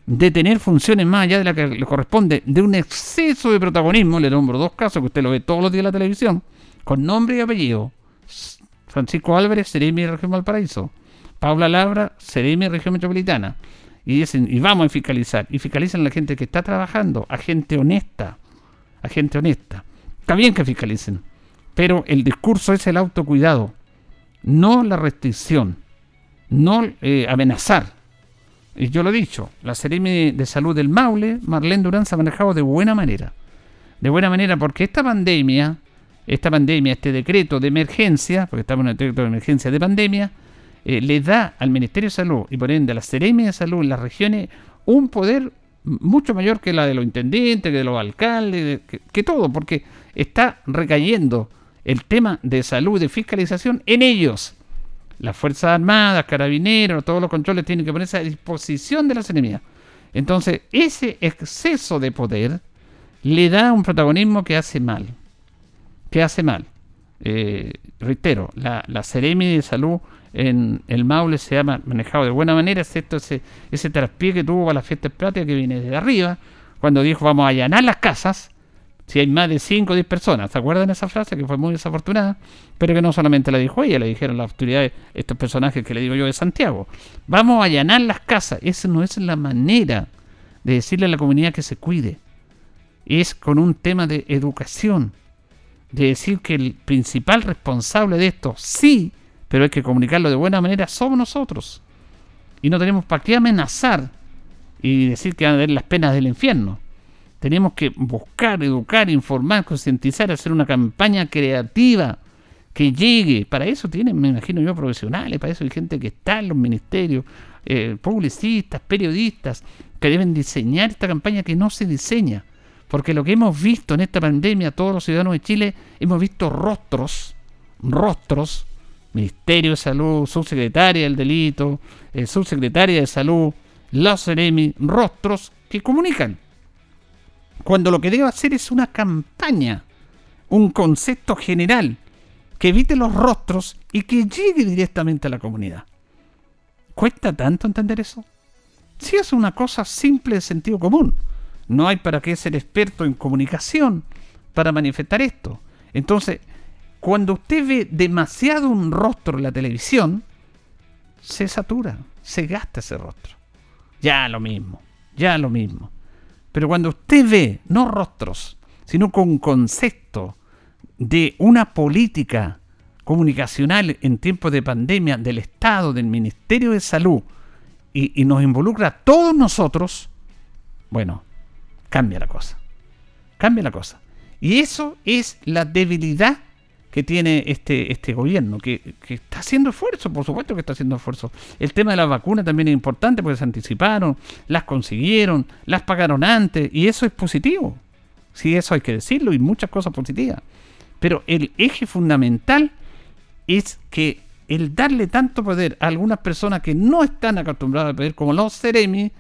de 0.07 0.31
tener 0.31 0.59
funciones 0.59 1.05
más 1.05 1.25
allá 1.25 1.37
de 1.37 1.45
la 1.45 1.53
que 1.53 1.67
le 1.67 1.85
corresponde, 1.85 2.43
de 2.47 2.63
un 2.63 2.75
exceso 2.75 3.53
de 3.53 3.61
protagonismo, 3.61 4.19
le 4.19 4.31
nombro 4.31 4.57
dos 4.57 4.73
casos 4.73 5.03
que 5.03 5.09
usted 5.09 5.23
lo 5.23 5.29
ve 5.29 5.41
todos 5.41 5.61
los 5.61 5.71
días 5.71 5.81
en 5.81 5.85
la 5.85 5.93
televisión, 5.93 6.43
con 6.85 7.05
nombre 7.05 7.37
y 7.37 7.41
apellido, 7.41 7.93
Francisco 8.87 9.37
Álvarez, 9.37 9.69
Seremi 9.69 10.01
de 10.01 10.13
Región 10.13 10.31
Valparaíso. 10.31 10.91
Paula 11.39 11.69
Labra, 11.69 12.13
Seremi 12.17 12.65
de 12.65 12.71
Región 12.71 12.95
Metropolitana. 12.95 13.57
Y 14.07 14.21
dicen, 14.21 14.49
y 14.51 14.59
vamos 14.59 14.87
a 14.87 14.89
fiscalizar. 14.89 15.47
Y 15.51 15.59
fiscalizan 15.59 16.01
a 16.01 16.05
la 16.05 16.11
gente 16.11 16.35
que 16.35 16.45
está 16.45 16.63
trabajando, 16.63 17.27
a 17.29 17.37
gente 17.37 17.77
honesta. 17.77 18.39
A 19.03 19.09
gente 19.09 19.37
honesta. 19.37 19.85
Está 20.19 20.35
bien 20.35 20.55
que 20.55 20.65
fiscalicen. 20.65 21.21
Pero 21.75 22.05
el 22.07 22.25
discurso 22.25 22.73
es 22.73 22.87
el 22.87 22.97
autocuidado, 22.97 23.73
no 24.43 24.83
la 24.83 24.97
restricción, 24.97 25.77
no 26.49 26.85
eh, 27.01 27.27
amenazar. 27.29 27.93
Y 28.75 28.89
yo 28.89 29.03
lo 29.03 29.11
he 29.11 29.13
dicho, 29.13 29.51
la 29.63 29.75
Seremi 29.75 30.33
de 30.33 30.47
Salud 30.47 30.75
del 30.75 30.89
Maule, 30.89 31.39
Marlene 31.43 31.83
Durán, 31.83 32.07
se 32.07 32.15
ha 32.15 32.19
manejado 32.19 32.55
de 32.55 32.63
buena 32.63 32.95
manera. 32.95 33.33
De 34.01 34.11
buena 34.11 34.29
manera, 34.31 34.57
porque 34.57 34.85
esta 34.85 35.03
pandemia, 35.03 35.77
esta 36.27 36.51
pandemia, 36.51 36.95
este 36.95 37.13
decreto 37.13 37.61
de 37.61 37.69
emergencia, 37.69 38.47
porque 38.47 38.63
estamos 38.63 38.85
en 38.85 38.91
el 38.91 38.97
decreto 38.97 39.23
de 39.23 39.29
emergencia 39.29 39.71
de 39.71 39.79
pandemia, 39.79 40.31
eh, 40.85 41.01
le 41.01 41.21
da 41.21 41.55
al 41.59 41.71
Ministerio 41.71 42.09
de 42.09 42.13
Salud 42.13 42.47
y 42.51 42.57
por 42.57 42.71
ende 42.71 42.93
a 42.93 42.95
la 42.97 43.03
Seremi 43.03 43.45
de 43.45 43.53
Salud 43.53 43.83
en 43.83 43.89
las 43.89 44.01
regiones 44.01 44.49
un 44.85 45.09
poder 45.09 45.53
mucho 45.85 46.35
mayor 46.35 46.61
que 46.61 46.73
la 46.73 46.87
de 46.87 46.95
los 46.95 47.05
intendentes, 47.05 47.71
que 47.71 47.79
de 47.79 47.85
los 47.85 47.99
alcaldes, 47.99 48.81
que, 49.13 49.23
todo, 49.23 49.53
porque 49.53 49.85
está 50.15 50.61
recayendo 50.67 51.49
el 51.85 52.05
tema 52.05 52.39
de 52.43 52.63
salud 52.63 52.97
y 52.99 53.01
de 53.01 53.09
fiscalización 53.09 53.83
en 53.87 54.03
ellos. 54.03 54.55
Las 55.19 55.37
Fuerzas 55.37 55.71
Armadas, 55.71 56.25
Carabineros, 56.25 57.05
todos 57.05 57.21
los 57.21 57.31
controles 57.31 57.65
tienen 57.65 57.85
que 57.85 57.93
ponerse 57.93 58.17
a 58.17 58.21
disposición 58.21 59.09
de 59.09 59.15
las 59.15 59.31
enemigas. 59.31 59.63
Entonces, 60.13 60.63
ese 60.73 61.17
exceso 61.21 62.01
de 62.01 62.13
poder 62.13 62.61
le 63.23 63.49
da 63.49 63.73
un 63.73 63.83
protagonismo 63.83 64.45
que 64.45 64.57
hace 64.57 64.81
mal. 64.81 65.07
Que 66.11 66.23
hace 66.23 66.43
mal. 66.43 66.67
Eh, 67.21 67.73
reitero, 68.01 68.51
la, 68.55 68.85
la 68.89 69.03
Seremi 69.03 69.55
de 69.55 69.63
Salud 69.63 70.01
en 70.33 70.83
el 70.89 71.05
Maule 71.05 71.39
se 71.39 71.59
ha 71.59 71.63
manejado 71.63 72.25
de 72.25 72.31
buena 72.31 72.55
manera, 72.55 72.81
excepto 72.81 73.17
ese, 73.17 73.43
ese 73.71 73.91
traspié 73.91 74.33
que 74.33 74.45
tuvo 74.45 74.73
la 74.73 74.83
fiesta 74.83 75.09
práctica 75.09 75.47
que 75.47 75.55
viene 75.55 75.81
de 75.81 75.97
arriba, 75.97 76.39
cuando 76.81 77.03
dijo 77.03 77.25
vamos 77.25 77.45
a 77.45 77.49
allanar 77.49 77.85
las 77.85 77.97
casas, 77.97 78.51
si 79.07 79.21
hay 79.21 79.27
más 79.27 79.49
de 79.49 79.59
5 79.59 79.93
o 79.93 79.95
10 79.95 80.07
personas. 80.07 80.51
¿Se 80.51 80.59
acuerdan 80.59 80.91
esa 80.91 81.09
frase 81.09 81.37
que 81.37 81.47
fue 81.47 81.57
muy 81.57 81.73
desafortunada? 81.73 82.39
Pero 82.79 82.95
que 82.95 83.03
no 83.03 83.13
solamente 83.13 83.51
la 83.51 83.59
dijo 83.59 83.83
ella, 83.85 83.99
le 83.99 84.07
dijeron 84.07 84.37
las 84.37 84.51
autoridades, 84.51 84.93
estos 85.15 85.37
personajes 85.37 85.85
que 85.85 85.95
le 85.95 86.01
digo 86.01 86.15
yo 86.15 86.27
de 86.27 86.33
Santiago. 86.33 86.87
Vamos 87.27 87.61
a 87.61 87.65
allanar 87.65 88.01
las 88.01 88.21
casas. 88.21 88.59
Esa 88.63 88.89
no 88.89 89.03
es 89.03 89.17
la 89.19 89.37
manera 89.37 90.09
de 90.65 90.75
decirle 90.75 91.07
a 91.07 91.09
la 91.09 91.17
comunidad 91.17 91.53
que 91.53 91.63
se 91.63 91.77
cuide. 91.77 92.19
Es 93.05 93.35
con 93.35 93.59
un 93.59 93.75
tema 93.75 94.07
de 94.07 94.25
educación. 94.29 95.13
De 95.91 96.07
decir 96.07 96.39
que 96.39 96.55
el 96.55 96.75
principal 96.75 97.43
responsable 97.43 98.17
de 98.17 98.29
esto, 98.29 98.55
sí, 98.57 99.13
pero 99.49 99.65
hay 99.65 99.71
que 99.71 99.83
comunicarlo 99.83 100.31
de 100.31 100.37
buena 100.37 100.63
manera, 100.63 100.89
somos 100.89 101.19
nosotros. 101.19 101.83
Y 102.63 102.71
no 102.71 102.79
tenemos 102.79 103.05
para 103.05 103.23
qué 103.23 103.37
amenazar 103.37 104.11
y 104.81 105.09
decir 105.09 105.37
que 105.37 105.45
van 105.45 105.55
a 105.55 105.59
ver 105.59 105.71
las 105.71 105.83
penas 105.83 106.15
del 106.15 106.27
infierno. 106.27 106.79
Tenemos 107.43 107.73
que 107.73 107.91
buscar, 107.97 108.63
educar, 108.63 109.11
informar, 109.11 109.65
concientizar, 109.65 110.31
hacer 110.31 110.53
una 110.53 110.65
campaña 110.65 111.29
creativa 111.29 112.17
que 112.73 112.93
llegue. 112.93 113.47
Para 113.47 113.65
eso 113.65 113.89
tienen, 113.89 114.17
me 114.17 114.29
imagino 114.29 114.61
yo, 114.61 114.73
profesionales, 114.77 115.41
para 115.41 115.53
eso 115.53 115.65
hay 115.65 115.71
gente 115.71 115.99
que 115.99 116.07
está 116.07 116.39
en 116.39 116.51
los 116.51 116.57
ministerios, 116.57 117.25
eh, 117.67 117.97
publicistas, 118.01 118.81
periodistas, 118.87 119.65
que 119.99 120.09
deben 120.09 120.33
diseñar 120.33 120.91
esta 120.91 121.09
campaña 121.09 121.43
que 121.43 121.57
no 121.57 121.69
se 121.69 121.85
diseña. 121.85 122.45
Porque 122.87 123.13
lo 123.13 123.25
que 123.25 123.33
hemos 123.33 123.61
visto 123.61 123.95
en 123.95 124.03
esta 124.03 124.21
pandemia, 124.21 124.71
todos 124.71 124.95
los 124.95 125.05
ciudadanos 125.05 125.33
de 125.33 125.41
Chile, 125.41 125.75
hemos 125.99 126.21
visto 126.21 126.49
rostros, 126.49 127.35
rostros 127.83 128.67
Ministerio 129.15 129.73
de 129.73 129.77
Salud, 129.77 130.27
subsecretaria 130.27 131.03
del 131.03 131.17
delito, 131.17 131.81
eh, 132.15 132.25
subsecretaria 132.25 133.01
de 133.01 133.07
salud, 133.09 133.53
los 133.91 134.23
CEREMI, 134.23 134.75
rostros 134.79 135.51
que 135.69 135.81
comunican. 135.81 136.39
Cuando 137.65 137.91
lo 137.91 138.01
que 138.01 138.11
debe 138.11 138.25
hacer 138.25 138.55
es 138.55 138.71
una 138.71 138.89
campaña, 138.89 139.85
un 140.49 140.71
concepto 140.71 141.37
general 141.37 141.97
que 142.59 142.69
evite 142.69 142.97
los 142.97 143.15
rostros 143.15 143.77
y 143.91 144.03
que 144.03 144.25
llegue 144.25 144.65
directamente 144.65 145.27
a 145.27 145.31
la 145.31 145.39
comunidad. 145.39 145.85
¿Cuesta 146.95 147.33
tanto 147.33 147.67
entender 147.67 148.01
eso? 148.01 148.25
Si 148.99 149.17
es 149.17 149.33
una 149.33 149.53
cosa 149.53 149.85
simple 149.85 150.37
de 150.37 150.41
sentido 150.41 150.79
común. 150.79 151.15
No 151.69 151.89
hay 151.89 151.97
para 151.97 152.21
qué 152.21 152.37
ser 152.37 152.55
experto 152.55 153.05
en 153.05 153.15
comunicación 153.15 154.05
para 154.53 154.73
manifestar 154.73 155.23
esto. 155.23 155.61
Entonces, 155.93 156.41
cuando 157.01 157.33
usted 157.35 157.67
ve 157.67 157.89
demasiado 157.91 158.69
un 158.69 158.93
rostro 158.93 159.39
en 159.39 159.45
la 159.45 159.53
televisión, 159.53 160.23
se 161.21 161.49
satura, 161.49 161.99
se 162.23 162.47
gasta 162.47 162.81
ese 162.81 162.99
rostro. 162.99 163.35
Ya 164.01 164.29
lo 164.29 164.39
mismo, 164.39 164.81
ya 165.17 165.39
lo 165.39 165.51
mismo. 165.51 165.91
Pero 166.53 166.69
cuando 166.69 166.91
usted 166.91 167.29
ve 167.29 167.61
no 167.67 167.89
rostros, 167.89 168.59
sino 168.85 169.11
con 169.11 169.39
concepto 169.39 170.37
de 170.99 171.35
una 171.39 171.73
política 171.73 172.61
comunicacional 173.05 173.97
en 174.01 174.19
tiempos 174.19 174.53
de 174.53 174.63
pandemia 174.63 175.17
del 175.17 175.39
Estado, 175.39 175.93
del 175.93 176.07
Ministerio 176.07 176.73
de 176.73 176.81
Salud, 176.81 177.23
y, 177.95 178.25
nos 178.25 178.43
involucra 178.43 178.87
a 178.89 178.99
todos 178.99 179.35
nosotros, 179.35 180.09
bueno, 180.91 181.25
cambia 181.89 182.21
la 182.21 182.27
cosa. 182.27 182.59
Cambia 183.37 183.65
la 183.65 183.71
cosa. 183.71 184.01
Y 184.41 184.61
eso 184.61 184.97
es 185.05 185.39
la 185.45 185.65
debilidad 185.65 186.39
que 186.93 187.03
tiene 187.03 187.43
este, 187.47 187.91
este 187.91 188.13
gobierno, 188.13 188.59
que, 188.59 188.95
está 189.09 189.39
haciendo 189.39 189.71
esfuerzo, 189.71 190.13
por 190.13 190.27
supuesto 190.27 190.55
que 190.55 190.61
está 190.61 190.75
haciendo 190.75 190.97
esfuerzo. 190.97 191.33
El 191.59 191.73
tema 191.73 191.93
de 191.93 191.97
las 191.97 192.09
vacunas 192.09 192.45
también 192.45 192.69
es 192.69 192.75
importante 192.75 193.23
porque 193.23 193.39
se 193.39 193.45
anticiparon, 193.45 194.15
las 194.47 194.65
consiguieron, 194.65 195.47
las 195.65 195.83
pagaron 195.83 196.23
antes, 196.23 196.69
y 196.71 196.87
eso 196.89 197.07
es 197.07 197.13
positivo. 197.13 197.79
Sí, 198.35 198.55
eso 198.55 198.75
hay 198.75 198.83
que 198.83 198.93
decirlo, 198.93 199.33
y 199.33 199.39
muchas 199.39 199.71
cosas 199.71 199.91
positivas. 199.91 200.43
Pero 201.01 201.25
el 201.27 201.51
eje 201.57 201.87
fundamental 201.87 202.71
es 203.47 203.79
que 203.89 204.21
el 204.47 204.75
darle 204.75 205.07
tanto 205.07 205.43
poder 205.43 205.79
a 205.81 205.87
algunas 205.87 206.19
personas 206.19 206.61
que 206.61 206.75
no 206.75 207.03
están 207.03 207.39
acostumbradas 207.39 207.95
a 207.95 207.97
poder, 207.97 208.15
como 208.15 208.35
los 208.35 208.61
Ceremi, 208.61 209.11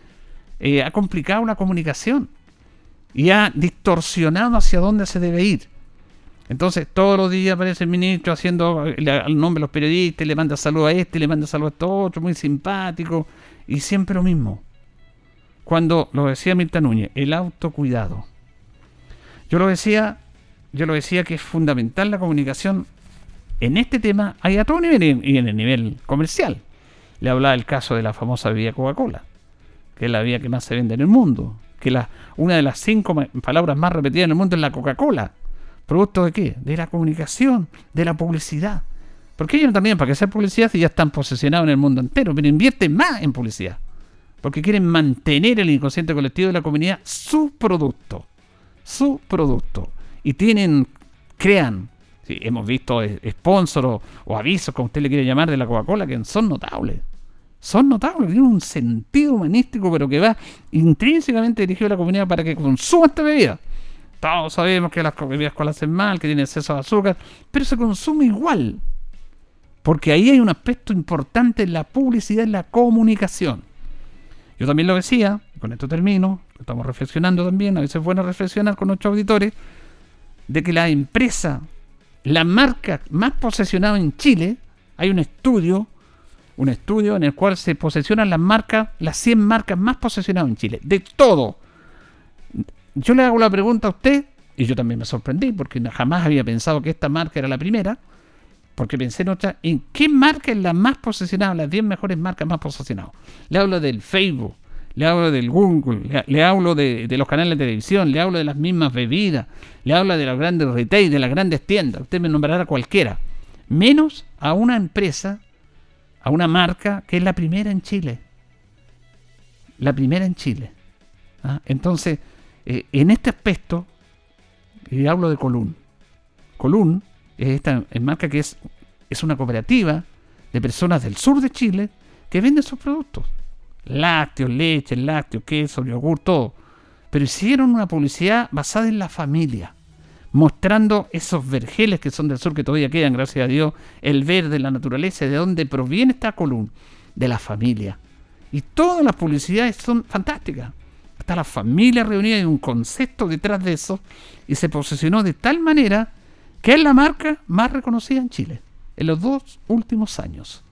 eh, 0.60 0.82
ha 0.82 0.90
complicado 0.90 1.46
la 1.46 1.54
comunicación 1.54 2.28
y 3.14 3.30
ha 3.30 3.50
distorsionado 3.54 4.58
hacia 4.58 4.78
dónde 4.80 5.06
se 5.06 5.20
debe 5.20 5.42
ir. 5.42 5.71
Entonces, 6.52 6.86
todos 6.86 7.16
los 7.16 7.30
días 7.30 7.54
aparece 7.54 7.84
el 7.84 7.88
ministro 7.88 8.30
haciendo 8.30 8.84
el 8.84 9.38
nombre 9.38 9.58
de 9.58 9.62
los 9.62 9.70
periodistas, 9.70 10.26
le 10.26 10.34
manda 10.34 10.54
saludos 10.54 10.88
a 10.88 10.92
este, 10.92 11.18
le 11.18 11.26
manda 11.26 11.46
saludos 11.46 11.72
a 11.72 11.74
este 11.76 11.84
otro, 11.86 12.20
muy 12.20 12.34
simpático, 12.34 13.26
y 13.66 13.80
siempre 13.80 14.14
lo 14.14 14.22
mismo. 14.22 14.62
Cuando 15.64 16.10
lo 16.12 16.26
decía 16.26 16.54
Mirta 16.54 16.82
Núñez, 16.82 17.10
el 17.14 17.32
autocuidado. 17.32 18.26
Yo 19.48 19.58
lo 19.58 19.66
decía, 19.66 20.18
yo 20.74 20.84
lo 20.84 20.92
decía 20.92 21.24
que 21.24 21.36
es 21.36 21.40
fundamental 21.40 22.10
la 22.10 22.18
comunicación 22.18 22.86
en 23.60 23.78
este 23.78 23.98
tema, 23.98 24.36
hay 24.42 24.58
a 24.58 24.66
todo 24.66 24.78
nivel 24.78 25.24
y 25.24 25.38
en 25.38 25.48
el 25.48 25.56
nivel 25.56 25.96
comercial. 26.04 26.58
Le 27.20 27.30
hablaba 27.30 27.52
del 27.52 27.64
caso 27.64 27.94
de 27.94 28.02
la 28.02 28.12
famosa 28.12 28.50
bebida 28.50 28.74
Coca-Cola, 28.74 29.22
que 29.96 30.04
es 30.04 30.10
la 30.10 30.18
bebida 30.18 30.38
que 30.38 30.50
más 30.50 30.64
se 30.64 30.74
vende 30.74 30.92
en 30.92 31.00
el 31.00 31.06
mundo, 31.06 31.56
que 31.80 31.90
la, 31.90 32.10
una 32.36 32.56
de 32.56 32.62
las 32.62 32.78
cinco 32.78 33.14
palabras 33.40 33.74
más 33.74 33.90
repetidas 33.90 34.24
en 34.24 34.32
el 34.32 34.36
mundo 34.36 34.54
es 34.54 34.60
la 34.60 34.70
Coca-Cola 34.70 35.32
¿Producto 35.86 36.24
de 36.24 36.32
qué? 36.32 36.56
De 36.60 36.76
la 36.76 36.86
comunicación, 36.86 37.68
de 37.92 38.04
la 38.04 38.14
publicidad. 38.14 38.82
Porque 39.36 39.56
ellos 39.56 39.72
también, 39.72 39.98
para 39.98 40.10
que 40.10 40.14
sea 40.14 40.28
publicidad, 40.28 40.70
ya 40.72 40.86
están 40.86 41.10
posesionados 41.10 41.64
en 41.64 41.70
el 41.70 41.76
mundo 41.76 42.00
entero, 42.00 42.34
pero 42.34 42.46
invierten 42.46 42.94
más 42.94 43.22
en 43.22 43.32
publicidad. 43.32 43.78
Porque 44.40 44.62
quieren 44.62 44.86
mantener 44.86 45.60
el 45.60 45.70
inconsciente 45.70 46.14
colectivo 46.14 46.48
de 46.48 46.52
la 46.52 46.62
comunidad 46.62 47.00
su 47.02 47.52
producto. 47.56 48.26
Su 48.84 49.20
producto. 49.26 49.90
Y 50.22 50.34
tienen, 50.34 50.86
crean, 51.36 51.88
hemos 52.26 52.66
visto 52.66 53.00
sponsors 53.30 54.00
o, 54.24 54.36
avisos, 54.36 54.74
como 54.74 54.86
usted 54.86 55.00
le 55.02 55.08
quiere 55.08 55.24
llamar, 55.24 55.50
de 55.50 55.56
la 55.56 55.66
Coca-Cola, 55.66 56.06
que 56.06 56.24
son 56.24 56.48
notables. 56.48 56.98
Son 57.60 57.88
notables, 57.88 58.28
tienen 58.28 58.44
un 58.44 58.60
sentido 58.60 59.34
humanístico, 59.34 59.90
pero 59.92 60.08
que 60.08 60.18
va 60.18 60.36
intrínsecamente 60.72 61.62
dirigido 61.62 61.86
a 61.86 61.90
la 61.90 61.96
comunidad 61.96 62.26
para 62.26 62.42
que 62.42 62.56
consuma 62.56 63.06
esta 63.06 63.22
bebida. 63.22 63.58
Todos 64.22 64.52
sabemos 64.52 64.92
que 64.92 65.02
las 65.02 65.16
bebidas 65.16 65.52
colas 65.52 65.76
hacen 65.76 65.92
mal, 65.92 66.20
que 66.20 66.28
tienen 66.28 66.44
exceso 66.44 66.74
de 66.74 66.78
azúcar, 66.78 67.16
pero 67.50 67.64
se 67.64 67.76
consume 67.76 68.26
igual. 68.26 68.78
Porque 69.82 70.12
ahí 70.12 70.30
hay 70.30 70.38
un 70.38 70.48
aspecto 70.48 70.92
importante 70.92 71.64
en 71.64 71.72
la 71.72 71.82
publicidad, 71.82 72.44
en 72.44 72.52
la 72.52 72.62
comunicación. 72.62 73.64
Yo 74.60 74.66
también 74.68 74.86
lo 74.86 74.94
decía, 74.94 75.40
con 75.58 75.72
esto 75.72 75.88
termino, 75.88 76.40
estamos 76.60 76.86
reflexionando 76.86 77.44
también, 77.44 77.76
a 77.76 77.80
veces 77.80 77.96
es 77.96 78.04
bueno 78.04 78.22
reflexionar 78.22 78.76
con 78.76 78.86
nuestros 78.86 79.10
auditores, 79.10 79.54
de 80.46 80.62
que 80.62 80.72
la 80.72 80.88
empresa, 80.88 81.60
la 82.22 82.44
marca 82.44 83.00
más 83.10 83.32
posesionada 83.32 83.98
en 83.98 84.16
Chile, 84.16 84.56
hay 84.98 85.10
un 85.10 85.18
estudio, 85.18 85.88
un 86.58 86.68
estudio 86.68 87.16
en 87.16 87.24
el 87.24 87.34
cual 87.34 87.56
se 87.56 87.74
posesionan 87.74 88.30
las 88.30 88.38
marcas, 88.38 88.90
las 89.00 89.16
100 89.16 89.40
marcas 89.40 89.76
más 89.76 89.96
posesionadas 89.96 90.48
en 90.48 90.56
Chile, 90.56 90.78
de 90.80 91.00
todo 91.00 91.56
yo 92.94 93.14
le 93.14 93.22
hago 93.22 93.38
la 93.38 93.50
pregunta 93.50 93.88
a 93.88 93.90
usted, 93.90 94.24
y 94.56 94.64
yo 94.64 94.76
también 94.76 94.98
me 94.98 95.04
sorprendí 95.04 95.52
porque 95.52 95.80
jamás 95.90 96.26
había 96.26 96.44
pensado 96.44 96.82
que 96.82 96.90
esta 96.90 97.08
marca 97.08 97.38
era 97.38 97.48
la 97.48 97.58
primera, 97.58 97.98
porque 98.74 98.98
pensé 98.98 99.22
en 99.22 99.30
otra, 99.30 99.56
en 99.62 99.82
qué 99.92 100.08
marca 100.08 100.52
es 100.52 100.58
la 100.58 100.72
más 100.72 100.98
posicionada, 100.98 101.54
las 101.54 101.70
10 101.70 101.84
mejores 101.84 102.18
marcas 102.18 102.46
más 102.48 102.58
posicionadas. 102.58 103.12
Le 103.48 103.58
hablo 103.58 103.80
del 103.80 104.00
Facebook, 104.00 104.54
le 104.94 105.06
hablo 105.06 105.30
del 105.30 105.50
Google, 105.50 106.24
le, 106.26 106.44
hablo 106.44 106.74
de, 106.74 107.06
los 107.10 107.28
canales 107.28 107.58
de 107.58 107.64
televisión, 107.64 108.10
le 108.10 108.20
hablo 108.20 108.38
de 108.38 108.44
las 108.44 108.56
mismas 108.56 108.92
bebidas, 108.92 109.46
le 109.84 109.94
hablo 109.94 110.16
de 110.16 110.26
los 110.26 110.38
grandes 110.38 110.68
retail, 110.68 111.10
de 111.10 111.18
las 111.18 111.30
grandes 111.30 111.66
tiendas. 111.66 112.02
Usted 112.02 112.20
me 112.20 112.28
nombrará 112.28 112.66
cualquiera, 112.66 113.18
menos 113.68 114.26
a 114.38 114.52
una 114.52 114.76
empresa, 114.76 115.40
a 116.22 116.30
una 116.30 116.46
marca 116.46 117.02
que 117.06 117.16
es 117.16 117.22
la 117.22 117.32
primera 117.32 117.70
en 117.70 117.82
Chile. 117.82 118.20
La 119.78 119.92
primera 119.92 120.24
en 120.24 120.34
Chile. 120.34 120.70
¿ah? 121.42 121.60
Entonces, 121.66 122.18
eh, 122.66 122.86
en 122.92 123.10
este 123.10 123.30
aspecto, 123.30 123.86
y 124.90 125.06
hablo 125.06 125.30
de 125.30 125.36
Colún. 125.36 125.74
Colún 126.56 127.02
es 127.38 127.48
esta 127.48 127.84
marca 128.00 128.28
que 128.28 128.38
es, 128.38 128.56
es 129.08 129.22
una 129.22 129.36
cooperativa 129.36 130.04
de 130.52 130.60
personas 130.60 131.02
del 131.02 131.16
sur 131.16 131.40
de 131.40 131.50
Chile 131.50 131.88
que 132.28 132.40
venden 132.40 132.62
sus 132.62 132.78
productos. 132.78 133.24
Lácteos, 133.84 134.50
leche, 134.50 134.96
lácteos, 134.96 135.44
queso, 135.44 135.84
yogur, 135.84 136.18
todo. 136.20 136.54
Pero 137.10 137.24
hicieron 137.24 137.74
una 137.74 137.88
publicidad 137.88 138.48
basada 138.52 138.88
en 138.88 138.98
la 138.98 139.08
familia, 139.08 139.74
mostrando 140.32 141.08
esos 141.12 141.48
vergeles 141.48 142.00
que 142.00 142.10
son 142.10 142.28
del 142.28 142.38
sur, 142.38 142.54
que 142.54 142.64
todavía 142.64 142.88
quedan, 142.88 143.12
gracias 143.12 143.44
a 143.44 143.48
Dios, 143.48 143.74
el 144.00 144.24
verde, 144.24 144.58
la 144.58 144.70
naturaleza, 144.70 145.26
de 145.26 145.36
dónde 145.36 145.66
proviene 145.66 146.12
esta 146.12 146.32
columna, 146.32 146.70
de 147.14 147.28
la 147.28 147.38
familia. 147.38 147.98
Y 148.50 148.60
todas 148.60 149.04
las 149.04 149.16
publicidades 149.16 149.76
son 149.76 150.04
fantásticas. 150.04 150.72
Está 151.22 151.36
la 151.36 151.44
familia 151.44 152.02
reunida 152.02 152.36
y 152.36 152.44
un 152.44 152.58
concepto 152.58 153.28
detrás 153.28 153.62
de 153.62 153.74
eso, 153.74 154.00
y 154.48 154.56
se 154.56 154.68
posicionó 154.68 155.22
de 155.22 155.34
tal 155.34 155.60
manera 155.60 156.10
que 156.60 156.74
es 156.74 156.82
la 156.82 156.92
marca 156.92 157.40
más 157.46 157.70
reconocida 157.70 158.18
en 158.18 158.28
Chile 158.28 158.60
en 158.96 159.06
los 159.06 159.20
dos 159.20 159.60
últimos 159.68 160.18
años. 160.18 160.64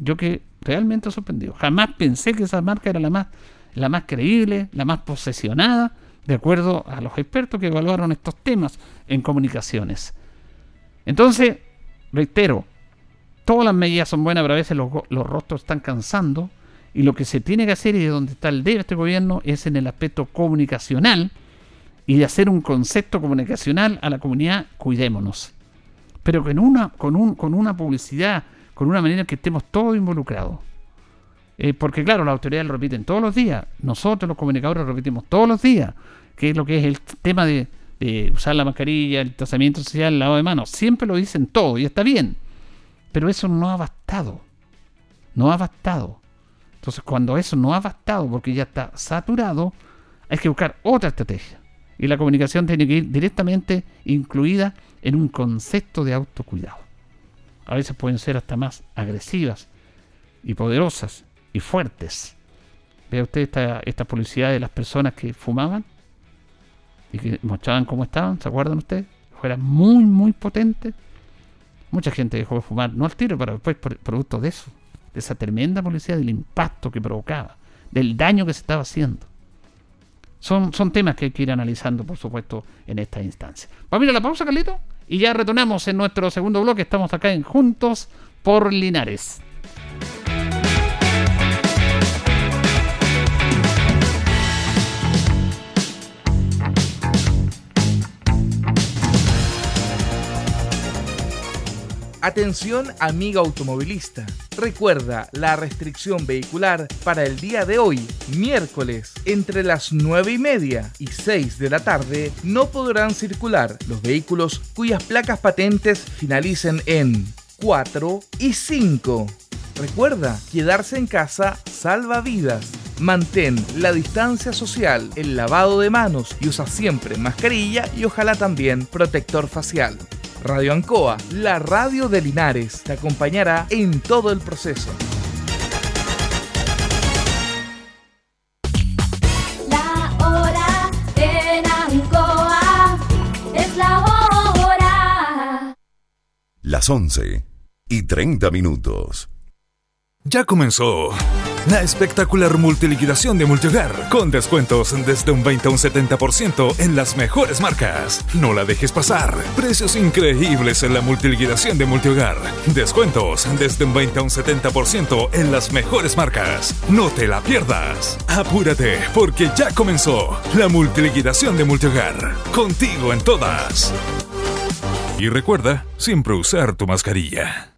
Yo 0.00 0.16
que 0.16 0.42
realmente 0.62 1.12
sorprendido. 1.12 1.54
Jamás 1.54 1.90
pensé 1.96 2.34
que 2.34 2.42
esa 2.42 2.60
marca 2.60 2.90
era 2.90 2.98
la 2.98 3.08
más, 3.08 3.28
la 3.74 3.88
más 3.88 4.02
creíble, 4.08 4.68
la 4.72 4.84
más 4.84 5.02
posesionada, 5.02 5.92
de 6.26 6.34
acuerdo 6.34 6.84
a 6.88 7.00
los 7.00 7.16
expertos 7.16 7.60
que 7.60 7.68
evaluaron 7.68 8.10
estos 8.10 8.34
temas 8.34 8.80
en 9.06 9.22
comunicaciones. 9.22 10.12
Entonces, 11.06 11.58
reitero, 12.12 12.64
todas 13.44 13.64
las 13.64 13.74
medidas 13.74 14.08
son 14.08 14.24
buenas, 14.24 14.42
pero 14.42 14.54
a 14.54 14.56
veces 14.56 14.76
los, 14.76 14.90
los 15.08 15.24
rostros 15.24 15.60
están 15.60 15.78
cansando 15.78 16.50
y 16.98 17.04
lo 17.04 17.14
que 17.14 17.24
se 17.24 17.40
tiene 17.40 17.64
que 17.64 17.70
hacer 17.70 17.94
y 17.94 18.00
de 18.00 18.08
donde 18.08 18.32
está 18.32 18.48
el 18.48 18.64
debe 18.64 18.80
este 18.80 18.96
gobierno 18.96 19.40
es 19.44 19.68
en 19.68 19.76
el 19.76 19.86
aspecto 19.86 20.26
comunicacional 20.26 21.30
y 22.08 22.16
de 22.16 22.24
hacer 22.24 22.48
un 22.48 22.60
concepto 22.60 23.20
comunicacional 23.20 24.00
a 24.02 24.10
la 24.10 24.18
comunidad, 24.18 24.66
cuidémonos. 24.78 25.52
Pero 26.24 26.42
con 26.42 26.58
una, 26.58 26.88
con 26.88 27.14
un, 27.14 27.36
con 27.36 27.54
una 27.54 27.76
publicidad, 27.76 28.42
con 28.74 28.88
una 28.88 29.00
manera 29.00 29.22
que 29.24 29.36
estemos 29.36 29.62
todos 29.70 29.96
involucrados. 29.96 30.58
Eh, 31.56 31.72
porque 31.72 32.02
claro, 32.02 32.24
las 32.24 32.32
autoridades 32.32 32.66
lo 32.66 32.72
repiten 32.72 33.04
todos 33.04 33.22
los 33.22 33.32
días, 33.32 33.64
nosotros 33.80 34.26
los 34.26 34.36
comunicadores 34.36 34.80
lo 34.80 34.88
repetimos 34.88 35.24
todos 35.28 35.46
los 35.46 35.62
días, 35.62 35.94
que 36.34 36.50
es 36.50 36.56
lo 36.56 36.64
que 36.64 36.78
es 36.78 36.84
el 36.84 36.98
tema 37.22 37.46
de, 37.46 37.68
de 38.00 38.32
usar 38.34 38.56
la 38.56 38.64
mascarilla, 38.64 39.20
el 39.20 39.36
tratamiento 39.36 39.84
social, 39.84 40.14
el 40.14 40.18
lavado 40.18 40.38
de 40.38 40.42
manos, 40.42 40.70
siempre 40.70 41.06
lo 41.06 41.14
dicen 41.14 41.46
todo 41.46 41.78
y 41.78 41.84
está 41.84 42.02
bien, 42.02 42.34
pero 43.12 43.28
eso 43.28 43.46
no 43.46 43.70
ha 43.70 43.76
bastado, 43.76 44.40
no 45.36 45.52
ha 45.52 45.56
bastado. 45.56 46.18
Entonces 46.88 47.04
cuando 47.04 47.36
eso 47.36 47.54
no 47.54 47.74
ha 47.74 47.80
bastado 47.80 48.26
porque 48.30 48.54
ya 48.54 48.62
está 48.62 48.90
saturado, 48.94 49.74
hay 50.30 50.38
que 50.38 50.48
buscar 50.48 50.76
otra 50.82 51.10
estrategia. 51.10 51.60
Y 51.98 52.06
la 52.06 52.16
comunicación 52.16 52.66
tiene 52.66 52.88
que 52.88 52.94
ir 52.94 53.10
directamente 53.10 53.84
incluida 54.06 54.72
en 55.02 55.14
un 55.14 55.28
concepto 55.28 56.02
de 56.02 56.14
autocuidado. 56.14 56.78
A 57.66 57.74
veces 57.74 57.94
pueden 57.94 58.18
ser 58.18 58.38
hasta 58.38 58.56
más 58.56 58.84
agresivas 58.94 59.68
y 60.42 60.54
poderosas 60.54 61.26
y 61.52 61.60
fuertes. 61.60 62.34
Vea 63.10 63.24
usted 63.24 63.42
esta, 63.42 63.80
esta 63.84 64.06
publicidad 64.06 64.50
de 64.50 64.60
las 64.60 64.70
personas 64.70 65.12
que 65.12 65.34
fumaban 65.34 65.84
y 67.12 67.18
que 67.18 67.38
mostraban 67.42 67.84
cómo 67.84 68.04
estaban, 68.04 68.40
¿se 68.40 68.48
acuerdan 68.48 68.78
ustedes? 68.78 69.04
Fuera 69.38 69.58
muy, 69.58 70.06
muy 70.06 70.32
potente. 70.32 70.94
Mucha 71.90 72.10
gente 72.12 72.38
dejó 72.38 72.54
de 72.54 72.62
fumar, 72.62 72.94
no 72.94 73.04
al 73.04 73.14
tiro, 73.14 73.36
pero 73.36 73.60
después 73.60 73.76
producto 73.76 74.40
de 74.40 74.48
eso, 74.48 74.70
de 75.12 75.20
esa 75.20 75.34
tremenda 75.34 75.82
publicidad, 75.82 76.18
del 76.18 76.30
impacto 76.30 76.90
que 76.90 77.00
provocaba, 77.00 77.56
del 77.90 78.16
daño 78.16 78.46
que 78.46 78.54
se 78.54 78.60
estaba 78.60 78.82
haciendo. 78.82 79.26
Son, 80.40 80.72
son 80.72 80.92
temas 80.92 81.16
que 81.16 81.26
hay 81.26 81.30
que 81.30 81.42
ir 81.42 81.50
analizando, 81.50 82.04
por 82.04 82.16
supuesto, 82.16 82.64
en 82.86 82.98
esta 82.98 83.20
instancia. 83.22 83.68
Vamos 83.90 84.02
a 84.02 84.04
ir 84.04 84.10
a 84.10 84.14
la 84.14 84.20
pausa, 84.20 84.44
Carlito, 84.44 84.78
y 85.08 85.18
ya 85.18 85.32
retornamos 85.32 85.88
en 85.88 85.96
nuestro 85.96 86.30
segundo 86.30 86.62
bloque. 86.62 86.82
Estamos 86.82 87.12
acá 87.12 87.32
en 87.32 87.42
Juntos 87.42 88.08
por 88.42 88.72
Linares. 88.72 89.40
Atención 102.20 102.92
amiga 102.98 103.40
automovilista. 103.40 104.26
Recuerda 104.56 105.28
la 105.30 105.54
restricción 105.54 106.26
vehicular 106.26 106.88
para 107.04 107.22
el 107.22 107.38
día 107.38 107.64
de 107.64 107.78
hoy, 107.78 108.04
miércoles, 108.36 109.12
entre 109.24 109.62
las 109.62 109.92
9 109.92 110.32
y 110.32 110.38
media 110.38 110.92
y 110.98 111.06
6 111.06 111.58
de 111.58 111.70
la 111.70 111.78
tarde, 111.78 112.32
no 112.42 112.70
podrán 112.70 113.14
circular 113.14 113.78
los 113.86 114.02
vehículos 114.02 114.60
cuyas 114.74 115.02
placas 115.04 115.38
patentes 115.38 116.00
finalicen 116.00 116.82
en 116.86 117.32
4 117.62 118.20
y 118.40 118.52
5. 118.52 119.26
Recuerda, 119.76 120.40
quedarse 120.50 120.98
en 120.98 121.06
casa 121.06 121.56
salva 121.70 122.20
vidas. 122.20 122.66
Mantén 122.98 123.64
la 123.76 123.92
distancia 123.92 124.52
social, 124.52 125.08
el 125.14 125.36
lavado 125.36 125.78
de 125.78 125.88
manos 125.88 126.34
y 126.40 126.48
usa 126.48 126.66
siempre 126.66 127.16
mascarilla 127.16 127.88
y 127.96 128.04
ojalá 128.04 128.34
también 128.34 128.86
protector 128.86 129.46
facial. 129.46 129.96
Radio 130.42 130.72
Ancoa, 130.72 131.16
la 131.32 131.58
radio 131.58 132.08
de 132.08 132.20
Linares, 132.20 132.82
te 132.82 132.92
acompañará 132.92 133.66
en 133.70 134.00
todo 134.00 134.30
el 134.30 134.38
proceso. 134.38 134.90
La 139.68 140.16
hora 140.24 140.90
en 141.16 141.64
Ancoa 141.66 142.98
es 143.54 143.76
la 143.76 143.98
hora. 143.98 145.76
Las 146.62 146.88
11 146.88 147.44
y 147.88 148.02
30 148.04 148.50
minutos. 148.50 149.28
Ya 150.22 150.44
comenzó 150.44 151.10
la 151.66 151.82
espectacular 151.82 152.56
multiliquidación 152.58 153.38
de 153.38 153.46
Multihogar, 153.46 154.08
con 154.10 154.30
descuentos 154.30 154.94
desde 155.06 155.32
un 155.32 155.42
20 155.42 155.68
a 155.68 155.70
un 155.70 155.78
70% 155.78 156.78
en 156.78 156.96
las 156.96 157.16
mejores 157.16 157.60
marcas. 157.60 158.24
No 158.34 158.52
la 158.52 158.64
dejes 158.64 158.92
pasar. 158.92 159.36
Precios 159.56 159.96
increíbles 159.96 160.82
en 160.82 160.94
la 160.94 161.00
multiliquidación 161.00 161.78
de 161.78 161.86
Multihogar. 161.86 162.36
Descuentos 162.66 163.46
desde 163.58 163.84
un 163.84 163.94
20 163.94 164.18
a 164.18 164.22
un 164.22 164.30
70% 164.30 165.28
en 165.32 165.52
las 165.52 165.72
mejores 165.72 166.16
marcas. 166.16 166.74
No 166.88 167.10
te 167.10 167.26
la 167.26 167.40
pierdas. 167.40 168.18
Apúrate, 168.28 168.98
porque 169.14 169.50
ya 169.56 169.70
comenzó 169.72 170.40
la 170.56 170.68
multiliquidación 170.68 171.56
de 171.56 171.64
Multihogar. 171.64 172.34
Contigo 172.54 173.12
en 173.12 173.20
todas. 173.20 173.92
Y 175.18 175.28
recuerda, 175.28 175.84
siempre 175.96 176.34
usar 176.34 176.76
tu 176.76 176.86
mascarilla. 176.86 177.77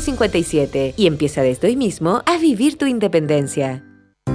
57 0.00 0.94
y 0.96 1.06
empieza 1.06 1.42
desde 1.42 1.68
hoy 1.68 1.76
mismo 1.76 2.22
a 2.26 2.38
vivir 2.38 2.76
tu 2.76 2.86
independencia. 2.86 3.85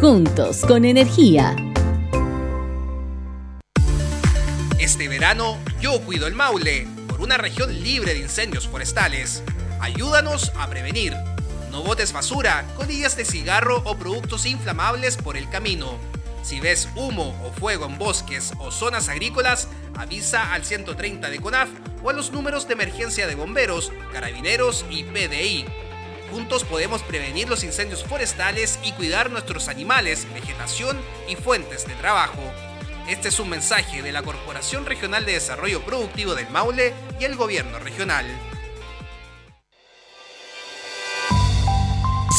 juntos 0.00 0.62
con 0.66 0.84
energía. 0.84 1.54
Este 4.80 5.06
verano 5.08 5.58
yo 5.80 6.00
cuido 6.00 6.26
el 6.26 6.34
Maule 6.34 6.88
por 7.08 7.20
una 7.20 7.36
región 7.36 7.72
libre 7.82 8.14
de 8.14 8.20
incendios 8.20 8.66
forestales. 8.66 9.42
Ayúdanos 9.80 10.50
a 10.58 10.68
prevenir. 10.68 11.14
No 11.70 11.82
botes 11.82 12.12
basura, 12.12 12.64
colillas 12.76 13.16
de 13.16 13.24
cigarro 13.24 13.82
o 13.84 13.96
productos 13.96 14.44
inflamables 14.44 15.16
por 15.16 15.36
el 15.36 15.48
camino. 15.48 15.98
Si 16.42 16.58
ves 16.58 16.88
humo 16.96 17.36
o 17.44 17.52
fuego 17.52 17.86
en 17.86 17.98
bosques 17.98 18.52
o 18.58 18.72
zonas 18.72 19.08
agrícolas, 19.08 19.68
avisa 19.96 20.52
al 20.52 20.64
130 20.64 21.30
de 21.30 21.38
CONAF 21.38 21.68
o 22.02 22.10
a 22.10 22.12
los 22.12 22.32
números 22.32 22.66
de 22.66 22.74
emergencia 22.74 23.28
de 23.28 23.36
bomberos, 23.36 23.92
carabineros 24.12 24.84
y 24.90 25.04
PDI. 25.04 25.66
Juntos 26.32 26.64
podemos 26.64 27.02
prevenir 27.02 27.46
los 27.50 27.62
incendios 27.62 28.04
forestales 28.04 28.78
y 28.82 28.92
cuidar 28.92 29.30
nuestros 29.30 29.68
animales, 29.68 30.26
vegetación 30.32 30.98
y 31.28 31.36
fuentes 31.36 31.86
de 31.86 31.94
trabajo. 31.96 32.40
Este 33.06 33.28
es 33.28 33.38
un 33.38 33.50
mensaje 33.50 34.00
de 34.00 34.12
la 34.12 34.22
Corporación 34.22 34.86
Regional 34.86 35.26
de 35.26 35.32
Desarrollo 35.32 35.82
Productivo 35.82 36.34
del 36.34 36.48
Maule 36.48 36.94
y 37.20 37.24
el 37.24 37.36
Gobierno 37.36 37.78
Regional. 37.80 38.24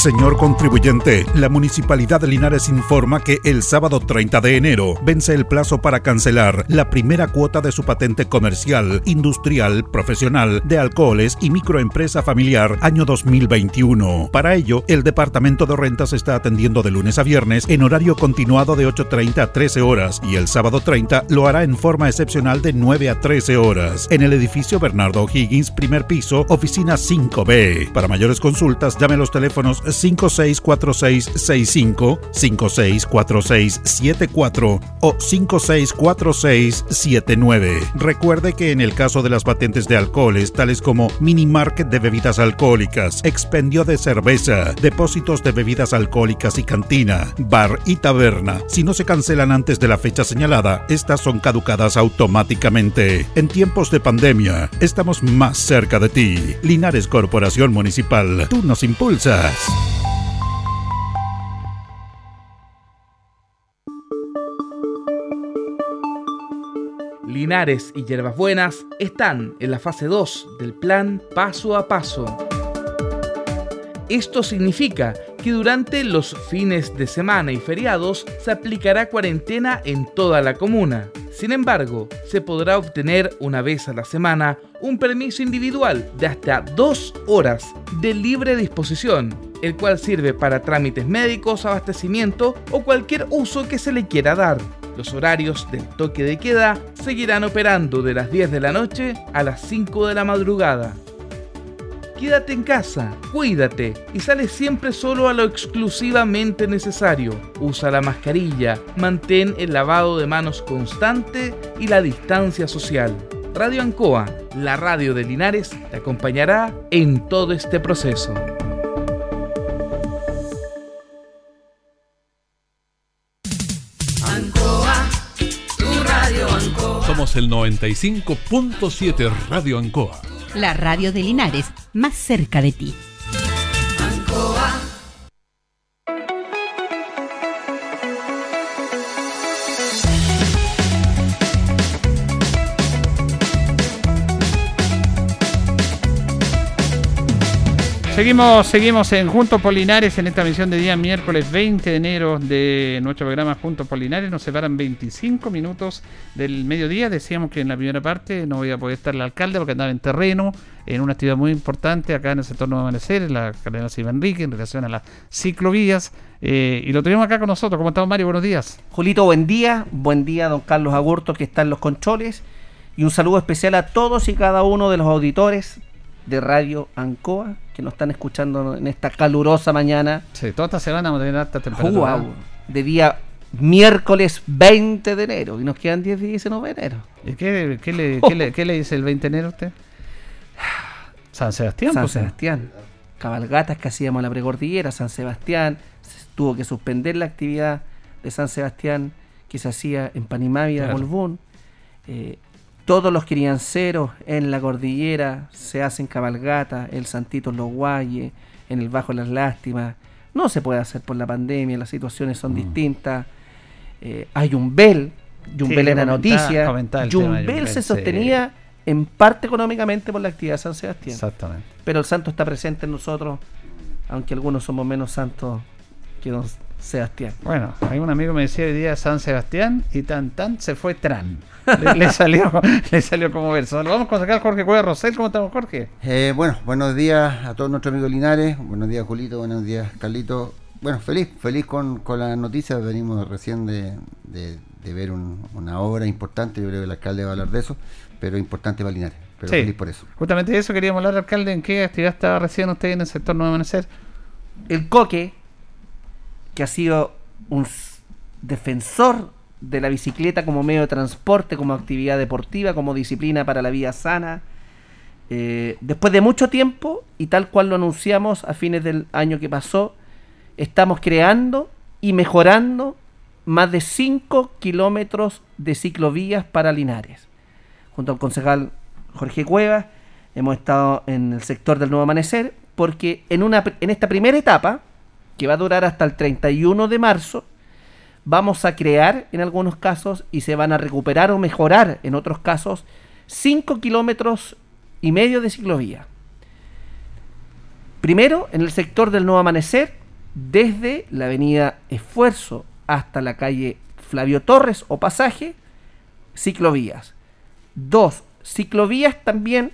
Señor 0.01 0.38
contribuyente, 0.38 1.25
la 1.36 1.49
Municipalidad 1.49 2.19
de 2.19 2.27
Linares 2.27 2.67
informa 2.67 3.23
que 3.23 3.39
el 3.45 3.62
sábado 3.62 3.99
30 3.99 4.41
de 4.41 4.58
enero 4.58 4.95
vence 5.03 5.34
el 5.34 5.45
plazo 5.45 5.82
para 5.82 6.01
cancelar 6.01 6.65
la 6.67 6.89
primera 6.89 7.27
cuota 7.27 7.62
de 7.62 7.71
su 7.71 7.84
patente 7.84 8.25
comercial, 8.25 9.01
industrial, 9.06 9.86
profesional, 9.86 10.62
de 10.65 10.79
alcoholes 10.79 11.38
y 11.41 11.51
microempresa 11.51 12.23
familiar 12.23 12.77
año 12.82 13.06
2021. 13.06 14.29
Para 14.34 14.56
ello, 14.56 14.84
el 14.88 15.03
Departamento 15.03 15.65
de 15.67 15.75
Rentas 15.75 16.12
está 16.12 16.36
atendiendo 16.36 16.82
de 16.82 16.91
lunes 16.91 17.19
a 17.19 17.23
viernes 17.23 17.65
en 17.69 17.84
horario 17.84 18.15
continuado 18.15 18.75
de 18.75 18.88
8.30 18.88 19.38
a 19.38 19.53
13 19.53 19.82
horas 19.82 20.21
y 20.27 20.36
el 20.36 20.47
sábado 20.47 20.82
30 20.82 21.25
lo 21.29 21.47
hará 21.47 21.63
en 21.63 21.77
forma 21.77 22.10
excepcional 22.10 22.62
de 22.62 22.73
9 22.73 23.10
a 23.10 23.19
13 23.21 23.58
horas 23.58 24.08
en 24.10 24.23
el 24.23 24.34
edificio 24.34 24.79
Bernardo 24.79 25.27
Higgins, 25.32 25.71
primer 25.71 26.08
piso, 26.08 26.45
oficina 26.49 26.95
5B. 26.95 27.93
Para 27.93 28.08
mayores 28.08 28.39
consultas, 28.39 28.97
llame 28.97 29.17
los 29.17 29.32
teléfonos 29.32 29.83
564665, 29.86 32.19
564674 32.32 34.80
o 35.02 35.15
564679. 35.19 37.80
Recuerde 37.96 38.54
que 38.54 38.72
en 38.72 38.82
el 38.82 38.93
caso 38.93 39.22
de 39.22 39.30
las 39.30 39.43
patentes 39.43 39.88
de 39.88 39.98
alcoholes, 39.98 40.54
tales 40.54 40.82
como 40.82 41.12
mini 41.19 41.46
market 41.46 41.88
de 41.88 42.00
bebidas 42.00 42.39
alcohólicas, 42.39 43.22
expendio 43.24 43.84
de 43.84 43.98
cerveza, 43.98 44.74
depósitos 44.82 45.43
de 45.43 45.52
bebidas 45.52 45.93
alcohólicas 45.93 46.58
y 46.58 46.63
cantina, 46.63 47.34
bar 47.38 47.80
y 47.86 47.98
taberna, 47.98 48.62
si 48.67 48.84
no 48.84 48.93
se 48.93 49.06
cancelan 49.06 49.52
antes 49.52 49.80
de 49.80 49.88
la 49.88 49.98
fecha 49.98 50.24
señalada, 50.24 50.86
estas 50.89 51.22
son 51.22 51.39
caducadas 51.39 51.98
automáticamente. 51.98 53.28
En 53.36 53.48
tiempos 53.48 53.91
de 53.91 54.00
pandemia, 54.00 54.69
estamos 54.80 55.24
más 55.24 55.58
cerca 55.58 56.00
de 56.00 56.10
ti. 56.10 56.56
Linares 56.62 57.08
Corporación 57.08 57.74
Municipal, 57.74 58.48
tú 58.50 58.62
nos 58.63 58.84
impulsas. 58.84 59.73
Linares 67.28 67.92
y 67.96 68.06
Hierbas 68.06 68.38
Buenas 68.38 68.86
están 69.00 69.56
en 69.60 69.72
la 69.72 69.80
fase 69.80 70.06
2 70.06 70.58
del 70.60 70.74
plan 70.74 71.22
Paso 71.34 71.76
a 71.76 71.88
Paso. 71.88 72.26
Esto 74.08 74.44
significa 74.44 75.14
que 75.43 75.51
durante 75.51 76.06
los 76.06 76.36
fines 76.49 76.95
de 76.95 77.06
semana 77.06 77.51
y 77.51 77.58
feriados 77.58 78.25
se 78.39 78.49
aplicará 78.49 79.10
cuarentena 79.10 79.82
en 79.84 80.08
toda 80.15 80.41
la 80.41 80.53
comuna. 80.53 81.10
Sin 81.34 81.51
embargo, 81.51 82.08
se 82.25 82.39
podrá 82.39 82.77
obtener 82.77 83.36
una 83.39 83.62
vez 83.62 83.89
a 83.89 83.93
la 83.93 84.06
semana 84.06 84.58
un 84.79 84.97
permiso 84.97 85.43
individual 85.43 86.10
de 86.17 86.27
hasta 86.27 86.62
dos 86.62 87.13
horas 87.27 87.65
de 87.99 88.13
libre 88.13 88.56
disposición, 88.56 89.36
el 89.62 89.75
cual 89.75 89.99
sirve 89.99 90.34
para 90.34 90.62
trámites 90.62 91.06
médicos, 91.06 91.65
abastecimiento 91.65 92.56
o 92.71 92.84
cualquier 92.84 93.27
uso 93.29 93.67
que 93.67 93.79
se 93.79 93.91
le 93.91 94.08
quiera 94.08 94.36
dar. 94.36 94.60
Los 94.95 95.13
horarios 95.13 95.67
del 95.71 95.88
toque 95.97 96.23
de 96.23 96.38
queda 96.38 96.77
seguirán 96.93 97.43
operando 97.43 98.01
de 98.01 98.13
las 98.13 98.32
10 98.32 98.51
de 98.51 98.60
la 98.62 98.71
noche 98.71 99.13
a 99.34 99.43
las 99.43 99.62
5 99.62 100.08
de 100.08 100.13
la 100.13 100.23
madrugada. 100.23 100.93
Quédate 102.19 102.54
en 102.54 102.63
casa, 102.63 103.15
cuídate 103.32 103.93
y 104.13 104.19
sale 104.19 104.47
siempre 104.47 104.93
solo 104.93 105.28
a 105.28 105.34
lo 105.34 105.43
exclusivamente 105.43 106.67
necesario. 106.67 107.32
Usa 107.60 107.89
la 107.91 108.02
mascarilla, 108.02 108.80
mantén 108.95 109.56
el 109.58 109.73
lavado 109.73 110.17
de 110.17 110.28
manos 110.28 110.62
constante 110.62 111.54
y 111.80 111.88
la 111.88 112.02
distancia 112.02 112.67
social. 112.67 113.15
Radio 113.54 113.82
Ancoa, 113.82 114.26
la 114.56 114.78
radio 114.78 115.13
de 115.13 115.23
Linares, 115.23 115.71
te 115.91 115.97
acompañará 115.97 116.73
en 116.91 117.28
todo 117.30 117.54
este 117.54 117.80
proceso. 117.80 118.34
Ancoa, 124.26 125.10
tu 125.78 126.04
radio 126.04 126.49
Ancoa. 126.49 127.06
Somos 127.06 127.36
el 127.36 127.49
95.7 127.49 129.32
Radio 129.49 129.78
Ancoa. 129.78 130.21
La 130.56 130.73
radio 130.73 131.12
de 131.12 131.23
Linares, 131.23 131.65
más 131.93 132.15
cerca 132.15 132.62
de 132.62 132.71
ti. 132.71 132.93
Seguimos, 148.15 148.67
seguimos 148.67 149.12
en 149.13 149.28
Juntos 149.28 149.60
Polinares 149.60 150.19
en 150.19 150.28
esta 150.28 150.43
misión 150.43 150.69
de 150.69 150.78
día 150.78 150.95
miércoles 150.95 151.52
20 151.52 151.89
de 151.89 151.95
enero 151.95 152.38
de 152.38 152.99
nuestro 153.02 153.26
programa 153.26 153.58
Juntos 153.60 153.88
Polinares. 153.88 154.30
Nos 154.30 154.43
separan 154.43 154.78
25 154.78 155.49
minutos 155.49 156.04
del 156.36 156.63
mediodía. 156.63 157.10
Decíamos 157.10 157.49
que 157.49 157.62
en 157.62 157.69
la 157.69 157.76
primera 157.76 158.02
parte 158.02 158.45
no 158.45 158.58
voy 158.58 158.69
a 158.69 158.78
poder 158.78 158.93
estar 158.93 159.15
el 159.15 159.21
alcalde 159.21 159.58
porque 159.58 159.71
andaba 159.71 159.89
en 159.89 159.97
terreno, 159.97 160.52
en 160.86 161.02
una 161.02 161.13
actividad 161.13 161.38
muy 161.38 161.52
importante 161.52 162.13
acá 162.13 162.34
en 162.34 162.38
el 162.38 162.45
sector 162.45 162.69
Nuevo 162.69 162.84
Amanecer, 162.84 163.23
en 163.23 163.34
la 163.34 163.52
carrera 163.63 163.89
Silva 163.89 164.12
Enrique, 164.12 164.43
en 164.43 164.52
relación 164.52 164.86
a 164.86 164.89
las 164.89 165.02
ciclovías. 165.32 166.12
Eh, 166.39 166.84
y 166.86 166.93
lo 166.93 167.02
tenemos 167.02 167.26
acá 167.26 167.39
con 167.39 167.47
nosotros. 167.47 167.80
¿Cómo 167.80 167.89
estamos, 167.89 168.08
Mario? 168.08 168.28
Buenos 168.28 168.43
días. 168.43 168.80
Julito, 168.91 169.23
buen 169.26 169.47
día. 169.47 169.88
Buen 169.89 170.23
día, 170.23 170.49
don 170.49 170.62
Carlos 170.62 170.93
Agurto, 170.93 171.34
que 171.34 171.45
está 171.45 171.63
en 171.63 171.71
los 171.71 171.80
controles. 171.80 172.43
Y 172.95 173.06
un 173.06 173.12
saludo 173.12 173.39
especial 173.39 173.73
a 173.73 173.88
todos 173.88 174.30
y 174.30 174.36
cada 174.36 174.62
uno 174.62 174.91
de 174.91 174.97
los 174.97 175.08
auditores 175.08 175.80
de 176.28 176.39
Radio 176.39 176.89
Ancoa 176.95 177.56
que 177.74 177.82
nos 177.82 177.94
están 177.94 178.12
escuchando 178.12 178.76
en 178.78 178.88
esta 178.88 179.10
calurosa 179.10 179.74
mañana. 179.74 180.22
Sí, 180.34 180.52
toda 180.52 180.68
esta 180.68 180.80
semana 180.80 181.10
vamos 181.10 181.22
a 181.22 181.26
tener 181.26 181.40
alta 181.40 181.60
temperatura. 181.60 182.16
Guau, 182.16 182.34
de 182.68 182.84
día 182.84 183.18
miércoles 183.60 184.42
20 184.48 185.16
de 185.16 185.24
enero 185.24 185.60
y 185.62 185.64
nos 185.64 185.76
quedan 185.78 186.02
10 186.04 186.20
días 186.20 186.30
y 186.30 186.32
19 186.32 186.74
de 186.74 186.82
enero. 186.82 186.98
¿Y 187.26 187.34
qué, 187.34 187.80
qué 187.82 187.94
le, 187.94 188.22
qué 188.22 188.36
le- 188.36 188.52
qué 188.52 188.66
le 188.66 188.74
dice 188.74 188.96
el 188.96 189.04
20 189.04 189.22
de 189.22 189.28
enero 189.38 189.48
a 189.48 189.50
usted? 189.52 189.72
San 191.32 191.52
Sebastián, 191.54 191.94
San 191.94 192.04
pues, 192.04 192.12
Sebastián. 192.14 192.72
Cabalgatas 193.18 193.78
que 193.78 193.88
hacíamos 193.88 194.20
en 194.20 194.24
la 194.24 194.30
precordillera, 194.30 194.92
San 194.92 195.10
Sebastián. 195.10 195.78
Se 196.02 196.26
tuvo 196.36 196.56
que 196.56 196.64
suspender 196.64 197.16
la 197.16 197.26
actividad 197.26 197.82
de 198.22 198.32
San 198.32 198.50
Sebastián 198.50 199.12
que 199.50 199.58
se 199.60 199.70
hacía 199.70 200.12
en 200.14 200.26
Panimávida, 200.26 200.86
Claro. 200.94 201.38
Eh, 202.08 202.38
todos 202.86 203.13
los 203.13 203.26
crianceros 203.26 204.12
en 204.26 204.52
la 204.52 204.60
cordillera 204.60 205.48
se 205.52 205.81
hacen 205.84 206.08
cabalgata, 206.08 206.88
el 206.92 207.06
Santito 207.06 207.50
en 207.52 207.58
los 207.58 207.71
Guayes, 207.71 208.31
en 208.69 208.79
el 208.81 208.90
Bajo 208.90 209.13
Las 209.13 209.27
Lástimas. 209.29 209.96
No 210.34 210.50
se 210.50 210.62
puede 210.62 210.79
hacer 210.79 211.02
por 211.02 211.15
la 211.15 211.25
pandemia, 211.25 211.77
las 211.77 211.90
situaciones 211.90 212.38
son 212.38 212.56
distintas. 212.56 213.25
Eh, 214.02 214.27
hay 214.34 214.54
un 214.54 214.75
Bel, 214.75 215.12
Jumbel 215.58 215.86
Sí, 215.86 215.92
era 215.92 216.06
noticia. 216.06 216.65
comentaba 216.65 217.04
el 217.04 217.10
tema 217.10 217.21
de 217.21 217.27
Jumbel 217.27 217.46
Yumbel, 217.46 217.67
se 217.67 217.81
sí. 217.81 217.88
sostenía 217.88 218.54
en 218.86 219.06
parte 219.06 219.48
económicamente 219.48 220.12
por 220.12 220.21
la 220.21 220.29
actividad 220.29 220.56
de 220.56 220.58
San 220.60 220.75
Sebastián. 220.75 221.13
Exactamente. 221.13 221.63
Pero 221.84 222.00
el 222.00 222.06
santo 222.06 222.29
está 222.31 222.44
presente 222.44 222.86
en 222.86 222.92
nosotros, 222.92 223.40
aunque 224.10 224.34
algunos 224.34 224.63
somos 224.63 224.86
menos 224.86 225.12
santos 225.12 225.62
que 226.21 226.31
don 226.31 226.46
Sebastián. 226.84 227.34
Bueno, 227.44 227.73
hay 227.90 228.00
un 228.00 228.10
amigo 228.10 228.34
me 228.34 228.42
decía 228.44 228.65
hoy 228.65 228.73
día 228.73 228.96
San 228.96 229.19
Sebastián 229.19 229.84
y 229.94 230.04
tan 230.04 230.29
tan 230.31 230.60
se 230.60 230.75
fue 230.75 230.94
Tran. 230.96 231.38
Le, 231.81 231.96
le 231.96 232.10
salió, 232.12 232.52
le 232.92 233.02
salió 233.02 233.31
como 233.31 233.52
verso. 233.52 233.81
Vamos 233.84 234.08
con 234.08 234.19
sacar 234.19 234.42
Jorge 234.42 234.65
Cueva 234.65 234.81
Rosel. 234.81 235.15
¿Cómo 235.15 235.27
estamos, 235.27 235.52
Jorge? 235.52 235.88
Eh, 236.04 236.34
bueno, 236.36 236.58
buenos 236.65 236.96
días 236.96 237.46
a 237.46 237.54
todos 237.56 237.69
nuestros 237.71 237.94
amigos 237.94 238.12
Linares. 238.12 238.58
Buenos 238.58 238.90
días, 238.90 239.06
Julito. 239.06 239.38
Buenos 239.40 239.63
días, 239.63 239.90
Carlito. 240.00 240.54
Bueno, 240.81 241.00
feliz, 241.00 241.29
feliz 241.40 241.65
con, 241.65 242.00
con 242.00 242.19
la 242.19 242.36
noticia. 242.36 242.75
Venimos 242.77 243.27
recién 243.29 243.65
de, 243.65 243.94
de- 244.25 244.60
de 244.84 244.94
ver 244.94 245.12
un- 245.13 245.48
una 245.54 245.79
obra 245.79 246.06
importante. 246.06 246.62
Yo 246.62 246.67
creo 246.67 246.81
que 246.81 246.86
el 246.86 246.92
alcalde 246.92 247.23
va 247.23 247.29
a 247.29 247.31
hablar 247.34 247.50
de 247.50 247.60
eso, 247.62 247.77
pero 248.19 248.38
importante 248.38 248.84
para 248.84 248.94
Linares. 248.94 249.17
Pero 249.40 249.50
Sí. 249.54 249.60
feliz 249.62 249.75
por 249.75 249.88
eso. 249.88 250.06
Justamente 250.15 250.52
de 250.52 250.58
eso 250.58 250.73
queríamos 250.73 251.00
hablar, 251.00 251.15
alcalde. 251.15 251.54
¿En 251.54 251.62
qué 251.62 251.86
actividad 251.86 252.13
estaba 252.13 252.40
recién 252.40 252.69
usted 252.69 252.92
en 252.92 253.00
el 253.00 253.08
sector 253.08 253.34
Nuevo 253.34 253.50
Amanecer? 253.52 253.88
El 254.67 254.90
Coque, 254.90 255.34
que 256.54 256.63
ha 256.63 256.67
sido 256.67 257.15
un 257.49 257.65
defensor 258.41 259.31
de 259.62 259.79
la 259.79 259.89
bicicleta 259.89 260.45
como 260.45 260.62
medio 260.63 260.81
de 260.81 260.87
transporte, 260.87 261.56
como 261.56 261.73
actividad 261.73 262.17
deportiva, 262.17 262.73
como 262.73 262.93
disciplina 262.93 263.45
para 263.45 263.62
la 263.62 263.69
vida 263.69 263.93
sana. 263.93 264.41
Eh, 265.29 265.77
después 265.79 266.12
de 266.12 266.21
mucho 266.21 266.49
tiempo, 266.49 267.04
y 267.17 267.27
tal 267.27 267.49
cual 267.49 267.69
lo 267.69 267.75
anunciamos 267.75 268.43
a 268.43 268.54
fines 268.54 268.83
del 268.83 269.08
año 269.13 269.39
que 269.39 269.49
pasó, 269.49 269.95
estamos 270.58 270.99
creando 270.99 271.69
y 272.01 272.13
mejorando 272.13 272.97
más 273.45 273.71
de 273.71 273.81
5 273.81 274.51
kilómetros 274.60 275.41
de 275.58 275.75
ciclovías 275.75 276.43
para 276.43 276.71
Linares. 276.71 277.27
Junto 277.95 278.12
al 278.12 278.17
concejal 278.17 278.71
Jorge 279.13 279.45
Cuevas, 279.45 279.85
hemos 280.35 280.58
estado 280.58 281.04
en 281.08 281.33
el 281.33 281.41
sector 281.41 281.79
del 281.79 281.89
Nuevo 281.89 282.04
Amanecer, 282.04 282.54
porque 282.75 283.23
en, 283.29 283.43
una, 283.43 283.63
en 283.79 283.89
esta 283.89 284.10
primera 284.10 284.37
etapa, 284.37 284.81
que 285.38 285.48
va 285.48 285.54
a 285.54 285.58
durar 285.58 285.86
hasta 285.86 286.06
el 286.06 286.15
31 286.15 286.88
de 286.88 287.00
marzo, 287.00 287.44
vamos 288.25 288.65
a 288.65 288.75
crear 288.75 289.27
en 289.31 289.42
algunos 289.42 289.75
casos 289.75 290.23
y 290.31 290.42
se 290.42 290.56
van 290.56 290.71
a 290.71 290.77
recuperar 290.77 291.31
o 291.31 291.40
mejorar 291.40 292.00
en 292.04 292.15
otros 292.15 292.40
casos 292.40 292.86
5 293.27 293.79
kilómetros 293.81 294.56
y 295.02 295.12
medio 295.12 295.42
de 295.42 295.50
ciclovía. 295.50 296.08
Primero, 298.02 298.50
en 298.52 298.62
el 298.62 298.71
sector 298.71 299.12
del 299.12 299.25
Nuevo 299.25 299.40
Amanecer, 299.40 299.94
desde 300.36 301.06
la 301.10 301.25
avenida 301.25 301.79
Esfuerzo 301.90 302.65
hasta 302.88 303.21
la 303.21 303.38
calle 303.38 303.77
Flavio 303.98 304.42
Torres 304.42 304.86
o 304.88 305.00
Pasaje, 305.00 305.56
ciclovías. 306.36 307.13
Dos, 307.75 308.23
ciclovías 308.44 309.23
también 309.23 309.71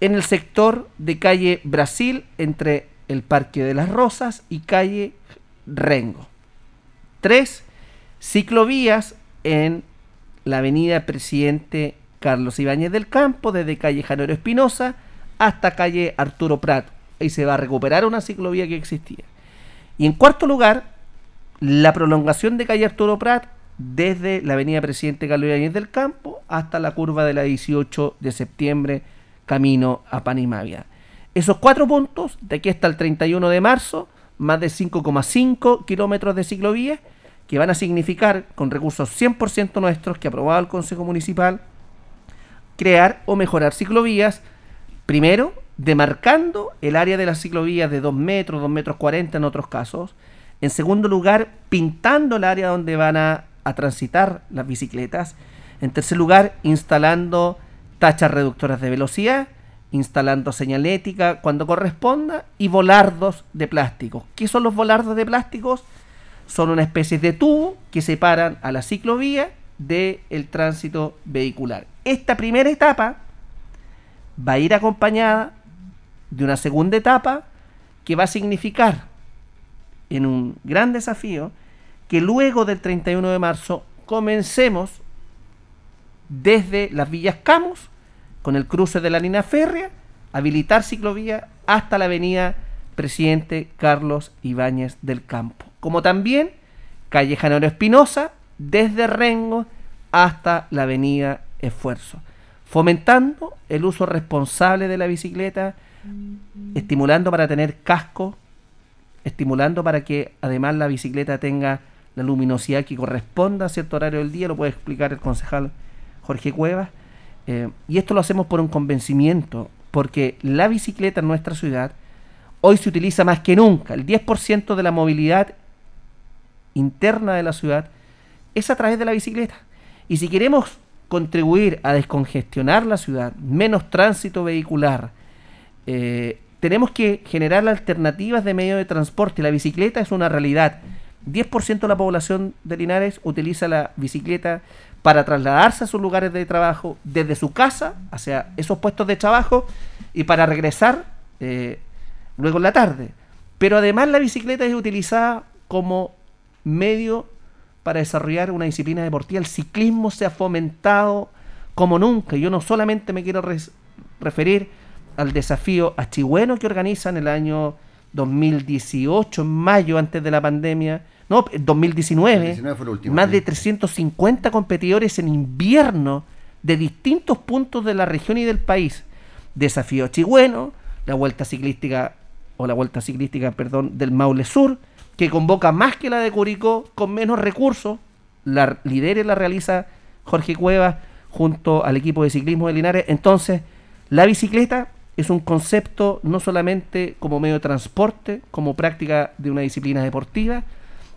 en 0.00 0.14
el 0.14 0.22
sector 0.22 0.88
de 0.98 1.18
calle 1.18 1.60
Brasil 1.64 2.24
entre 2.36 2.88
el 3.08 3.22
Parque 3.22 3.62
de 3.62 3.74
las 3.74 3.88
Rosas 3.88 4.44
y 4.48 4.60
calle 4.60 5.12
Rengo. 5.66 6.26
Tres, 7.20 7.64
ciclovías 8.20 9.14
en 9.44 9.82
la 10.44 10.58
avenida 10.58 11.06
Presidente 11.06 11.94
Carlos 12.20 12.58
Ibáñez 12.58 12.92
del 12.92 13.08
Campo, 13.08 13.52
desde 13.52 13.78
calle 13.78 14.02
Janero 14.02 14.32
Espinosa 14.32 14.94
hasta 15.38 15.72
calle 15.72 16.14
Arturo 16.16 16.60
Prat. 16.60 16.86
Ahí 17.20 17.30
se 17.30 17.44
va 17.44 17.54
a 17.54 17.58
recuperar 17.58 18.04
una 18.04 18.20
ciclovía 18.20 18.66
que 18.66 18.76
existía. 18.76 19.24
Y 19.98 20.06
en 20.06 20.12
cuarto 20.12 20.46
lugar, 20.46 20.94
la 21.60 21.92
prolongación 21.92 22.56
de 22.56 22.66
calle 22.66 22.84
Arturo 22.84 23.18
Prat 23.18 23.46
desde 23.78 24.42
la 24.42 24.54
avenida 24.54 24.80
Presidente 24.80 25.28
Carlos 25.28 25.48
Ibáñez 25.48 25.72
del 25.72 25.90
Campo 25.90 26.40
hasta 26.48 26.78
la 26.78 26.92
curva 26.92 27.24
de 27.24 27.34
la 27.34 27.42
18 27.42 28.16
de 28.20 28.32
septiembre, 28.32 29.02
camino 29.46 30.02
a 30.10 30.24
Panimavia. 30.24 30.86
Esos 31.34 31.58
cuatro 31.58 31.88
puntos, 31.88 32.38
de 32.40 32.56
aquí 32.56 32.68
hasta 32.68 32.86
el 32.86 32.96
31 32.96 33.48
de 33.48 33.60
marzo, 33.60 34.08
más 34.38 34.60
de 34.60 34.68
5,5 34.68 35.84
kilómetros 35.84 36.36
de 36.36 36.44
ciclovía, 36.44 37.00
que 37.48 37.58
van 37.58 37.70
a 37.70 37.74
significar, 37.74 38.46
con 38.54 38.70
recursos 38.70 39.10
100% 39.20 39.80
nuestros 39.80 40.18
que 40.18 40.28
aprobado 40.28 40.60
el 40.60 40.68
Consejo 40.68 41.04
Municipal, 41.04 41.60
crear 42.76 43.22
o 43.26 43.36
mejorar 43.36 43.74
ciclovías, 43.74 44.42
primero, 45.06 45.52
demarcando 45.76 46.70
el 46.80 46.94
área 46.94 47.16
de 47.16 47.26
las 47.26 47.40
ciclovías 47.40 47.90
de 47.90 48.00
2 48.00 48.14
metros, 48.14 48.60
2 48.60 48.70
metros 48.70 48.96
40 48.96 49.36
en 49.36 49.44
otros 49.44 49.66
casos. 49.66 50.14
En 50.60 50.70
segundo 50.70 51.08
lugar, 51.08 51.48
pintando 51.68 52.36
el 52.36 52.44
área 52.44 52.68
donde 52.68 52.96
van 52.96 53.16
a 53.16 53.44
transitar 53.74 54.42
las 54.50 54.66
bicicletas. 54.66 55.34
En 55.80 55.90
tercer 55.90 56.16
lugar, 56.16 56.54
instalando 56.62 57.58
tachas 57.98 58.30
reductoras 58.30 58.80
de 58.80 58.90
velocidad, 58.90 59.48
instalando 59.94 60.50
señalética 60.50 61.40
cuando 61.40 61.68
corresponda 61.68 62.46
y 62.58 62.66
volardos 62.66 63.44
de 63.52 63.68
plástico. 63.68 64.26
¿Qué 64.34 64.48
son 64.48 64.64
los 64.64 64.74
volardos 64.74 65.14
de 65.14 65.24
plásticos? 65.24 65.84
Son 66.48 66.68
una 66.70 66.82
especie 66.82 67.20
de 67.20 67.32
tubo 67.32 67.76
que 67.92 68.02
separan 68.02 68.58
a 68.62 68.72
la 68.72 68.82
ciclovía 68.82 69.52
del 69.78 70.48
tránsito 70.50 71.16
vehicular. 71.24 71.86
Esta 72.04 72.36
primera 72.36 72.68
etapa 72.68 73.18
va 74.36 74.54
a 74.54 74.58
ir 74.58 74.74
acompañada 74.74 75.52
de 76.28 76.42
una 76.42 76.56
segunda 76.56 76.96
etapa 76.96 77.44
que 78.04 78.16
va 78.16 78.24
a 78.24 78.26
significar 78.26 79.04
en 80.10 80.26
un 80.26 80.56
gran 80.64 80.92
desafío 80.92 81.52
que 82.08 82.20
luego 82.20 82.64
del 82.64 82.80
31 82.80 83.28
de 83.28 83.38
marzo 83.38 83.84
comencemos 84.06 84.90
desde 86.28 86.90
las 86.90 87.08
Villas 87.08 87.36
Camus 87.44 87.90
con 88.44 88.56
el 88.56 88.66
cruce 88.66 89.00
de 89.00 89.08
la 89.08 89.20
línea 89.20 89.42
férrea, 89.42 89.88
habilitar 90.34 90.82
ciclovía 90.82 91.48
hasta 91.66 91.96
la 91.96 92.04
avenida 92.04 92.56
Presidente 92.94 93.70
Carlos 93.78 94.32
Ibáñez 94.42 94.98
del 95.00 95.24
Campo. 95.24 95.64
Como 95.80 96.02
también 96.02 96.50
calle 97.08 97.36
Janero 97.36 97.66
Espinosa, 97.66 98.32
desde 98.58 99.06
Rengo 99.06 99.64
hasta 100.12 100.66
la 100.70 100.82
avenida 100.82 101.40
Esfuerzo. 101.58 102.20
Fomentando 102.66 103.54
el 103.70 103.86
uso 103.86 104.04
responsable 104.04 104.88
de 104.88 104.98
la 104.98 105.06
bicicleta, 105.06 105.74
estimulando 106.74 107.30
para 107.30 107.48
tener 107.48 107.78
casco, 107.78 108.36
estimulando 109.24 109.82
para 109.82 110.04
que 110.04 110.34
además 110.42 110.74
la 110.74 110.86
bicicleta 110.86 111.38
tenga 111.38 111.80
la 112.14 112.22
luminosidad 112.22 112.84
que 112.84 112.94
corresponda 112.94 113.64
a 113.64 113.70
cierto 113.70 113.96
horario 113.96 114.18
del 114.18 114.32
día, 114.32 114.48
lo 114.48 114.56
puede 114.56 114.72
explicar 114.72 115.14
el 115.14 115.18
concejal 115.18 115.70
Jorge 116.20 116.52
Cuevas. 116.52 116.90
Eh, 117.46 117.68
y 117.88 117.98
esto 117.98 118.14
lo 118.14 118.20
hacemos 118.20 118.46
por 118.46 118.60
un 118.60 118.68
convencimiento, 118.68 119.70
porque 119.90 120.36
la 120.42 120.68
bicicleta 120.68 121.20
en 121.20 121.28
nuestra 121.28 121.54
ciudad 121.54 121.92
hoy 122.60 122.76
se 122.76 122.88
utiliza 122.88 123.24
más 123.24 123.40
que 123.40 123.56
nunca. 123.56 123.94
El 123.94 124.06
10% 124.06 124.74
de 124.74 124.82
la 124.82 124.90
movilidad 124.90 125.54
interna 126.74 127.34
de 127.34 127.42
la 127.42 127.52
ciudad 127.52 127.88
es 128.54 128.70
a 128.70 128.76
través 128.76 128.98
de 128.98 129.04
la 129.04 129.12
bicicleta. 129.12 129.54
Y 130.08 130.16
si 130.16 130.28
queremos 130.28 130.78
contribuir 131.08 131.80
a 131.82 131.92
descongestionar 131.92 132.86
la 132.86 132.96
ciudad, 132.96 133.34
menos 133.36 133.90
tránsito 133.90 134.44
vehicular, 134.44 135.10
eh, 135.86 136.40
tenemos 136.60 136.90
que 136.90 137.22
generar 137.26 137.68
alternativas 137.68 138.44
de 138.44 138.54
medio 138.54 138.76
de 138.76 138.86
transporte. 138.86 139.42
La 139.42 139.50
bicicleta 139.50 140.00
es 140.00 140.12
una 140.12 140.30
realidad. 140.30 140.78
10% 141.26 141.80
de 141.80 141.88
la 141.88 141.96
población 141.96 142.54
de 142.64 142.76
Linares 142.76 143.20
utiliza 143.22 143.68
la 143.68 143.92
bicicleta 143.96 144.62
para 145.02 145.24
trasladarse 145.24 145.84
a 145.84 145.86
sus 145.86 146.00
lugares 146.00 146.32
de 146.32 146.46
trabajo 146.46 146.96
desde 147.04 147.34
su 147.34 147.52
casa 147.52 147.94
hacia 148.10 148.48
esos 148.56 148.78
puestos 148.78 149.06
de 149.06 149.16
trabajo 149.16 149.66
y 150.12 150.24
para 150.24 150.46
regresar 150.46 151.04
eh, 151.40 151.78
luego 152.36 152.58
en 152.58 152.62
la 152.62 152.72
tarde. 152.72 153.10
Pero 153.58 153.78
además 153.78 154.08
la 154.08 154.18
bicicleta 154.18 154.64
es 154.64 154.74
utilizada 154.74 155.44
como 155.68 156.12
medio 156.64 157.26
para 157.82 158.00
desarrollar 158.00 158.50
una 158.50 158.64
disciplina 158.64 159.02
deportiva. 159.02 159.38
El 159.38 159.46
ciclismo 159.46 160.10
se 160.10 160.24
ha 160.24 160.30
fomentado 160.30 161.28
como 161.74 161.98
nunca. 161.98 162.36
Yo 162.36 162.50
no 162.50 162.60
solamente 162.60 163.12
me 163.12 163.22
quiero 163.22 163.42
referir 164.20 164.70
al 165.16 165.32
desafío 165.32 165.94
achigüeno 165.96 166.56
que 166.56 166.66
organizan 166.66 167.16
el 167.16 167.28
año 167.28 167.74
2018, 168.12 169.42
en 169.42 169.48
mayo, 169.48 169.98
antes 169.98 170.22
de 170.22 170.30
la 170.30 170.40
pandemia. 170.40 171.02
No, 171.28 171.44
2019. 171.58 172.36
2019 172.36 172.76
fue 172.76 172.84
el 172.84 172.90
último, 172.90 173.14
más 173.14 173.26
sí. 173.26 173.32
de 173.32 173.40
350 173.40 174.50
competidores 174.50 175.18
en 175.18 175.28
invierno 175.28 176.24
de 176.62 176.76
distintos 176.76 177.38
puntos 177.38 177.84
de 177.84 177.94
la 177.94 178.06
región 178.06 178.38
y 178.38 178.44
del 178.44 178.58
país. 178.58 179.04
Desafío 179.54 180.06
achigüeno, 180.06 180.72
la 181.06 181.14
vuelta 181.14 181.44
ciclística, 181.44 182.14
o 182.56 182.66
la 182.66 182.74
vuelta 182.74 183.00
ciclística, 183.00 183.50
perdón, 183.52 183.98
del 183.98 184.10
Maule 184.10 184.44
Sur, 184.44 184.78
que 185.16 185.30
convoca 185.30 185.72
más 185.72 185.96
que 185.96 186.10
la 186.10 186.18
de 186.18 186.30
Curicó, 186.30 186.88
con 186.94 187.12
menos 187.12 187.38
recursos. 187.38 187.98
La 188.44 188.78
lidera 188.84 189.20
y 189.20 189.24
la 189.24 189.34
realiza 189.34 189.86
Jorge 190.24 190.54
Cuevas 190.54 190.96
junto 191.30 191.84
al 191.84 191.96
equipo 191.96 192.22
de 192.24 192.30
ciclismo 192.30 192.66
de 192.66 192.74
Linares. 192.74 193.04
Entonces, 193.08 193.62
la 194.10 194.26
bicicleta 194.26 194.88
es 195.16 195.30
un 195.30 195.40
concepto 195.40 196.20
no 196.22 196.40
solamente 196.40 197.16
como 197.18 197.40
medio 197.40 197.54
de 197.54 197.60
transporte, 197.60 198.42
como 198.50 198.74
práctica 198.74 199.32
de 199.38 199.50
una 199.50 199.62
disciplina 199.62 200.02
deportiva, 200.02 200.64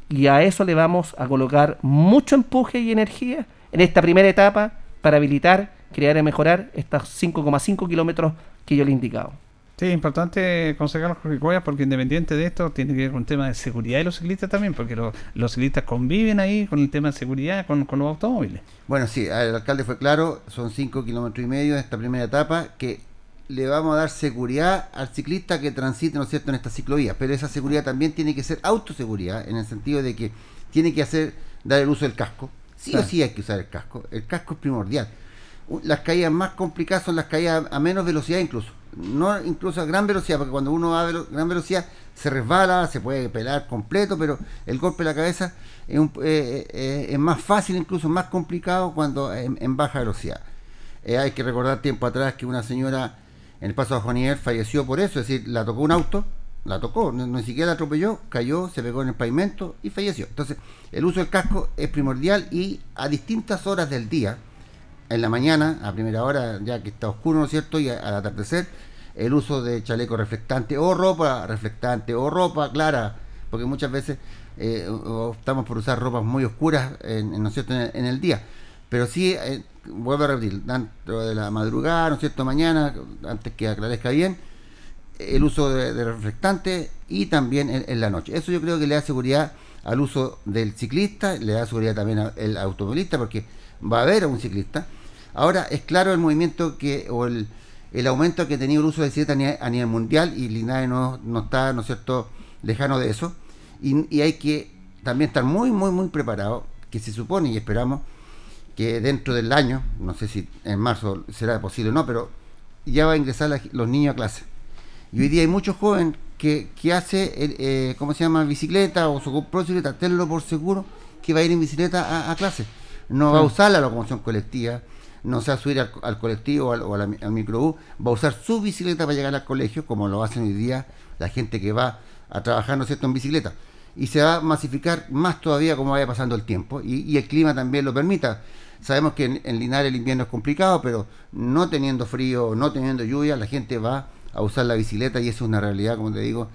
y 0.10 0.28
a 0.28 0.44
eso 0.44 0.64
le 0.64 0.74
vamos 0.74 1.16
a 1.18 1.28
colocar 1.28 1.78
mucho 1.82 2.36
empuje 2.36 2.80
y 2.80 2.92
energía 2.92 3.46
en 3.72 3.82
esta 3.82 4.02
primera 4.02 4.28
etapa 4.28 4.74
para 5.02 5.18
habilitar, 5.18 5.74
crear 5.94 6.18
y 6.18 6.22
mejorar 6.24 6.70
estos 6.74 7.04
5,5 7.22 7.88
kilómetros 7.88 8.34
que 8.66 8.76
yo 8.76 8.84
le 8.84 8.92
he 8.92 8.94
indicado. 8.94 9.34
Sí, 9.78 9.86
importante, 9.92 10.74
concejal 10.76 11.14
Jorge 11.14 11.38
Cuevas, 11.38 11.62
porque 11.64 11.84
independiente 11.84 12.36
de 12.36 12.48
esto, 12.48 12.72
tiene 12.72 12.96
que 12.96 13.02
ver 13.02 13.12
con 13.12 13.20
el 13.20 13.26
tema 13.28 13.48
de 13.48 13.54
seguridad 13.54 14.00
de 14.00 14.06
los 14.06 14.16
ciclistas 14.16 14.50
también, 14.50 14.74
porque 14.74 14.96
los, 14.96 15.14
los 15.36 15.52
ciclistas 15.52 15.84
conviven 15.84 16.40
ahí 16.40 16.66
con 16.66 16.80
el 16.80 16.90
tema 16.90 17.12
de 17.12 17.14
seguridad 17.18 17.68
con, 17.68 17.86
con 17.86 18.00
los 18.00 18.08
automóviles. 18.08 18.62
Bueno, 18.88 19.06
sí, 19.06 19.28
el 19.28 19.54
alcalde 19.54 19.84
fue 19.84 20.00
claro, 20.00 20.42
son 20.48 20.72
5 20.72 21.06
kilómetros 21.06 21.46
y 21.46 21.48
medio 21.48 21.76
de 21.76 21.82
esta 21.82 21.96
primera 21.96 22.24
etapa, 22.24 22.70
que 22.80 23.02
le 23.50 23.68
vamos 23.68 23.94
a 23.94 24.00
dar 24.00 24.10
seguridad 24.10 24.90
al 24.94 25.10
ciclista 25.10 25.60
que 25.62 25.72
transite, 25.72 26.18
¿no 26.18 26.24
es 26.24 26.30
cierto?, 26.30 26.50
en 26.50 26.56
esta 26.56 26.70
ciclovía, 26.70 27.16
pero 27.18 27.34
esa 27.34 27.48
seguridad 27.48 27.84
también 27.84 28.12
tiene 28.14 28.36
que 28.36 28.44
ser 28.44 28.60
autoseguridad, 28.64 29.48
en 29.48 29.56
el 29.58 29.66
sentido 29.66 30.02
de 30.04 30.16
que 30.16 30.32
tiene 30.72 30.94
que 30.94 31.02
hacer, 31.02 31.34
dar 31.64 31.82
el 31.82 31.90
uso 31.90 32.06
del 32.06 32.14
casco, 32.16 32.50
sí 32.76 32.92
Claro. 32.92 33.06
o 33.06 33.10
sí 33.10 33.24
hay 33.24 33.30
que 33.30 33.42
usar 33.42 33.60
el 33.60 33.70
casco, 33.70 34.04
el 34.12 34.26
casco 34.26 34.54
es 34.56 34.60
primordial. 34.60 35.08
Las 35.84 36.00
caídas 36.02 36.32
más 36.32 36.52
complicadas 36.52 37.04
son 37.04 37.16
las 37.16 37.26
caídas 37.26 37.66
a 37.72 37.80
menos 37.80 38.06
velocidad 38.06 38.40
incluso, 38.40 38.70
no 38.96 39.42
incluso 39.44 39.82
a 39.82 39.86
gran 39.86 40.08
velocidad, 40.08 40.38
porque 40.38 40.52
cuando 40.52 40.72
uno 40.72 40.92
va 40.92 41.02
a 41.04 41.06
velo- 41.12 41.28
gran 41.32 41.48
velocidad 41.50 41.86
se 42.16 42.30
resbala, 42.30 42.88
se 42.88 43.00
puede 43.02 43.30
pelar 43.30 43.68
completo, 43.68 44.18
pero 44.18 44.40
el 44.66 44.78
golpe 44.80 45.04
de 45.04 45.10
la 45.10 45.16
cabeza 45.16 45.54
es, 45.88 46.00
un- 46.00 46.12
eh, 46.24 46.68
eh, 46.74 47.08
es 47.12 47.20
más 47.20 47.40
fácil, 47.42 47.76
incluso 47.76 48.10
más 48.10 48.26
complicado 48.26 48.94
cuando 48.94 49.34
en, 49.34 49.58
en 49.62 49.78
baja 49.78 50.00
velocidad. 50.00 50.42
Eh, 51.04 51.18
hay 51.18 51.32
que 51.32 51.44
recordar 51.44 51.82
tiempo 51.82 52.06
atrás 52.06 52.34
que 52.36 52.46
una 52.46 52.64
señora 52.64 53.16
en 53.62 53.70
el 53.70 53.76
paso 53.76 53.96
de 53.96 54.02
Juanier 54.02 54.38
falleció 54.38 54.86
por 54.86 55.00
eso, 55.00 55.20
es 55.20 55.28
decir, 55.28 55.48
la 55.48 55.66
tocó 55.66 55.82
un 55.82 55.92
auto, 55.92 56.26
la 56.66 56.80
tocó, 56.80 57.12
no, 57.12 57.26
ni 57.26 57.44
siquiera 57.44 57.68
la 57.68 57.74
atropelló, 57.74 58.20
cayó, 58.30 58.70
se 58.70 58.84
pegó 58.84 59.02
en 59.02 59.10
el 59.10 59.14
pavimento 59.16 59.76
y 59.84 59.90
falleció. 59.90 60.26
Entonces, 60.28 60.58
el 60.92 61.06
uso 61.06 61.20
del 61.22 61.30
casco 61.30 61.70
es 61.78 61.90
primordial 61.90 62.48
y 62.52 62.82
a 62.96 63.08
distintas 63.08 63.66
horas 63.68 63.90
del 63.90 64.10
día, 64.10 64.38
en 65.10 65.22
la 65.22 65.30
mañana, 65.30 65.80
a 65.84 65.94
primera 65.94 66.24
hora, 66.24 66.60
ya 66.62 66.84
que 66.84 66.90
está 66.90 67.10
oscuro, 67.10 67.40
¿no 67.40 67.46
es 67.46 67.52
cierto? 67.52 67.80
Y 67.80 67.90
al 67.90 68.14
atardecer, 68.14 68.68
el 69.16 69.34
uso 69.34 69.64
de 69.64 69.82
chaleco 69.82 70.18
reflectante 70.18 70.78
o 70.78 70.94
ropa 70.94 71.48
reflectante 71.48 72.14
o 72.14 72.30
ropa 72.30 72.72
clara, 72.72 73.16
porque 73.50 73.66
muchas 73.66 73.90
veces 73.90 74.18
eh, 74.58 74.88
optamos 74.90 75.66
por 75.66 75.78
usar 75.78 76.00
ropas 76.00 76.24
muy 76.24 76.44
oscuras, 76.44 76.92
en, 77.02 77.34
en, 77.34 77.42
¿no 77.42 77.48
es 77.48 77.54
cierto?, 77.54 77.74
en 77.74 77.82
el, 77.82 77.92
en 77.94 78.06
el 78.06 78.20
día. 78.20 78.44
Pero 78.90 79.08
sí, 79.08 79.34
eh, 79.34 79.64
vuelvo 79.90 80.24
a 80.24 80.28
repetir, 80.28 80.62
dentro 80.64 81.22
de 81.26 81.36
la 81.36 81.52
madrugada, 81.52 82.10
¿no 82.10 82.16
es 82.16 82.20
cierto?, 82.20 82.46
mañana, 82.46 82.94
antes 83.28 83.54
que 83.54 83.68
aclarezca 83.68 84.10
bien, 84.10 84.38
el 85.20 85.44
uso 85.44 85.70
de, 85.74 85.94
de 85.94 86.06
reflectante 86.06 86.92
y 87.08 87.28
también 87.28 87.86
en, 87.88 88.00
la 88.00 88.10
noche. 88.10 88.36
Eso 88.36 88.52
yo 88.52 88.62
creo 88.62 88.80
que 88.80 88.88
le 88.88 88.96
da 88.96 89.02
seguridad 89.02 89.54
al 89.84 90.00
uso 90.00 90.40
del 90.46 90.74
ciclista, 90.74 91.36
le 91.38 91.54
da 91.54 91.66
seguridad 91.66 91.96
también 91.96 92.20
al 92.20 92.58
automovilista, 92.58 93.18
porque 93.18 93.46
va 93.82 94.00
a 94.00 94.04
haber 94.04 94.26
un 94.26 94.40
ciclista. 94.40 94.88
Ahora 95.34 95.64
es 95.70 95.82
claro 95.82 96.12
el 96.12 96.18
movimiento 96.18 96.78
que, 96.78 97.08
o 97.10 97.26
el, 97.26 97.48
el 97.94 98.08
aumento 98.08 98.48
que 98.48 98.56
ha 98.56 98.60
tenido 98.60 98.82
el 98.82 98.88
uso 98.88 99.02
de 99.02 99.08
bicicleta 99.08 99.34
a 99.34 99.36
nivel, 99.36 99.58
a 99.62 99.70
nivel 99.70 99.88
mundial 99.88 100.34
y 100.36 100.50
Linares 100.50 100.90
no, 100.90 101.20
no 101.24 101.40
está, 101.42 101.74
¿no 101.74 101.82
es 101.82 101.88
cierto?, 101.88 102.30
lejano 102.64 103.00
de 103.00 103.10
eso. 103.10 103.34
Y, 103.82 104.14
y 104.16 104.22
hay 104.22 104.34
que 104.34 104.72
también 105.04 105.30
estar 105.30 105.44
muy, 105.44 105.72
muy, 105.72 105.92
muy 105.92 106.10
preparado, 106.10 106.66
que 106.90 107.00
se 107.00 107.12
supone 107.12 107.52
y 107.52 107.58
esperamos 107.58 108.02
que 108.78 109.02
dentro 109.02 109.34
del 109.34 109.52
año, 109.52 109.84
no 110.00 110.14
sé 110.14 110.28
si 110.30 110.48
en 110.64 110.80
marzo 110.80 111.26
será 111.34 111.60
posible 111.60 111.90
o 111.90 111.94
no, 111.94 112.06
pero 112.06 112.30
ya 112.86 113.06
va 113.08 113.14
a 113.14 113.18
ingresar 113.18 113.50
la- 113.50 113.60
los 113.74 113.88
niños 113.90 114.14
a 114.14 114.16
clase. 114.16 114.44
Y 115.12 115.20
hoy 115.22 115.28
día 115.30 115.42
hay 115.42 115.48
muchos 115.48 115.76
jóvenes 115.76 116.16
que, 116.38 116.70
que 116.80 116.94
hace, 116.94 117.34
eh, 117.36 117.96
¿cómo 117.98 118.14
se 118.14 118.24
llama?, 118.24 118.44
bicicleta 118.46 119.10
o 119.10 119.20
su 119.20 119.32
compró 119.34 119.62
bicicleta, 119.62 119.94
tenlo 119.98 120.28
por 120.28 120.42
seguro 120.44 120.86
que 121.24 121.34
va 121.34 121.40
a 121.40 121.44
ir 121.44 121.52
en 121.52 121.60
bicicleta 121.60 122.06
a, 122.28 122.32
a 122.32 122.36
clase. 122.36 122.66
No 123.10 123.32
va 123.34 123.40
a 123.40 123.42
usar 123.42 123.72
la 123.72 123.82
locomoción 123.82 124.20
colectiva, 124.20 124.82
no 125.24 125.42
se 125.42 125.50
va 125.52 125.56
a 125.58 125.60
subir 125.60 125.80
al, 125.80 125.92
al 126.04 126.20
colectivo 126.20 126.68
o 126.70 126.74
al, 126.74 126.82
o 126.84 126.94
al 126.94 127.32
microbús, 127.32 127.76
va 128.00 128.12
a 128.12 128.14
usar 128.14 128.34
su 128.46 128.62
bicicleta 128.62 129.06
para 129.06 129.16
llegar 129.16 129.34
al 129.34 129.44
colegio, 129.44 129.86
como 129.88 130.08
lo 130.08 130.24
hacen 130.24 130.44
hoy 130.44 130.54
día 130.54 130.86
la 131.18 131.30
gente 131.30 131.60
que 131.60 131.72
va 131.72 132.00
a 132.30 132.44
trabajar, 132.44 132.78
¿no 132.78 132.84
es 132.84 132.88
cierto?, 132.88 133.08
en 133.08 133.14
bicicleta. 133.14 133.54
Y 133.96 134.06
se 134.08 134.22
va 134.22 134.36
a 134.36 134.42
masificar 134.42 135.08
más 135.10 135.42
todavía 135.42 135.76
como 135.76 135.92
vaya 135.92 136.06
pasando 136.06 136.36
el 136.36 136.44
tiempo 136.44 136.82
y, 136.82 137.02
y 137.02 137.18
el 137.18 137.28
clima 137.28 137.56
también 137.56 137.84
lo 137.84 137.92
permita. 137.94 138.44
Sabemos 138.82 139.14
que 139.14 139.26
en, 139.26 139.42
en 139.44 139.60
Linares 139.60 139.90
el 139.90 139.96
invierno 139.98 140.24
es 140.24 140.30
complicado, 140.30 140.82
pero 140.82 141.06
no 141.32 141.70
teniendo 141.70 142.06
frío, 142.06 142.54
no 142.56 142.72
teniendo 142.72 143.04
lluvia, 143.04 143.36
la 143.36 143.48
gente 143.48 143.78
va 143.78 144.08
a 144.34 144.42
usar 144.42 144.66
la 144.66 144.76
bicicleta 144.76 145.20
y 145.20 145.30
eso 145.30 145.46
es 145.46 145.50
una 145.50 145.60
realidad, 145.60 145.98
como 145.98 146.12
te 146.14 146.20
digo, 146.20 146.50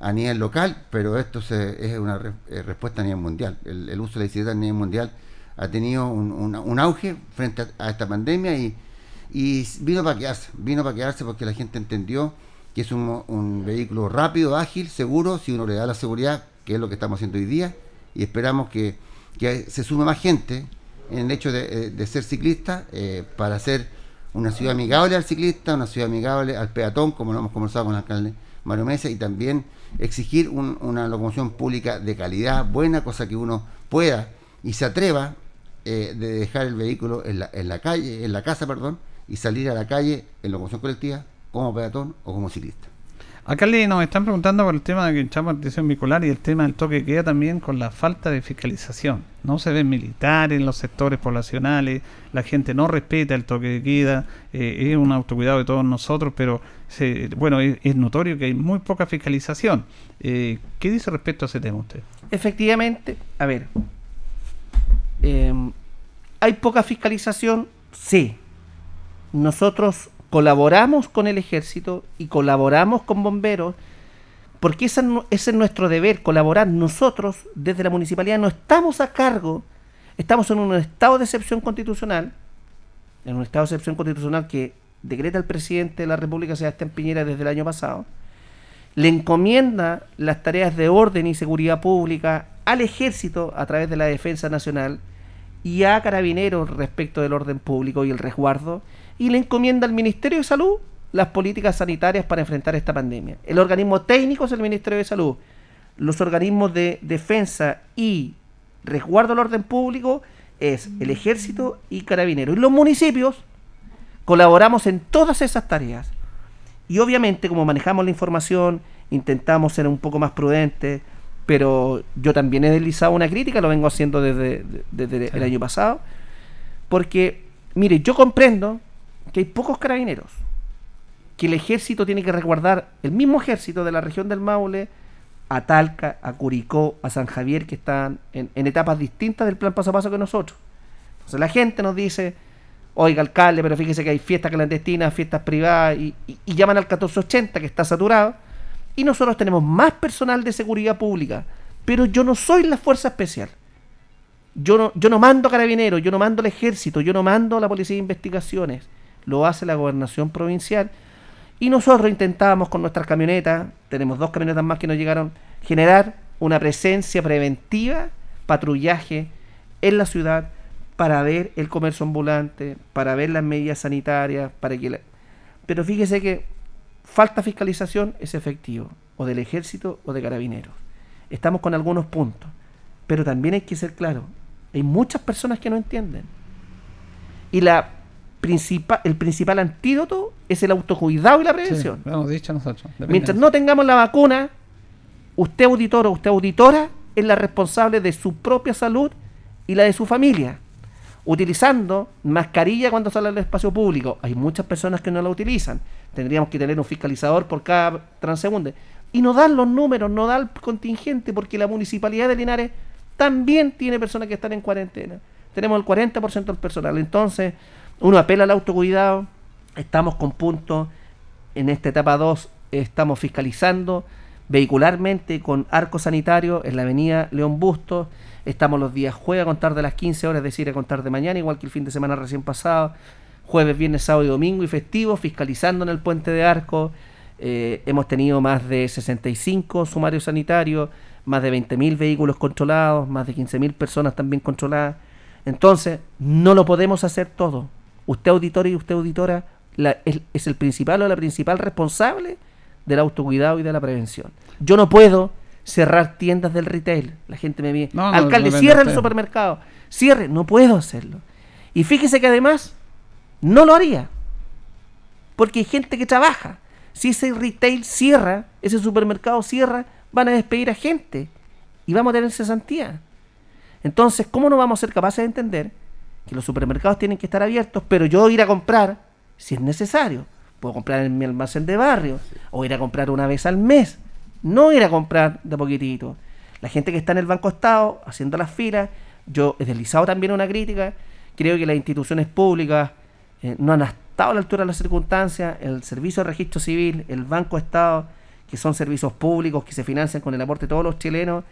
a 0.00 0.12
nivel 0.12 0.38
local, 0.38 0.84
pero 0.90 1.18
esto 1.18 1.40
se- 1.42 1.92
es 1.92 1.98
una 1.98 2.18
re- 2.18 2.32
eh, 2.48 2.62
respuesta 2.62 3.02
a 3.02 3.04
nivel 3.04 3.20
mundial. 3.20 3.58
El, 3.64 4.00
uso 4.00 4.14
de 4.14 4.20
la 4.20 4.24
bicicleta 4.24 4.50
a 4.52 4.54
nivel 4.54 4.74
mundial 4.74 5.12
ha 5.56 5.68
tenido 5.68 6.08
un, 6.08 6.78
auge 6.78 7.16
frente 7.36 7.66
a, 7.78 7.90
esta 7.90 8.08
pandemia 8.08 8.56
y, 8.56 8.74
y 9.32 9.66
vino 9.80 10.02
para 10.02 10.18
quedarse, 10.18 10.48
vino 10.54 10.82
para 10.82 10.94
quedarse 10.96 11.24
porque 11.24 11.44
la 11.44 11.52
gente 11.52 11.76
entendió 11.78 12.32
que 12.74 12.80
es 12.82 12.92
un, 12.92 13.22
un 13.26 13.64
vehículo 13.64 14.08
rápido, 14.08 14.56
ágil, 14.56 14.88
seguro, 14.88 15.38
si 15.38 15.52
uno 15.52 15.66
le 15.66 15.74
da 15.74 15.86
la 15.86 15.94
seguridad, 15.94 16.44
que 16.64 16.74
es 16.74 16.80
lo 16.80 16.88
que 16.88 16.94
estamos 16.94 17.18
haciendo 17.18 17.36
hoy 17.38 17.44
día, 17.44 17.74
y 18.14 18.22
esperamos 18.22 18.70
que, 18.70 18.96
que 19.38 19.64
se 19.70 19.84
sume 19.84 20.04
más 20.04 20.18
gente 20.18 20.66
en 21.10 21.18
el 21.18 21.30
hecho 21.30 21.52
de, 21.52 21.92
eh, 21.98 22.06
ser 22.06 22.22
ciclista 22.24 22.84
eh, 22.92 23.24
para 23.36 23.58
ser 23.58 23.88
una 24.32 24.52
ciudad 24.52 24.72
amigable 24.72 25.16
al 25.16 25.24
ciclista, 25.24 25.74
una 25.74 25.86
ciudad 25.86 26.08
amigable 26.08 26.56
al 26.56 26.68
peatón, 26.72 27.12
como 27.12 27.32
lo 27.32 27.40
hemos 27.40 27.52
conversado 27.52 27.86
con 27.86 27.94
el 27.94 27.98
alcalde 28.00 28.32
Mario 28.64 28.84
Mesa, 28.84 29.08
y 29.10 29.16
también 29.16 29.64
exigir 29.98 30.48
un- 30.48 30.78
una 30.80 31.08
locomoción 31.08 31.50
pública 31.50 31.98
de 31.98 32.14
calidad, 32.14 32.64
buena, 32.64 33.02
cosa 33.02 33.26
que 33.28 33.34
uno 33.36 33.66
pueda 33.88 34.28
y 34.62 34.74
se 34.74 34.84
atreva 34.84 35.34
eh, 35.86 36.14
de 36.16 36.32
dejar 36.34 36.66
el 36.66 36.74
vehículo 36.74 37.24
en 37.24 37.38
la, 37.38 37.50
en 37.54 37.66
la 37.68 37.78
calle, 37.78 38.22
en 38.24 38.32
la 38.32 38.42
casa, 38.42 38.66
perdón, 38.66 38.98
y 39.26 39.36
salir 39.36 39.70
a 39.70 39.74
la 39.74 39.86
calle 39.86 40.26
en 40.42 40.52
locomoción 40.52 40.80
colectiva 40.82 41.24
como 41.52 41.74
peatón 41.74 42.14
o 42.24 42.34
como 42.34 42.50
ciclista. 42.50 42.86
Alcalde, 43.50 43.88
nos 43.88 44.00
están 44.04 44.22
preguntando 44.22 44.64
por 44.64 44.76
el 44.76 44.80
tema 44.80 45.08
de 45.08 45.14
que 45.14 45.20
echamos 45.22 45.56
atención 45.56 45.88
vincular 45.88 46.24
y 46.24 46.28
el 46.28 46.38
tema 46.38 46.62
del 46.62 46.74
toque 46.74 46.94
de 46.94 47.04
queda 47.04 47.24
también 47.24 47.58
con 47.58 47.80
la 47.80 47.90
falta 47.90 48.30
de 48.30 48.42
fiscalización. 48.42 49.24
No 49.42 49.58
se 49.58 49.72
ven 49.72 49.88
militares 49.88 50.60
en 50.60 50.64
los 50.64 50.76
sectores 50.76 51.18
poblacionales, 51.18 52.00
la 52.32 52.44
gente 52.44 52.74
no 52.74 52.86
respeta 52.86 53.34
el 53.34 53.44
toque 53.44 53.66
de 53.66 53.82
queda, 53.82 54.24
eh, 54.52 54.90
es 54.92 54.96
un 54.96 55.10
autocuidado 55.10 55.58
de 55.58 55.64
todos 55.64 55.84
nosotros, 55.84 56.32
pero 56.36 56.60
bueno, 57.36 57.58
es, 57.58 57.96
notorio 57.96 58.38
que 58.38 58.44
hay 58.44 58.54
muy 58.54 58.78
poca 58.78 59.04
fiscalización. 59.06 59.84
Eh, 60.20 60.60
¿Qué 60.78 60.88
dice 60.88 61.10
respecto 61.10 61.44
a 61.44 61.46
ese 61.46 61.58
tema 61.58 61.78
usted? 61.78 62.02
Efectivamente, 62.30 63.16
a 63.36 63.46
ver, 63.46 63.66
eh, 65.22 65.52
¿hay 66.38 66.52
poca 66.52 66.84
fiscalización? 66.84 67.66
Sí. 67.90 68.36
Nosotros 69.32 70.08
colaboramos 70.30 71.08
con 71.08 71.26
el 71.26 71.38
ejército 71.38 72.04
y 72.16 72.28
colaboramos 72.28 73.02
con 73.02 73.22
bomberos 73.22 73.74
porque 74.60 74.84
ese, 74.84 75.02
es 75.30 75.52
nuestro 75.54 75.88
deber, 75.88 76.22
colaborar. 76.22 76.68
Nosotros, 76.68 77.48
desde 77.54 77.82
la 77.82 77.90
municipalidad, 77.90 78.38
no 78.38 78.48
estamos 78.48 79.00
a 79.00 79.12
cargo, 79.12 79.62
estamos 80.18 80.50
en 80.50 80.58
un 80.58 80.74
estado 80.74 81.18
de 81.18 81.24
excepción 81.24 81.62
constitucional, 81.62 82.32
en 83.24 83.36
un 83.36 83.42
estado 83.42 83.64
de 83.64 83.68
excepción 83.68 83.96
constitucional 83.96 84.46
que 84.46 84.74
decreta 85.02 85.38
el 85.38 85.44
presidente 85.44 86.02
de 86.02 86.06
la 86.06 86.16
República, 86.16 86.56
Sebastián 86.56 86.90
Piñera, 86.90 87.24
desde 87.24 87.40
el 87.40 87.48
año 87.48 87.64
pasado, 87.64 88.04
le 88.94 89.08
encomienda 89.08 90.02
las 90.18 90.42
tareas 90.42 90.76
de 90.76 90.90
orden 90.90 91.26
y 91.26 91.34
seguridad 91.34 91.80
pública 91.80 92.48
al 92.66 92.82
ejército 92.82 93.54
a 93.56 93.64
través 93.64 93.88
de 93.88 93.96
la 93.96 94.04
defensa 94.06 94.50
nacional 94.50 95.00
y 95.62 95.84
a 95.84 96.02
carabineros 96.02 96.68
respecto 96.68 97.22
del 97.22 97.32
orden 97.32 97.58
público 97.58 98.04
y 98.04 98.10
el 98.10 98.18
resguardo 98.18 98.82
y 99.20 99.28
le 99.28 99.36
encomienda 99.36 99.86
al 99.86 99.92
Ministerio 99.92 100.38
de 100.38 100.44
Salud 100.44 100.78
las 101.12 101.28
políticas 101.28 101.76
sanitarias 101.76 102.24
para 102.24 102.40
enfrentar 102.40 102.74
esta 102.74 102.94
pandemia. 102.94 103.36
El 103.44 103.58
organismo 103.58 104.00
técnico 104.00 104.46
es 104.46 104.52
el 104.52 104.60
Ministerio 104.60 104.96
de 104.96 105.04
Salud. 105.04 105.36
Los 105.98 106.22
organismos 106.22 106.72
de 106.72 106.98
defensa 107.02 107.82
y 107.94 108.32
resguardo 108.82 109.34
del 109.34 109.40
orden 109.40 109.62
público 109.62 110.22
es 110.58 110.88
el 111.00 111.10
ejército 111.10 111.78
y 111.90 112.00
carabineros. 112.00 112.56
Y 112.56 112.60
los 112.60 112.70
municipios 112.70 113.36
colaboramos 114.24 114.86
en 114.86 115.00
todas 115.00 115.42
esas 115.42 115.68
tareas. 115.68 116.10
Y 116.88 116.98
obviamente, 116.98 117.50
como 117.50 117.66
manejamos 117.66 118.06
la 118.06 118.10
información, 118.10 118.80
intentamos 119.10 119.74
ser 119.74 119.86
un 119.86 119.98
poco 119.98 120.18
más 120.18 120.30
prudentes, 120.30 121.02
pero 121.44 122.02
yo 122.16 122.32
también 122.32 122.64
he 122.64 122.70
deslizado 122.70 123.12
una 123.12 123.28
crítica, 123.28 123.60
lo 123.60 123.68
vengo 123.68 123.86
haciendo 123.86 124.22
desde, 124.22 124.64
desde 124.90 125.36
el 125.36 125.42
año 125.42 125.60
pasado, 125.60 126.00
porque, 126.88 127.44
mire, 127.74 128.00
yo 128.00 128.14
comprendo 128.14 128.80
que 129.32 129.40
hay 129.40 129.46
pocos 129.46 129.78
carabineros, 129.78 130.30
que 131.36 131.46
el 131.46 131.54
ejército 131.54 132.04
tiene 132.04 132.22
que 132.22 132.32
resguardar, 132.32 132.90
el 133.02 133.12
mismo 133.12 133.40
ejército 133.40 133.84
de 133.84 133.92
la 133.92 134.00
región 134.00 134.28
del 134.28 134.40
Maule, 134.40 134.88
a 135.50 135.62
Talca, 135.62 136.18
a 136.22 136.32
Curicó, 136.34 136.98
a 137.02 137.10
San 137.10 137.26
Javier, 137.26 137.66
que 137.66 137.74
están 137.74 138.20
en, 138.32 138.50
etapas 138.54 138.98
distintas 138.98 139.46
del 139.46 139.56
plan 139.56 139.72
paso 139.72 139.90
a 139.90 139.92
paso 139.92 140.10
que 140.10 140.16
nosotros. 140.16 140.56
Entonces 141.18 141.40
la 141.40 141.48
gente 141.48 141.82
nos 141.82 141.96
dice, 141.96 142.34
oiga 142.94 143.20
alcalde, 143.20 143.60
pero 143.60 143.76
fíjese 143.76 144.04
que 144.04 144.10
hay 144.10 144.20
fiestas 144.20 144.52
clandestinas, 144.52 145.12
fiestas 145.12 145.42
privadas, 145.42 145.98
y, 145.98 146.14
llaman 146.46 146.76
al 146.76 146.84
1480 146.84 147.58
que 147.58 147.66
está 147.66 147.84
saturado, 147.84 148.34
y 148.94 149.02
nosotros 149.02 149.36
tenemos 149.36 149.62
más 149.62 149.92
personal 149.92 150.44
de 150.44 150.52
seguridad 150.52 150.98
pública, 150.98 151.44
pero 151.84 152.04
yo 152.04 152.22
no 152.22 152.36
soy 152.36 152.62
la 152.62 152.76
fuerza 152.76 153.08
especial. 153.08 153.48
Yo 154.54 154.78
no, 154.78 154.92
yo 154.94 155.08
no 155.08 155.18
mando 155.18 155.50
carabineros, 155.50 156.00
yo 156.00 156.10
no 156.10 156.18
mando 156.18 156.42
al 156.42 156.46
ejército, 156.46 157.00
yo 157.00 157.12
no 157.12 157.22
mando 157.22 157.58
la 157.58 157.68
policía 157.68 157.94
de 157.94 158.00
investigaciones, 158.00 158.86
lo 159.24 159.46
hace 159.46 159.66
la 159.66 159.74
gobernación 159.74 160.30
provincial. 160.30 160.90
Y 161.58 161.70
nosotros 161.70 162.10
intentábamos 162.10 162.68
con 162.68 162.80
nuestras 162.80 163.06
camionetas, 163.06 163.66
tenemos 163.88 164.18
dos 164.18 164.30
camionetas 164.30 164.64
más 164.64 164.78
que 164.78 164.86
nos 164.86 164.96
llegaron, 164.96 165.32
generar 165.62 166.16
una 166.38 166.58
presencia 166.58 167.22
preventiva, 167.22 168.08
patrullaje 168.46 169.28
en 169.82 169.98
la 169.98 170.06
ciudad 170.06 170.48
para 170.96 171.22
ver 171.22 171.52
el 171.56 171.68
comercio 171.68 172.04
ambulante, 172.04 172.76
para 172.92 173.14
ver 173.14 173.30
las 173.30 173.42
medidas 173.42 173.78
sanitarias, 173.78 174.50
para 174.58 174.76
que 174.76 174.90
la- 174.90 175.00
pero 175.66 175.84
fíjese 175.84 176.20
que 176.20 176.46
falta 177.04 177.42
fiscalización 177.42 178.14
es 178.20 178.34
efectivo, 178.34 178.90
o 179.16 179.26
del 179.26 179.38
ejército 179.38 180.00
o 180.04 180.12
de 180.12 180.22
carabineros. 180.22 180.72
Estamos 181.28 181.60
con 181.60 181.74
algunos 181.74 182.06
puntos, 182.06 182.50
pero 183.06 183.22
también 183.24 183.54
hay 183.54 183.60
que 183.60 183.76
ser 183.76 183.94
claro, 183.94 184.24
hay 184.72 184.82
muchas 184.82 185.20
personas 185.22 185.58
que 185.58 185.68
no 185.70 185.76
entienden. 185.76 186.24
Y 187.52 187.60
la 187.60 187.90
principal, 188.40 189.00
el 189.04 189.16
principal 189.16 189.58
antídoto 189.58 190.32
es 190.48 190.62
el 190.62 190.70
autocuidado 190.70 191.40
y 191.40 191.44
la 191.44 191.52
prevención. 191.52 191.96
Sí, 191.96 192.08
lo 192.08 192.14
hemos 192.16 192.28
dicho 192.28 192.52
nosotros. 192.52 192.90
Mientras 193.06 193.36
no 193.36 193.50
tengamos 193.50 193.84
la 193.84 193.94
vacuna, 193.94 194.50
usted 195.36 195.64
auditor 195.66 196.06
o 196.06 196.12
usted 196.12 196.30
auditora 196.30 196.88
es 197.14 197.24
la 197.24 197.34
responsable 197.34 198.00
de 198.00 198.12
su 198.12 198.34
propia 198.34 198.74
salud 198.74 199.10
y 199.66 199.74
la 199.74 199.84
de 199.84 199.92
su 199.92 200.06
familia. 200.06 200.58
Utilizando 201.24 202.08
mascarilla 202.22 202.90
cuando 202.90 203.10
sale 203.10 203.28
al 203.28 203.38
espacio 203.38 203.70
público. 203.70 204.18
Hay 204.22 204.34
muchas 204.34 204.66
personas 204.66 205.00
que 205.00 205.10
no 205.10 205.20
la 205.20 205.28
utilizan. 205.28 205.80
Tendríamos 206.14 206.48
que 206.48 206.58
tener 206.58 206.78
un 206.78 206.84
fiscalizador 206.84 207.46
por 207.46 207.62
cada 207.62 208.00
transeúnte. 208.20 208.74
Y 209.12 209.22
no 209.22 209.34
dan 209.34 209.54
los 209.54 209.68
números, 209.68 210.10
no 210.10 210.26
da 210.26 210.36
el 210.36 210.48
contingente, 210.48 211.32
porque 211.32 211.58
la 211.58 211.66
municipalidad 211.66 212.28
de 212.28 212.36
Linares 212.36 212.70
también 213.16 213.72
tiene 213.72 213.98
personas 213.98 214.28
que 214.28 214.34
están 214.34 214.52
en 214.52 214.60
cuarentena. 214.60 215.20
Tenemos 215.54 215.78
el 215.78 215.84
40% 215.84 216.44
del 216.44 216.56
personal. 216.56 216.96
Entonces, 216.96 217.54
uno 218.00 218.18
apela 218.18 218.44
al 218.44 218.50
autocuidado. 218.50 219.26
Estamos 219.76 220.16
con 220.16 220.32
puntos 220.32 220.88
en 221.54 221.68
esta 221.68 221.88
etapa 221.90 222.16
2 222.16 222.48
estamos 222.72 223.18
fiscalizando 223.18 224.04
vehicularmente 224.48 225.40
con 225.40 225.66
arco 225.70 225.98
sanitario 225.98 226.62
en 226.64 226.76
la 226.76 226.82
avenida 226.82 227.28
León 227.30 227.60
Bustos. 227.60 228.08
Estamos 228.44 228.80
los 228.80 228.92
días 228.92 229.14
jueves 229.14 229.42
a 229.42 229.44
contar 229.44 229.74
de 229.74 229.82
las 229.82 229.94
15 229.94 230.26
horas, 230.26 230.40
es 230.40 230.44
decir, 230.44 230.68
a 230.68 230.72
contar 230.72 231.04
de 231.04 231.10
mañana, 231.10 231.38
igual 231.38 231.58
que 231.58 231.66
el 231.66 231.72
fin 231.72 231.84
de 231.84 231.92
semana 231.92 232.16
recién 232.16 232.42
pasado. 232.42 232.94
Jueves, 233.46 233.78
viernes, 233.78 234.02
sábado 234.02 234.24
y 234.24 234.28
domingo 234.28 234.64
y 234.64 234.66
festivo, 234.66 235.16
fiscalizando 235.16 235.84
en 235.84 235.88
el 235.88 236.00
puente 236.00 236.32
de 236.32 236.44
arco. 236.44 236.90
Eh, 237.38 237.82
hemos 237.86 238.08
tenido 238.08 238.40
más 238.40 238.68
de 238.68 238.88
65 238.88 239.86
sumarios 239.86 240.24
sanitarios, 240.24 240.88
más 241.24 241.42
de 241.42 241.52
20.000 241.52 241.96
vehículos 241.96 242.36
controlados, 242.36 243.08
más 243.08 243.26
de 243.28 243.34
15.000 243.34 243.72
personas 243.74 244.16
también 244.16 244.40
controladas. 244.40 244.96
Entonces, 245.44 246.00
no 246.18 246.54
lo 246.54 246.64
podemos 246.64 247.04
hacer 247.04 247.28
todo. 247.28 247.68
Usted 248.10 248.32
auditor 248.32 248.66
y 248.66 248.74
usted 248.74 248.96
auditora 248.96 249.44
la- 249.76 249.98
es, 250.04 250.20
es 250.34 250.46
el 250.48 250.56
principal 250.56 251.00
o 251.02 251.06
la 251.06 251.14
principal 251.14 251.58
responsable 251.58 252.38
del 252.84 252.98
autocuidado 252.98 253.60
y 253.60 253.62
de 253.62 253.72
la 253.72 253.80
prevención. 253.80 254.32
Yo 254.58 254.76
no 254.76 254.88
puedo 254.88 255.30
cerrar 255.62 256.18
tiendas 256.18 256.52
del 256.52 256.66
retail. 256.66 257.14
La 257.28 257.36
gente 257.36 257.62
me 257.62 257.70
viene. 257.72 257.90
No, 257.92 258.08
Alcalde, 258.08 258.50
no 258.50 258.58
cierre 258.58 258.82
el 258.82 258.88
supermercado. 258.94 259.60
Cierre. 259.88 260.26
No 260.26 260.44
puedo 260.44 260.74
hacerlo. 260.76 261.20
Y 261.72 261.84
fíjese 261.84 262.20
que 262.20 262.26
además 262.26 262.74
no 263.40 263.64
lo 263.64 263.76
haría. 263.76 264.08
Porque 265.36 265.60
hay 265.60 265.64
gente 265.64 265.96
que 265.96 266.04
trabaja. 266.06 266.58
Si 266.92 267.10
ese 267.10 267.32
retail 267.32 267.84
cierra, 267.84 268.46
ese 268.60 268.80
supermercado 268.80 269.40
cierra, 269.42 269.86
van 270.10 270.26
a 270.28 270.32
despedir 270.32 270.68
a 270.68 270.74
gente. 270.74 271.28
Y 271.86 271.94
vamos 271.94 272.10
a 272.10 272.14
tener 272.14 272.32
cesantía. 272.32 273.00
Entonces, 273.84 274.26
¿cómo 274.28 274.50
no 274.50 274.56
vamos 274.56 274.80
a 274.80 274.86
ser 274.86 274.92
capaces 274.92 275.18
de 275.18 275.26
entender 275.26 275.70
que 276.30 276.36
los 276.36 276.44
supermercados 276.44 276.96
tienen 276.96 277.18
que 277.18 277.26
estar 277.26 277.42
abiertos, 277.42 277.82
pero 277.88 278.06
yo 278.06 278.30
ir 278.30 278.40
a 278.40 278.46
comprar 278.46 278.98
si 279.36 279.56
es 279.56 279.60
necesario? 279.60 280.26
Puedo 280.60 280.72
comprar 280.74 281.04
en 281.04 281.18
mi 281.18 281.24
almacén 281.24 281.66
de 281.66 281.76
barrio 281.76 282.20
o 282.52 282.64
ir 282.64 282.72
a 282.72 282.78
comprar 282.78 283.10
una 283.10 283.26
vez 283.26 283.46
al 283.46 283.56
mes. 283.56 283.98
No 284.42 284.70
ir 284.70 284.84
a 284.84 284.88
comprar 284.88 285.40
de 285.42 285.58
poquitito. 285.58 286.16
La 286.60 286.68
gente 286.68 286.92
que 286.92 286.98
está 286.98 287.12
en 287.12 287.18
el 287.18 287.26
Banco 287.26 287.48
Estado 287.48 288.00
haciendo 288.06 288.38
las 288.38 288.48
filas, 288.48 288.90
yo 289.26 289.56
he 289.58 289.64
deslizado 289.64 290.06
también 290.06 290.30
una 290.30 290.46
crítica. 290.46 290.92
Creo 291.34 291.58
que 291.58 291.66
las 291.66 291.74
instituciones 291.74 292.28
públicas 292.28 292.92
eh, 293.42 293.56
no 293.58 293.72
han 293.72 293.82
estado 293.82 294.30
a 294.30 294.34
la 294.34 294.40
altura 294.40 294.62
de 294.62 294.66
las 294.68 294.76
circunstancias. 294.76 295.56
El 295.60 295.82
Servicio 295.82 296.22
de 296.22 296.30
Registro 296.30 296.60
Civil, 296.60 297.04
el 297.08 297.24
Banco 297.24 297.58
Estado, 297.58 298.06
que 298.48 298.56
son 298.56 298.74
servicios 298.74 299.12
públicos 299.14 299.64
que 299.64 299.72
se 299.72 299.82
financian 299.82 300.20
con 300.22 300.32
el 300.32 300.40
aporte 300.40 300.66
de 300.66 300.68
todos 300.68 300.84
los 300.84 300.96
chilenos, 300.98 301.42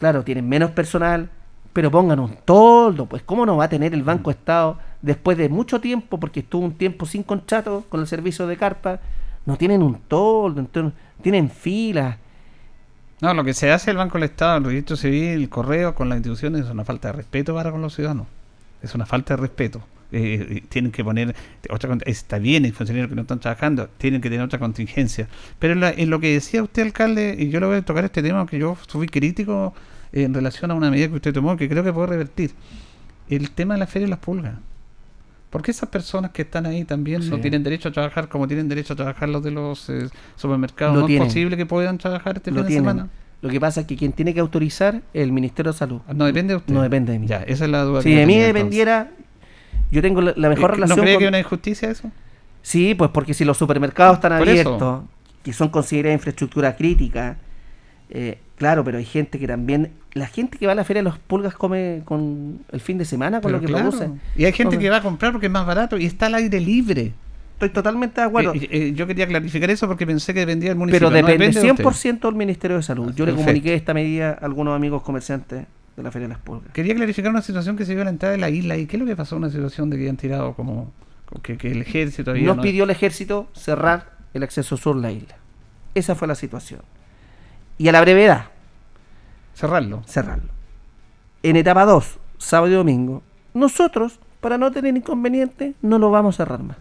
claro, 0.00 0.24
tienen 0.24 0.48
menos 0.48 0.72
personal, 0.72 1.30
pero 1.72 1.90
pongan 1.90 2.20
un 2.20 2.36
toldo, 2.44 3.06
pues 3.06 3.22
¿cómo 3.22 3.46
no 3.46 3.56
va 3.56 3.64
a 3.64 3.68
tener 3.68 3.94
el 3.94 4.02
Banco 4.02 4.30
Estado 4.30 4.78
después 5.02 5.38
de 5.38 5.48
mucho 5.48 5.80
tiempo, 5.80 6.18
porque 6.20 6.40
estuvo 6.40 6.64
un 6.64 6.74
tiempo 6.74 7.06
sin 7.06 7.22
contrato 7.22 7.84
con 7.88 8.00
el 8.00 8.06
servicio 8.06 8.46
de 8.46 8.56
carpa, 8.56 9.00
no 9.46 9.56
tienen 9.56 9.82
un 9.82 9.94
toldo, 10.08 10.60
entonces, 10.60 10.92
tienen 11.22 11.50
filas. 11.50 12.16
No, 13.20 13.34
lo 13.34 13.44
que 13.44 13.52
se 13.54 13.70
hace 13.70 13.90
el 13.90 13.98
Banco 13.98 14.14
del 14.18 14.24
Estado, 14.24 14.58
el 14.58 14.64
registro 14.64 14.96
civil, 14.96 15.28
el 15.42 15.48
correo 15.50 15.94
con 15.94 16.08
las 16.08 16.16
instituciones 16.16 16.64
es 16.64 16.70
una 16.70 16.84
falta 16.84 17.08
de 17.08 17.12
respeto 17.12 17.54
para 17.54 17.70
con 17.70 17.82
los 17.82 17.94
ciudadanos. 17.94 18.26
Es 18.82 18.94
una 18.94 19.04
falta 19.04 19.36
de 19.36 19.42
respeto. 19.42 19.82
Eh, 20.12 20.46
eh, 20.50 20.62
tienen 20.68 20.90
que 20.90 21.04
poner 21.04 21.36
otra 21.70 21.96
está 22.04 22.38
bien 22.38 22.64
hay 22.64 22.72
funcionarios 22.72 23.08
que 23.08 23.14
no 23.14 23.22
están 23.22 23.38
trabajando 23.38 23.88
tienen 23.96 24.20
que 24.20 24.28
tener 24.28 24.44
otra 24.44 24.58
contingencia 24.58 25.28
pero 25.60 25.72
en, 25.74 25.78
la- 25.78 25.92
en 25.92 26.10
lo 26.10 26.18
que 26.18 26.32
decía 26.32 26.64
usted 26.64 26.82
alcalde 26.82 27.36
y 27.38 27.48
yo 27.50 27.60
le 27.60 27.66
voy 27.66 27.76
a 27.76 27.82
tocar 27.82 28.04
este 28.04 28.20
tema 28.20 28.44
que 28.44 28.58
yo 28.58 28.74
fui 28.74 29.06
crítico 29.06 29.72
en 30.12 30.34
relación 30.34 30.70
a 30.70 30.74
una 30.74 30.90
medida 30.90 31.08
que 31.08 31.14
usted 31.14 31.32
tomó 31.32 31.56
que 31.56 31.68
creo 31.68 31.84
que 31.84 31.92
puede 31.92 32.08
revertir 32.08 32.52
el 33.28 33.50
tema 33.52 33.74
de 33.74 33.80
la 33.80 33.86
feria 33.86 34.06
de 34.06 34.10
las 34.10 34.18
pulgas 34.18 34.54
porque 35.50 35.70
esas 35.72 35.88
personas 35.88 36.30
que 36.30 36.42
están 36.42 36.64
ahí 36.66 36.84
también 36.84 37.28
no 37.28 37.38
tienen 37.40 37.62
derecho 37.64 37.88
a 37.88 37.92
trabajar 37.92 38.28
como 38.28 38.46
tienen 38.46 38.68
derecho 38.68 38.92
a 38.92 38.96
trabajar 38.96 39.28
los 39.28 39.42
de 39.42 39.50
los 39.50 39.88
eh, 39.90 40.08
supermercados 40.36 40.94
Lo 40.94 41.00
no 41.02 41.06
tienen. 41.06 41.26
es 41.26 41.32
posible 41.34 41.56
que 41.56 41.66
puedan 41.66 41.98
trabajar 41.98 42.36
este 42.36 42.50
Lo 42.52 42.58
fin 42.58 42.66
de 42.68 42.74
semana 42.74 43.08
Lo 43.42 43.48
que 43.48 43.58
pasa 43.58 43.80
es 43.80 43.86
que 43.86 43.96
quien 43.96 44.12
tiene 44.12 44.32
que 44.34 44.38
autorizar 44.40 44.96
es 45.12 45.22
el 45.22 45.32
Ministerio 45.32 45.72
de 45.72 45.78
Salud. 45.78 46.00
No 46.14 46.24
depende 46.26 46.52
de 46.52 46.58
usted. 46.58 46.72
No 46.74 46.82
depende 46.82 47.12
de 47.12 47.18
mí. 47.18 47.26
Ya, 47.26 47.38
esa 47.42 47.64
es 47.64 47.70
la 47.70 47.82
duda 47.82 48.02
Si 48.02 48.14
de 48.14 48.26
mí 48.26 48.38
dependiera, 48.38 49.10
yo 49.90 50.02
tengo 50.02 50.20
la, 50.20 50.34
la 50.36 50.48
mejor 50.50 50.70
Eh, 50.70 50.74
relación 50.74 50.98
¿No 50.98 51.02
cree 51.02 51.14
con- 51.14 51.18
que 51.20 51.24
es 51.24 51.30
una 51.30 51.38
injusticia 51.40 51.90
eso? 51.90 52.10
Sí, 52.62 52.94
pues 52.94 53.10
porque 53.10 53.32
si 53.34 53.44
los 53.44 53.56
supermercados 53.56 54.16
están 54.18 54.34
abiertos, 54.34 55.04
que 55.42 55.52
son 55.52 55.70
consideradas 55.70 56.18
infraestructura 56.18 56.76
crítica, 56.76 57.38
eh, 58.10 58.38
claro, 58.60 58.84
pero 58.84 58.98
hay 58.98 59.06
gente 59.06 59.38
que 59.38 59.46
también, 59.46 59.90
la 60.12 60.26
gente 60.26 60.58
que 60.58 60.66
va 60.66 60.72
a 60.72 60.74
la 60.74 60.84
feria 60.84 61.02
de 61.02 61.08
los 61.08 61.18
pulgas 61.18 61.54
come 61.54 62.02
con 62.04 62.58
el 62.70 62.80
fin 62.80 62.98
de 62.98 63.06
semana 63.06 63.40
con 63.40 63.48
Pero 63.48 63.56
lo 63.56 63.60
que 63.62 63.72
claro. 63.72 63.88
produce. 63.88 64.10
Y 64.36 64.44
hay 64.44 64.52
gente 64.52 64.78
que 64.78 64.90
va 64.90 64.98
a 64.98 65.02
comprar 65.02 65.32
porque 65.32 65.46
es 65.46 65.52
más 65.52 65.66
barato 65.66 65.96
y 65.96 66.04
está 66.04 66.26
al 66.26 66.34
aire 66.34 66.60
libre. 66.60 67.14
Estoy 67.54 67.70
totalmente 67.70 68.20
de 68.20 68.26
acuerdo. 68.26 68.52
Eh, 68.54 68.68
eh, 68.70 68.92
yo 68.94 69.06
quería 69.06 69.26
clarificar 69.26 69.70
eso 69.70 69.88
porque 69.88 70.06
pensé 70.06 70.34
que 70.34 70.40
dependía 70.40 70.68
del 70.68 70.76
municipio. 70.76 71.08
Pero 71.08 71.22
no 71.22 71.26
depende 71.26 71.58
de 71.58 71.70
usted. 71.72 71.84
100% 71.84 72.20
del 72.20 72.34
Ministerio 72.34 72.76
de 72.76 72.82
Salud. 72.82 73.14
Yo 73.14 73.24
le 73.24 73.32
Perfecto. 73.32 73.46
comuniqué 73.46 73.74
esta 73.74 73.94
medida 73.94 74.32
a 74.38 74.44
algunos 74.44 74.76
amigos 74.76 75.02
comerciantes 75.02 75.64
de 75.96 76.02
la 76.02 76.10
Feria 76.10 76.28
de 76.28 76.34
las 76.34 76.42
Pulgas. 76.42 76.70
Quería 76.74 76.94
clarificar 76.94 77.30
una 77.30 77.40
situación 77.40 77.78
que 77.78 77.86
se 77.86 77.92
dio 77.92 78.02
a 78.02 78.04
la 78.04 78.10
entrada 78.10 78.32
de 78.32 78.38
la 78.38 78.50
isla. 78.50 78.76
¿Y 78.76 78.84
qué 78.84 78.96
es 78.96 79.00
lo 79.00 79.06
que 79.06 79.16
pasó? 79.16 79.36
Una 79.36 79.48
situación 79.48 79.88
de 79.88 79.96
que 79.96 80.02
habían 80.02 80.18
tirado 80.18 80.52
como... 80.52 80.92
como 81.24 81.40
que, 81.40 81.56
que 81.56 81.70
el 81.70 81.80
ejército 81.80 82.32
había... 82.32 82.46
Nos 82.46 82.56
¿no? 82.56 82.62
pidió 82.62 82.84
el 82.84 82.90
ejército 82.90 83.48
cerrar 83.54 84.18
el 84.34 84.42
acceso 84.42 84.76
sur 84.76 84.98
a 84.98 85.00
la 85.00 85.12
isla. 85.12 85.36
Esa 85.94 86.14
fue 86.14 86.28
la 86.28 86.34
situación. 86.34 86.82
Y 87.80 87.88
a 87.88 87.92
la 87.92 88.02
brevedad. 88.02 88.44
Cerrarlo. 89.54 90.02
Cerrarlo. 90.04 90.50
En 91.42 91.56
etapa 91.56 91.86
2, 91.86 92.18
sábado 92.36 92.70
y 92.70 92.74
domingo, 92.74 93.22
nosotros, 93.54 94.20
para 94.42 94.58
no 94.58 94.70
tener 94.70 94.94
inconveniente, 94.94 95.72
no 95.80 95.98
lo 95.98 96.10
vamos 96.10 96.34
a 96.34 96.44
cerrar 96.44 96.62
más. 96.62 96.76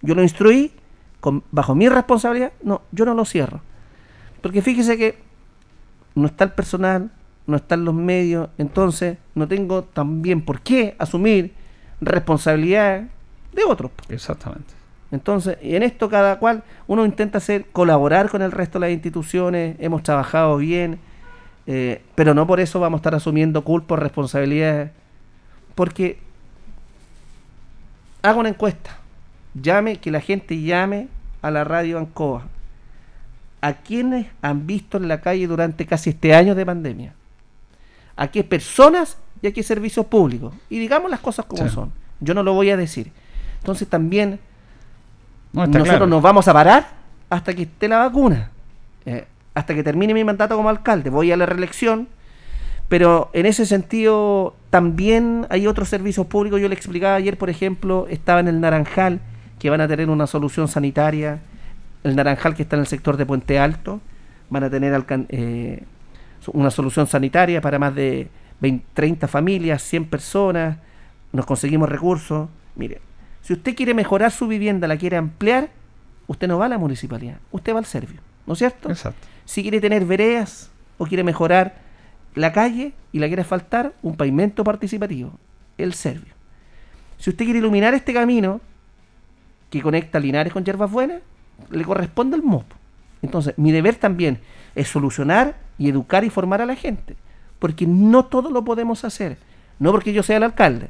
Yo 0.00 0.14
lo 0.14 0.22
instruí, 0.22 0.72
con, 1.20 1.44
bajo 1.50 1.74
mi 1.74 1.90
responsabilidad, 1.90 2.52
no, 2.62 2.80
yo 2.90 3.04
no 3.04 3.12
lo 3.12 3.26
cierro. 3.26 3.60
Porque 4.40 4.62
fíjese 4.62 4.96
que 4.96 5.18
no 6.14 6.26
está 6.26 6.44
el 6.44 6.52
personal, 6.52 7.10
no 7.46 7.58
están 7.58 7.84
los 7.84 7.94
medios, 7.94 8.48
entonces 8.56 9.18
no 9.34 9.46
tengo 9.46 9.82
también 9.84 10.42
por 10.42 10.62
qué 10.62 10.96
asumir 10.98 11.52
responsabilidad 12.00 13.08
de 13.52 13.64
otros. 13.64 13.90
Exactamente. 14.08 14.72
Entonces, 15.12 15.56
y 15.62 15.76
en 15.76 15.82
esto 15.82 16.08
cada 16.08 16.38
cual, 16.38 16.64
uno 16.86 17.04
intenta 17.04 17.38
hacer, 17.38 17.66
colaborar 17.66 18.28
con 18.28 18.42
el 18.42 18.50
resto 18.50 18.78
de 18.78 18.86
las 18.86 18.94
instituciones, 18.94 19.76
hemos 19.78 20.02
trabajado 20.02 20.56
bien, 20.56 20.98
eh, 21.66 22.02
pero 22.14 22.34
no 22.34 22.46
por 22.46 22.60
eso 22.60 22.80
vamos 22.80 22.98
a 22.98 23.00
estar 23.00 23.14
asumiendo 23.14 23.62
culpa 23.62 23.94
o 23.94 23.96
responsabilidades, 23.96 24.90
porque 25.74 26.18
hago 28.22 28.40
una 28.40 28.48
encuesta, 28.48 28.98
llame, 29.54 29.96
que 29.96 30.10
la 30.10 30.20
gente 30.20 30.60
llame 30.60 31.08
a 31.42 31.50
la 31.50 31.62
radio 31.64 31.98
Ancoa, 31.98 32.46
a 33.60 33.72
quienes 33.74 34.26
han 34.42 34.66
visto 34.66 34.96
en 34.96 35.08
la 35.08 35.20
calle 35.20 35.46
durante 35.46 35.86
casi 35.86 36.10
este 36.10 36.34
año 36.34 36.54
de 36.54 36.66
pandemia, 36.66 37.14
a 38.16 38.28
qué 38.28 38.42
personas 38.42 39.18
y 39.40 39.46
a 39.46 39.52
qué 39.52 39.62
servicios 39.62 40.06
públicos, 40.06 40.52
y 40.68 40.78
digamos 40.80 41.10
las 41.10 41.20
cosas 41.20 41.46
como 41.46 41.62
Sí. 41.68 41.74
son, 41.74 41.92
yo 42.20 42.34
no 42.34 42.42
lo 42.42 42.54
voy 42.54 42.70
a 42.70 42.76
decir. 42.76 43.12
Entonces 43.58 43.88
también 43.88 44.38
No, 45.56 45.66
nosotros 45.66 45.88
claro. 45.88 46.06
nos 46.06 46.22
vamos 46.22 46.46
a 46.48 46.52
parar 46.52 46.86
hasta 47.30 47.54
que 47.54 47.62
esté 47.62 47.88
la 47.88 47.98
vacuna. 47.98 48.50
Eh, 49.06 49.26
hasta 49.54 49.74
que 49.74 49.82
termine 49.82 50.12
mi 50.12 50.22
mandato 50.22 50.54
como 50.54 50.68
alcalde. 50.68 51.08
Voy 51.08 51.32
a 51.32 51.36
la 51.36 51.46
reelección. 51.46 52.08
Pero 52.88 53.30
en 53.32 53.46
ese 53.46 53.66
sentido 53.66 54.54
también 54.70 55.46
hay 55.48 55.66
otros 55.66 55.88
servicios 55.88 56.26
públicos. 56.26 56.60
Yo 56.60 56.68
le 56.68 56.74
explicaba 56.74 57.14
ayer, 57.14 57.36
por 57.36 57.50
ejemplo, 57.50 58.06
estaba 58.08 58.40
en 58.40 58.48
el 58.48 58.60
Naranjal 58.60 59.20
que 59.58 59.70
van 59.70 59.80
a 59.80 59.88
tener 59.88 60.10
una 60.10 60.26
solución 60.26 60.68
sanitaria, 60.68 61.40
el 62.04 62.14
Naranjal 62.14 62.54
que 62.54 62.62
está 62.62 62.76
en 62.76 62.80
el 62.80 62.86
sector 62.86 63.16
de 63.16 63.24
Puente 63.24 63.58
Alto, 63.58 64.00
van 64.50 64.64
a 64.64 64.70
tener 64.70 65.04
eh, 65.30 65.82
una 66.52 66.70
solución 66.70 67.06
sanitaria 67.06 67.60
para 67.62 67.78
más 67.78 67.94
de 67.94 68.28
20, 68.60 68.84
30 68.92 69.26
familias, 69.26 69.82
100 69.82 70.04
personas, 70.04 70.76
nos 71.32 71.46
conseguimos 71.46 71.88
recursos. 71.88 72.48
Mire, 72.76 73.00
si 73.46 73.52
usted 73.52 73.76
quiere 73.76 73.94
mejorar 73.94 74.32
su 74.32 74.48
vivienda, 74.48 74.88
la 74.88 74.96
quiere 74.96 75.16
ampliar, 75.16 75.70
usted 76.26 76.48
no 76.48 76.58
va 76.58 76.66
a 76.66 76.68
la 76.68 76.78
municipalidad, 76.78 77.38
usted 77.52 77.72
va 77.72 77.78
al 77.78 77.84
servio, 77.84 78.20
¿no 78.44 78.54
es 78.54 78.58
cierto? 78.58 78.90
Exacto. 78.90 79.24
Si 79.44 79.62
quiere 79.62 79.80
tener 79.80 80.04
veredas 80.04 80.72
o 80.98 81.06
quiere 81.06 81.22
mejorar 81.22 81.76
la 82.34 82.52
calle 82.52 82.92
y 83.12 83.20
la 83.20 83.28
quiere 83.28 83.42
asfaltar, 83.42 83.94
un 84.02 84.16
pavimento 84.16 84.64
participativo, 84.64 85.38
el 85.78 85.94
servio. 85.94 86.34
Si 87.18 87.30
usted 87.30 87.44
quiere 87.44 87.60
iluminar 87.60 87.94
este 87.94 88.12
camino 88.12 88.60
que 89.70 89.80
conecta 89.80 90.18
Linares 90.18 90.52
con 90.52 90.64
Yerbas 90.64 90.90
Buenas, 90.90 91.22
le 91.70 91.84
corresponde 91.84 92.34
el 92.34 92.42
MOP. 92.42 92.66
Entonces, 93.22 93.56
mi 93.58 93.70
deber 93.70 93.94
también 93.94 94.40
es 94.74 94.88
solucionar 94.88 95.56
y 95.78 95.88
educar 95.88 96.24
y 96.24 96.30
formar 96.30 96.62
a 96.62 96.66
la 96.66 96.74
gente, 96.74 97.14
porque 97.60 97.86
no 97.86 98.24
todo 98.24 98.50
lo 98.50 98.64
podemos 98.64 99.04
hacer, 99.04 99.38
no 99.78 99.92
porque 99.92 100.12
yo 100.12 100.24
sea 100.24 100.38
el 100.38 100.42
alcalde. 100.42 100.88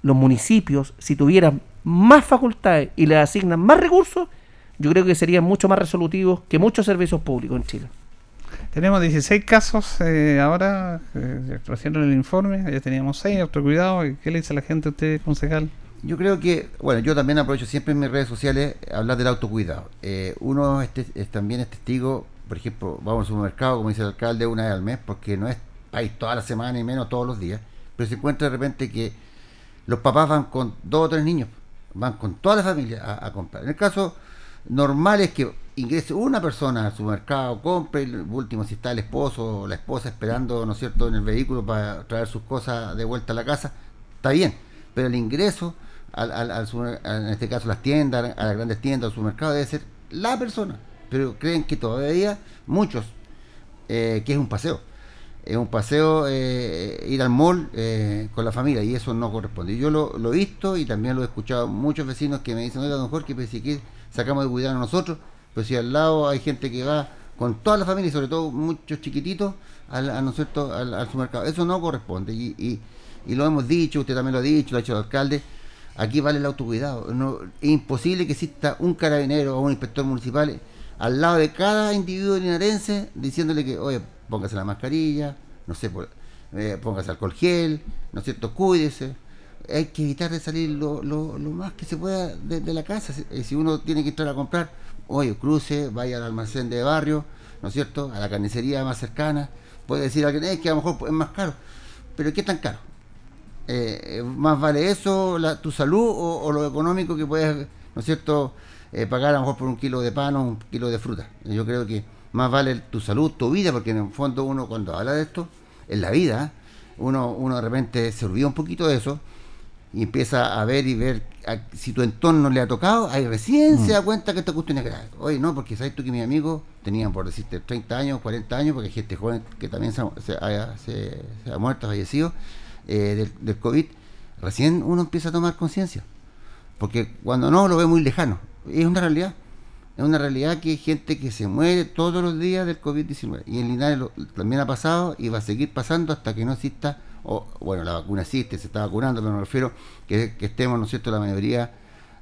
Los 0.00 0.16
municipios, 0.16 0.94
si 0.96 1.14
tuvieran 1.14 1.60
más 1.84 2.24
facultades 2.24 2.90
y 2.96 3.06
les 3.06 3.18
asignan 3.18 3.60
más 3.60 3.78
recursos, 3.78 4.28
yo 4.78 4.90
creo 4.90 5.04
que 5.04 5.14
serían 5.14 5.44
mucho 5.44 5.68
más 5.68 5.78
resolutivos 5.78 6.40
que 6.48 6.58
muchos 6.58 6.86
servicios 6.86 7.20
públicos 7.20 7.56
en 7.56 7.64
Chile. 7.64 7.86
Tenemos 8.72 9.00
16 9.00 9.44
casos 9.44 10.00
eh, 10.00 10.40
ahora, 10.40 11.00
eh, 11.14 11.60
recién 11.66 11.94
en 11.94 12.02
el 12.02 12.12
informe, 12.12 12.64
ya 12.72 12.80
teníamos 12.80 13.18
6, 13.18 13.40
autocuidado. 13.40 14.02
¿Qué 14.22 14.30
le 14.30 14.38
dice 14.38 14.52
a 14.52 14.56
la 14.56 14.62
gente 14.62 14.88
a 14.88 14.90
usted, 14.90 15.20
concejal? 15.24 15.70
Yo 16.02 16.16
creo 16.16 16.40
que, 16.40 16.68
bueno, 16.82 17.00
yo 17.00 17.14
también 17.14 17.38
aprovecho 17.38 17.66
siempre 17.66 17.92
en 17.92 18.00
mis 18.00 18.10
redes 18.10 18.28
sociales 18.28 18.76
hablar 18.92 19.16
del 19.16 19.28
autocuidado. 19.28 19.88
Eh, 20.02 20.34
uno 20.40 20.82
es 20.82 20.90
también 21.30 21.60
es 21.60 21.68
testigo, 21.68 22.26
por 22.48 22.56
ejemplo, 22.56 22.98
vamos 23.02 23.22
al 23.22 23.26
supermercado, 23.28 23.76
como 23.76 23.88
dice 23.88 24.02
el 24.02 24.08
alcalde, 24.08 24.46
una 24.46 24.64
vez 24.64 24.72
al 24.72 24.82
mes, 24.82 24.98
porque 25.04 25.36
no 25.36 25.48
es 25.48 25.56
país 25.90 26.10
toda 26.18 26.34
la 26.34 26.42
semana 26.42 26.78
y 26.78 26.84
menos 26.84 27.08
todos 27.08 27.26
los 27.26 27.38
días, 27.38 27.60
pero 27.96 28.08
se 28.08 28.16
encuentra 28.16 28.48
de 28.48 28.56
repente 28.56 28.90
que 28.90 29.12
los 29.86 30.00
papás 30.00 30.28
van 30.28 30.44
con 30.44 30.74
dos 30.82 31.06
o 31.06 31.08
tres 31.08 31.24
niños, 31.24 31.48
van 31.94 32.14
con 32.14 32.34
toda 32.34 32.56
la 32.56 32.62
familia 32.62 33.18
a, 33.24 33.32
comprar. 33.32 33.62
En 33.62 33.70
el 33.70 33.76
caso 33.76 34.14
normal 34.68 35.20
es 35.20 35.32
que 35.32 35.54
ingrese 35.76 36.12
una 36.14 36.40
persona 36.40 36.86
al 36.86 36.96
supermercado, 36.96 37.62
compre, 37.62 38.02
y 38.02 38.14
último, 38.14 38.64
si 38.64 38.74
está 38.74 38.92
el 38.92 38.98
esposo 38.98 39.60
o 39.60 39.66
la 39.66 39.76
esposa 39.76 40.08
esperando, 40.08 40.66
¿no 40.66 40.74
cierto?, 40.74 41.08
en 41.08 41.14
el 41.14 41.22
vehículo 41.22 41.64
para 41.64 42.04
traer 42.04 42.26
sus 42.26 42.42
cosas 42.42 42.96
de 42.96 43.04
vuelta 43.04 43.32
a 43.32 43.36
la 43.36 43.44
casa, 43.44 43.72
está 44.16 44.30
bien, 44.30 44.54
pero 44.94 45.08
el 45.08 45.14
ingreso, 45.14 45.74
al, 46.12 46.68
en 47.04 47.26
este 47.28 47.48
caso 47.48 47.68
las 47.68 47.82
tiendas, 47.82 48.36
a 48.36 48.44
las 48.44 48.56
grandes 48.56 48.80
tiendas, 48.80 49.08
al 49.08 49.14
supermercado, 49.14 49.52
debe 49.52 49.66
ser 49.66 49.82
la 50.10 50.38
persona. 50.38 50.78
Pero 51.10 51.38
creen 51.38 51.64
que 51.64 51.76
todavía 51.76 52.38
muchos, 52.66 53.04
eh, 53.88 54.22
que 54.24 54.32
es 54.32 54.38
un 54.38 54.48
paseo. 54.48 54.80
Es 55.44 55.56
un 55.56 55.66
paseo 55.66 56.24
eh, 56.26 57.04
ir 57.06 57.20
al 57.20 57.28
mall 57.28 57.68
eh, 57.74 58.28
con 58.34 58.46
la 58.46 58.52
familia 58.52 58.82
y 58.82 58.94
eso 58.94 59.12
no 59.12 59.30
corresponde. 59.30 59.76
Yo 59.76 59.90
lo, 59.90 60.16
lo 60.18 60.32
he 60.32 60.36
visto 60.38 60.76
y 60.78 60.86
también 60.86 61.16
lo 61.16 61.22
he 61.22 61.26
escuchado 61.26 61.68
muchos 61.68 62.06
vecinos 62.06 62.40
que 62.40 62.54
me 62.54 62.62
dicen, 62.62 62.80
oiga, 62.80 62.94
don 62.94 63.10
Jorge, 63.10 63.34
pues 63.34 63.50
si 63.50 63.60
que 63.60 63.78
sacamos 64.10 64.44
de 64.44 64.50
cuidar 64.50 64.74
a 64.74 64.78
nosotros, 64.78 65.18
pues 65.52 65.66
si 65.66 65.76
al 65.76 65.92
lado 65.92 66.28
hay 66.28 66.38
gente 66.38 66.70
que 66.70 66.82
va 66.82 67.08
con 67.36 67.56
toda 67.56 67.76
la 67.76 67.84
familia 67.84 68.08
y 68.08 68.12
sobre 68.12 68.28
todo 68.28 68.50
muchos 68.50 69.02
chiquititos 69.02 69.54
al, 69.90 70.08
a, 70.08 70.22
¿no 70.22 70.32
al, 70.72 70.94
al 70.94 71.06
supermercado. 71.06 71.44
Eso 71.44 71.64
no 71.66 71.80
corresponde 71.80 72.32
y, 72.32 72.80
y, 73.26 73.34
lo 73.34 73.44
hemos 73.44 73.68
dicho, 73.68 74.00
usted 74.00 74.14
también 74.14 74.32
lo 74.32 74.38
ha 74.38 74.42
dicho, 74.42 74.72
lo 74.72 74.78
ha 74.78 74.80
dicho 74.80 74.92
el 74.92 74.98
alcalde, 74.98 75.42
aquí 75.96 76.20
vale 76.20 76.38
el 76.38 76.46
autocuidado. 76.46 77.06
Es 77.60 77.68
imposible 77.68 78.26
que 78.26 78.32
exista 78.32 78.76
un 78.78 78.94
carabinero 78.94 79.58
o 79.58 79.60
un 79.60 79.70
inspector 79.72 80.04
municipal 80.04 80.58
al 80.98 81.20
lado 81.20 81.36
de 81.36 81.52
cada 81.52 81.92
individuo 81.92 82.38
linarense 82.38 83.10
diciéndole 83.14 83.64
que, 83.64 83.78
oye, 83.78 84.00
póngase 84.28 84.54
la 84.56 84.64
mascarilla, 84.64 85.36
no 85.66 85.74
sé, 85.74 85.90
eh, 86.52 86.78
póngase 86.82 87.10
alcohol 87.10 87.32
gel, 87.32 87.80
¿no 88.12 88.20
es 88.20 88.24
cierto? 88.24 88.52
Cuídese. 88.54 89.16
Hay 89.72 89.86
que 89.86 90.02
evitar 90.02 90.30
de 90.30 90.40
salir 90.40 90.70
lo, 90.70 91.02
lo, 91.02 91.38
lo 91.38 91.50
más 91.50 91.72
que 91.72 91.84
se 91.86 91.96
pueda 91.96 92.34
de, 92.36 92.74
la 92.74 92.82
casa. 92.82 93.12
Si, 93.12 93.24
eh, 93.30 93.42
si 93.44 93.54
uno 93.54 93.80
tiene 93.80 94.02
que 94.02 94.10
entrar 94.10 94.28
a 94.28 94.34
comprar, 94.34 94.70
oye, 95.08 95.34
cruce, 95.36 95.88
vaya 95.88 96.18
al 96.18 96.22
almacén 96.24 96.68
de 96.68 96.82
barrio, 96.82 97.24
¿no 97.62 97.68
es 97.68 97.74
cierto? 97.74 98.12
A 98.14 98.18
la 98.20 98.28
carnicería 98.28 98.84
más 98.84 98.98
cercana. 98.98 99.48
Puede 99.86 100.02
decir 100.02 100.24
alguien, 100.26 100.44
"Eh, 100.44 100.60
que 100.60 100.68
a 100.68 100.74
lo 100.74 100.82
mejor 100.82 101.08
es 101.08 101.12
más 101.14 101.30
caro. 101.30 101.54
Pero 102.16 102.32
¿qué 102.32 102.42
tan 102.42 102.58
caro? 102.58 102.78
Eh, 103.66 104.22
más 104.24 104.60
vale 104.60 104.90
eso, 104.90 105.38
la- 105.38 105.60
tu 105.60 105.70
salud 105.72 106.08
o, 106.10 106.40
o 106.42 106.52
lo 106.52 106.66
económico 106.66 107.16
que 107.16 107.24
puedes, 107.26 107.66
¿no 107.94 108.00
es 108.00 108.04
cierto?, 108.04 108.52
eh, 108.92 109.06
pagar 109.06 109.30
a 109.30 109.32
lo 109.34 109.40
mejor 109.40 109.56
por 109.56 109.68
un 109.68 109.76
kilo 109.76 110.00
de 110.02 110.12
pan 110.12 110.36
o 110.36 110.42
un 110.44 110.58
kilo 110.70 110.88
de 110.90 110.98
fruta. 110.98 111.28
Yo 111.44 111.64
creo 111.64 111.86
que 111.86 112.04
más 112.34 112.50
vale 112.50 112.74
tu 112.90 113.00
salud, 113.00 113.30
tu 113.32 113.50
vida, 113.50 113.72
porque 113.72 113.90
en 113.92 113.96
el 113.98 114.10
fondo 114.10 114.44
uno 114.44 114.66
cuando 114.66 114.94
habla 114.94 115.12
de 115.12 115.22
esto, 115.22 115.48
en 115.88 116.00
la 116.00 116.10
vida, 116.10 116.52
uno, 116.98 117.30
uno 117.30 117.56
de 117.56 117.62
repente 117.62 118.12
se 118.12 118.26
olvida 118.26 118.46
un 118.46 118.52
poquito 118.54 118.86
de 118.86 118.96
eso 118.96 119.18
y 119.92 120.02
empieza 120.02 120.60
a 120.60 120.64
ver 120.64 120.86
y 120.88 120.94
ver 120.96 121.22
a- 121.46 121.58
si 121.76 121.92
tu 121.92 122.02
entorno 122.02 122.50
le 122.50 122.60
ha 122.60 122.66
tocado, 122.66 123.08
ahí 123.10 123.26
recién 123.28 123.78
se 123.86 123.92
da 123.92 124.02
cuenta 124.02 124.32
que 124.32 124.40
esta 124.40 124.52
cuestión 124.52 124.78
es 124.78 124.84
grave. 124.84 125.04
Oye, 125.20 125.38
no, 125.38 125.54
porque 125.54 125.76
sabes 125.76 125.94
tú 125.94 126.02
que 126.02 126.10
mis 126.10 126.24
amigos 126.24 126.62
tenían, 126.82 127.12
por 127.12 127.24
decirte, 127.26 127.60
30 127.60 127.96
años, 127.98 128.20
40 128.20 128.56
años, 128.56 128.74
porque 128.74 128.88
hay 128.88 128.92
gente 128.94 129.14
joven 129.16 129.42
que 129.60 129.68
también 129.68 129.92
se, 129.92 130.00
ha- 130.02 130.10
se 130.24 130.36
haya- 130.44 130.76
se- 130.78 131.22
se 131.44 131.52
ha 131.52 131.58
muerto, 131.58 131.86
fallecido 131.86 132.32
eh, 132.88 133.14
del, 133.16 133.32
del 133.46 133.58
COVID, 133.58 133.86
recién 134.42 134.82
uno 134.82 135.02
empieza 135.02 135.28
a 135.28 135.32
tomar 135.32 135.54
conciencia. 135.56 136.02
Porque 136.78 137.14
cuando 137.22 137.50
no, 137.50 137.68
lo 137.68 137.76
ve 137.76 137.86
muy 137.86 138.02
lejano. 138.02 138.38
Es 138.68 138.84
una 138.86 139.00
realidad. 139.00 139.34
Es 139.96 140.04
una 140.04 140.18
realidad 140.18 140.58
que 140.58 140.70
hay 140.70 140.76
gente 140.76 141.18
que 141.18 141.30
se 141.30 141.46
muere 141.46 141.84
todos 141.84 142.22
los 142.22 142.38
días 142.38 142.66
del 142.66 142.80
COVID-19. 142.80 143.42
Y 143.46 143.60
en 143.60 143.68
Linares 143.68 143.98
lo- 143.98 144.10
también 144.34 144.60
ha 144.60 144.66
pasado 144.66 145.14
y 145.18 145.28
va 145.28 145.38
a 145.38 145.40
seguir 145.40 145.72
pasando 145.72 146.12
hasta 146.12 146.34
que 146.34 146.44
no 146.44 146.52
exista, 146.52 146.98
o 147.22 147.46
bueno, 147.60 147.84
la 147.84 147.92
vacuna 147.94 148.22
existe, 148.22 148.58
se 148.58 148.66
está 148.66 148.80
vacunando, 148.80 149.20
pero 149.20 149.32
me 149.34 149.40
refiero 149.40 149.72
que, 150.08 150.34
estemos, 150.40 150.78
¿no 150.78 150.84
es 150.84 150.90
cierto?, 150.90 151.10
la 151.12 151.20
mayoría 151.20 151.72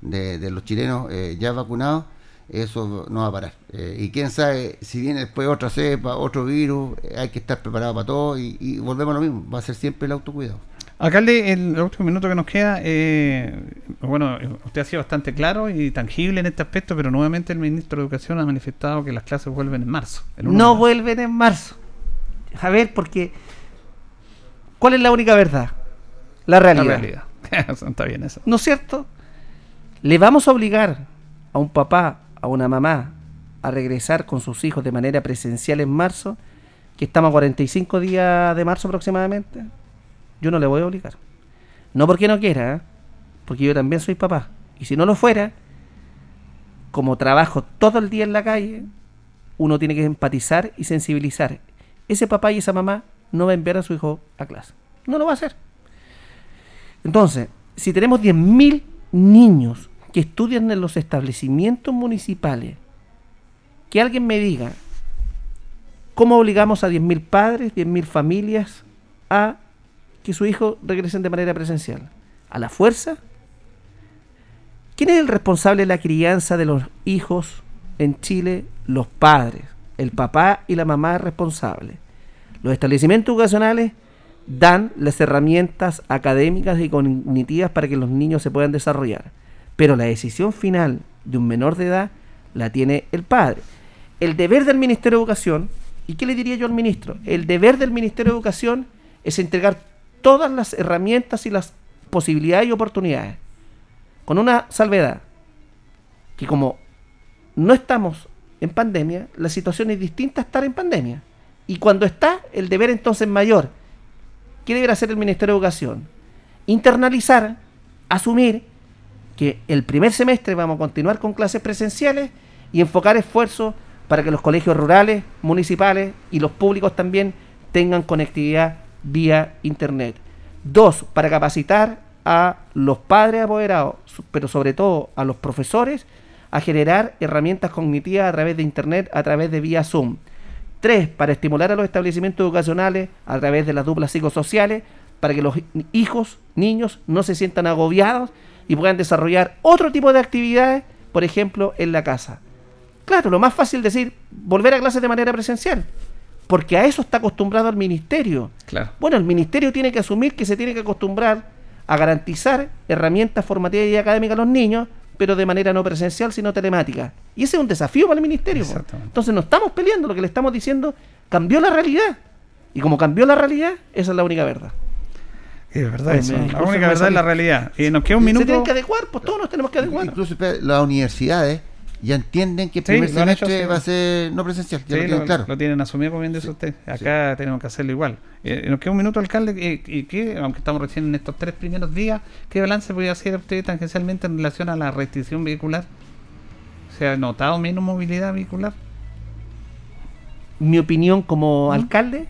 de, 0.03 0.39
de 0.39 0.51
los 0.51 0.65
chilenos 0.65 1.11
eh, 1.11 1.37
ya 1.41 1.53
vacunados, 1.53 2.05
eso 2.51 3.07
no 3.09 3.21
va 3.21 3.27
a 3.29 3.33
parar. 3.33 3.55
Eh, 3.73 3.97
y 4.01 4.11
quién 4.11 4.31
sabe, 4.31 4.79
si 4.83 5.01
viene 5.01 5.21
después 5.21 5.49
otra 5.49 5.71
cepa, 5.71 6.17
otro 6.17 6.45
virus, 6.45 6.99
eh, 7.03 7.15
hay 7.17 7.31
que 7.31 7.39
estar 7.39 7.63
preparado 7.63 7.95
para 7.95 8.05
todo 8.07 8.39
y, 8.39 8.59
y 8.61 8.79
volvemos 8.81 9.13
a 9.13 9.19
lo 9.19 9.23
mismo, 9.23 9.49
va 9.51 9.61
a 9.61 9.63
ser 9.63 9.75
siempre 9.77 10.07
el 10.07 10.13
autocuidado. 10.13 10.59
Alcalde, 11.03 11.53
el 11.53 11.81
último 11.81 12.05
minuto 12.07 12.29
que 12.29 12.35
nos 12.37 12.47
queda, 12.47 12.79
eh, 12.81 13.61
bueno, 14.03 14.39
usted 14.65 14.83
ha 14.83 14.85
sido 14.85 15.01
bastante 15.03 15.35
claro 15.35 15.69
y 15.69 15.91
tangible 15.91 16.39
en 16.39 16.47
este 16.47 16.63
aspecto, 16.63 16.95
pero 16.95 17.11
nuevamente 17.11 17.53
el 17.53 17.59
ministro 17.59 17.97
de 17.99 18.05
Educación 18.05 18.39
ha 18.39 18.47
manifestado 18.47 19.03
que 19.05 19.11
las 19.11 19.25
clases 19.25 19.53
vuelven 19.53 19.83
en 19.83 19.89
marzo. 19.89 20.23
el 20.37 20.45
No 20.45 20.53
marzo. 20.53 20.77
vuelven 20.77 21.19
en 21.19 21.33
marzo. 21.33 21.75
A 22.61 22.71
ver, 22.71 22.95
porque 22.95 23.33
¿cuál 24.79 24.95
es 24.95 25.01
la 25.01 25.11
única 25.11 25.35
verdad? 25.35 25.71
La 26.47 26.61
realidad. 26.61 26.85
La 26.87 26.97
realidad. 26.99 27.23
Está 27.89 28.05
bien 28.05 28.23
eso. 28.23 28.41
¿No 28.47 28.55
es 28.57 28.63
cierto? 28.63 29.05
¿Le 30.03 30.19
vamos 30.19 30.47
a 30.47 30.53
obligar 30.53 31.07
a 31.53 31.59
un 31.59 31.69
papá, 31.69 32.21
a 32.41 32.47
una 32.47 32.69
mamá, 32.69 33.11
a 33.61 33.71
regresar 33.73 34.25
con 34.25 34.41
sus 34.41 34.63
hijos 34.63 34.85
de 34.85 34.93
manera 34.93 35.21
presencial 35.21 35.81
en 35.81 35.91
marzo? 35.91 36.37
Que 36.97 37.07
estamos 37.07 37.31
a 37.31 37.33
45 37.33 37.99
días 37.99 38.55
de 38.57 38.65
marzo 38.65 38.87
aproximadamente. 38.87 39.65
Yo 40.43 40.51
no 40.51 40.59
le 40.59 40.67
voy 40.67 40.83
a 40.83 40.87
obligar. 40.87 41.15
No 41.95 42.07
porque 42.07 42.27
no 42.29 42.39
quiera, 42.41 42.75
¿eh? 42.75 42.81
porque 43.47 43.65
yo 43.65 43.75
también 43.75 44.01
soy 44.01 44.17
papá. 44.17 44.51
Y 44.79 44.85
si 44.85 44.97
no 44.97 45.07
lo 45.07 45.15
fuera, 45.15 45.53
como 46.91 47.17
trabajo 47.17 47.63
todo 47.63 47.99
el 48.01 48.11
día 48.11 48.25
en 48.25 48.33
la 48.33 48.43
calle, 48.43 48.85
uno 49.57 49.79
tiene 49.79 49.95
que 49.95 50.05
empatizar 50.05 50.73
y 50.77 50.85
sensibilizar. 50.85 51.61
Ese 52.09 52.27
papá 52.27 52.51
y 52.51 52.59
esa 52.59 52.73
mamá 52.73 53.05
no 53.31 53.47
va 53.47 53.53
a 53.53 53.55
enviar 53.55 53.77
a 53.77 53.83
su 53.83 53.95
hijo 53.95 54.21
a 54.37 54.47
clase. 54.47 54.75
No 55.07 55.17
lo 55.17 55.27
va 55.27 55.31
a 55.31 55.35
hacer. 55.35 55.55
Entonces, 57.05 57.49
si 57.77 57.93
tenemos 57.93 58.21
10.000 58.21 58.83
niños 59.13 59.91
que 60.13 60.21
estudian 60.21 60.71
en 60.71 60.81
los 60.81 60.97
establecimientos 60.97 61.95
municipales, 61.95 62.77
que 63.91 64.01
alguien 64.01 64.27
me 64.27 64.41
diga 64.41 64.73
cómo 66.15 66.39
obligamos 66.39 66.83
a 66.83 66.89
10.000 66.89 67.25
padres, 67.25 67.75
10.000 67.75 68.03
familias 68.05 68.85
a 69.31 69.57
que 70.23 70.33
su 70.33 70.47
hijo 70.47 70.79
regresen 70.83 71.23
de 71.23 71.31
manera 71.31 71.55
presencial. 71.55 72.11
¿A 72.51 72.59
la 72.59 72.69
fuerza? 72.69 73.17
¿Quién 74.97 75.11
es 75.11 75.19
el 75.19 75.29
responsable 75.29 75.83
de 75.83 75.87
la 75.87 75.99
crianza 75.99 76.57
de 76.57 76.67
los 76.67 76.85
hijos 77.05 77.63
en 77.99 78.21
Chile? 78.21 78.65
Los 78.87 79.07
padres. 79.07 79.65
El 79.99 80.11
papá 80.11 80.65
y 80.67 80.77
la 80.77 80.85
mamá 80.85 81.17
es 81.17 81.21
responsable. 81.21 81.97
Los 82.63 82.73
establecimientos 82.73 83.33
educacionales 83.33 83.93
dan 84.47 84.93
las 84.97 85.21
herramientas 85.21 86.03
académicas 86.09 86.79
y 86.81 86.89
cognitivas 86.89 87.71
para 87.71 87.89
que 87.89 87.97
los 87.97 88.11
niños 88.11 88.43
se 88.43 88.51
puedan 88.51 88.73
desarrollar. 88.73 89.33
Pero 89.77 89.97
la 89.97 90.05
decisión 90.05 90.53
final 90.53 91.01
de 91.25 91.39
un 91.39 91.47
menor 91.47 91.77
de 91.77 91.87
edad 91.87 92.11
la 92.55 92.71
tiene 92.71 93.05
el 93.13 93.23
padre. 93.23 93.63
El 94.21 94.37
deber 94.37 94.65
del 94.65 94.79
Ministerio 94.79 95.19
de 95.19 95.23
Educación, 95.23 95.69
¿y 96.07 96.15
qué 96.15 96.27
le 96.27 96.35
diría 96.35 96.57
yo 96.57 96.67
al 96.67 96.73
ministro? 96.73 97.17
El 97.25 97.47
deber 97.47 97.79
del 97.79 97.91
Ministerio 97.91 98.33
de 98.33 98.37
Educación 98.37 98.87
es 99.25 99.39
entregar 99.39 99.92
todas 100.23 100.51
las 100.51 100.73
herramientas 100.73 101.47
y 101.47 101.51
las 101.51 101.75
posibilidades 102.11 102.69
y 102.69 102.73
oportunidades. 102.73 103.37
Con 104.25 104.39
una 104.39 104.67
salvedad. 104.69 105.21
que 106.37 106.47
como 106.47 106.79
no 107.55 107.75
estamos 107.75 108.29
en 108.61 108.71
pandemia, 108.71 109.29
la 109.37 109.49
situación 109.49 109.91
es 109.91 110.01
distinta 110.01 110.41
a 110.41 110.45
estar 110.45 110.65
en 110.65 110.73
pandemia. 110.73 111.23
Y 111.67 111.77
cuando 111.77 112.07
está, 112.07 112.41
el 112.53 112.69
deber 112.69 112.91
entonces 112.91 113.29
mayor. 113.29 113.69
¿Qué 114.65 114.75
deberá 114.75 114.95
hacer 114.95 115.11
el 115.11 115.17
Ministerio 115.17 115.55
de 115.55 115.59
Educación? 115.59 116.09
Internalizar, 116.67 117.59
asumir 118.09 118.65
que 119.37 119.61
el 119.69 119.85
primer 119.85 120.13
semestre 120.13 120.55
vamos 120.55 120.77
a 120.77 120.79
continuar 120.79 121.19
con 121.19 121.33
clases 121.33 121.61
presenciales 121.61 122.31
y 122.73 122.81
enfocar 122.81 123.17
esfuerzos 123.17 123.75
para 124.09 124.23
que 124.23 124.31
los 124.31 124.41
colegios 124.41 124.77
rurales, 124.77 125.25
municipales 125.43 126.13
y 126.31 126.41
los 126.41 126.51
públicos 126.51 126.95
también 126.95 127.35
tengan 127.73 128.03
conectividad 128.03 128.82
vía 129.03 129.55
Internet. 129.63 130.17
Dos, 130.65 131.05
para 131.13 131.31
capacitar 131.31 132.01
a 132.25 132.59
los 132.75 132.99
padres 132.99 133.43
apoderados, 133.43 133.97
pero 134.31 134.49
sobre 134.49 134.73
todo 134.75 135.11
a 135.17 135.25
los 135.25 135.37
profesores, 135.37 136.07
a 136.51 136.61
generar 136.61 137.15
herramientas 137.21 137.71
cognitivas 137.71 138.29
a 138.29 138.33
través 138.33 138.57
de 138.57 138.63
Internet, 138.63 139.11
a 139.13 139.23
través 139.23 139.51
de 139.51 139.61
vía 139.61 139.83
Zoom. 139.85 140.17
Tres, 140.81 141.09
para 141.09 141.33
estimular 141.33 141.73
a 141.73 141.77
los 141.77 141.85
establecimientos 141.85 142.45
educacionales 142.45 143.09
a 143.27 143.39
través 143.39 143.67
de 143.67 143.73
las 143.73 143.87
duplas 143.87 144.11
psicosociales, 144.11 144.83
para 145.21 145.35
que 145.35 145.43
los 145.43 145.55
hijos, 145.93 146.39
niños, 146.57 146.99
no 147.07 147.23
se 147.23 147.35
sientan 147.35 147.67
agobiados 147.69 148.31
y 148.69 148.77
puedan 148.77 148.97
desarrollar 148.97 149.57
otro 149.63 149.93
tipo 149.93 150.13
de 150.13 150.19
actividades, 150.19 150.83
por 151.13 151.25
ejemplo, 151.25 151.75
en 151.79 151.93
la 151.93 152.03
casa. 152.03 152.41
Claro, 153.05 153.31
lo 153.31 153.39
más 153.39 153.55
fácil 153.55 153.83
decir, 153.83 154.15
volver 154.31 154.75
a 154.75 154.81
clases 154.81 155.01
de 155.01 155.09
manera 155.09 155.33
presencial, 155.33 155.85
porque 156.53 156.77
a 156.77 156.85
eso 156.85 157.01
está 157.01 157.17
acostumbrado 157.17 157.71
el 157.71 157.77
ministerio. 157.77 158.51
Claro. 158.67 158.91
Bueno, 159.01 159.17
el 159.17 159.25
ministerio 159.25 159.73
tiene 159.73 159.91
que 159.91 160.01
asumir 160.01 160.37
que 160.37 160.45
se 160.45 160.55
tiene 160.55 160.75
que 160.75 160.81
acostumbrar 160.81 161.45
a 161.87 161.97
garantizar 161.97 162.69
herramientas 162.89 163.43
formativas 163.43 163.87
y 163.87 163.97
académicas 163.97 164.35
a 164.35 164.43
los 164.43 164.47
niños, 164.49 164.87
pero 165.17 165.35
de 165.35 165.47
manera 165.47 165.73
no 165.73 165.83
presencial, 165.83 166.31
sino 166.31 166.53
telemática. 166.53 167.15
Y 167.35 167.45
ese 167.45 167.57
es 167.57 167.61
un 167.63 167.69
desafío 167.69 168.07
para 168.07 168.19
el 168.19 168.23
ministerio. 168.23 168.67
Entonces 169.03 169.33
no 169.33 169.41
estamos 169.41 169.73
peleando, 169.73 170.09
lo 170.09 170.15
que 170.15 170.21
le 170.21 170.27
estamos 170.27 170.53
diciendo 170.53 170.95
cambió 171.31 171.59
la 171.59 171.71
realidad. 171.71 172.19
Y 172.75 172.81
como 172.81 172.99
cambió 172.99 173.25
la 173.25 173.35
realidad, 173.35 173.73
esa 173.95 174.11
es 174.11 174.17
la 174.19 174.23
única 174.23 174.45
verdad. 174.45 174.73
Es 175.71 175.91
verdad, 175.91 176.13
Pues 176.13 176.29
eso. 176.29 176.37
La 176.53 176.61
única 176.65 176.87
verdad 176.89 177.09
es 177.09 177.15
la 177.15 177.23
realidad. 177.23 177.73
Y 177.79 177.89
nos 177.89 178.05
queda 178.05 178.19
un 178.19 178.25
Se 178.25 178.27
minuto. 178.27 178.45
tienen 178.45 178.63
que 178.65 178.73
adecuar, 178.73 179.07
pues 179.11 179.25
todos 179.25 179.39
nos 179.39 179.49
tenemos 179.49 179.71
que 179.71 179.79
adecuar. 179.79 180.05
Incluso 180.05 180.35
espera, 180.35 180.59
las 180.61 180.83
universidades 180.83 181.63
ya 182.03 182.17
entienden 182.17 182.69
que 182.69 182.81
el 182.81 182.85
primer 182.85 183.09
hecho, 183.09 183.19
semestre 183.21 183.61
sí. 183.61 183.67
va 183.67 183.77
a 183.77 183.81
ser 183.81 184.33
no 184.33 184.45
presencial, 184.45 184.85
ya 184.87 184.97
Sí, 184.97 185.03
lo 185.03 185.07
tienen 185.07 185.19
lo, 185.21 185.25
claro. 185.25 185.45
lo 185.49 185.57
tienen 185.57 185.81
asumido, 185.81 186.11
como 186.11 186.21
bien 186.23 186.33
dice 186.33 186.51
usted. 186.51 186.75
Acá 186.87 187.35
tenemos 187.39 187.61
que 187.61 187.67
hacerlo 187.69 187.93
igual. 187.93 188.19
Eh, 188.45 188.67
nos 188.69 188.81
queda 188.81 188.91
un 188.91 188.97
minuto, 188.97 189.21
alcalde. 189.21 189.55
eh, 189.57 189.83
¿Y 189.87 190.03
qué, 190.05 190.37
aunque 190.39 190.59
estamos 190.59 190.83
recién 190.83 191.07
en 191.07 191.15
estos 191.15 191.37
tres 191.39 191.55
primeros 191.55 191.95
días, 191.95 192.21
qué 192.49 192.61
balance 192.61 192.93
podría 192.93 193.13
hacer 193.13 193.37
usted 193.37 193.65
tangencialmente 193.65 194.27
en 194.27 194.37
relación 194.37 194.69
a 194.69 194.77
la 194.77 194.91
restricción 194.91 195.45
vehicular? 195.45 195.85
¿Se 196.99 197.07
ha 197.09 197.17
notado 197.17 197.59
menos 197.59 197.83
movilidad 197.83 198.35
vehicular? 198.35 198.73
mi 200.59 200.79
opinión 200.79 201.23
como 201.23 201.73
alcalde, 201.73 202.29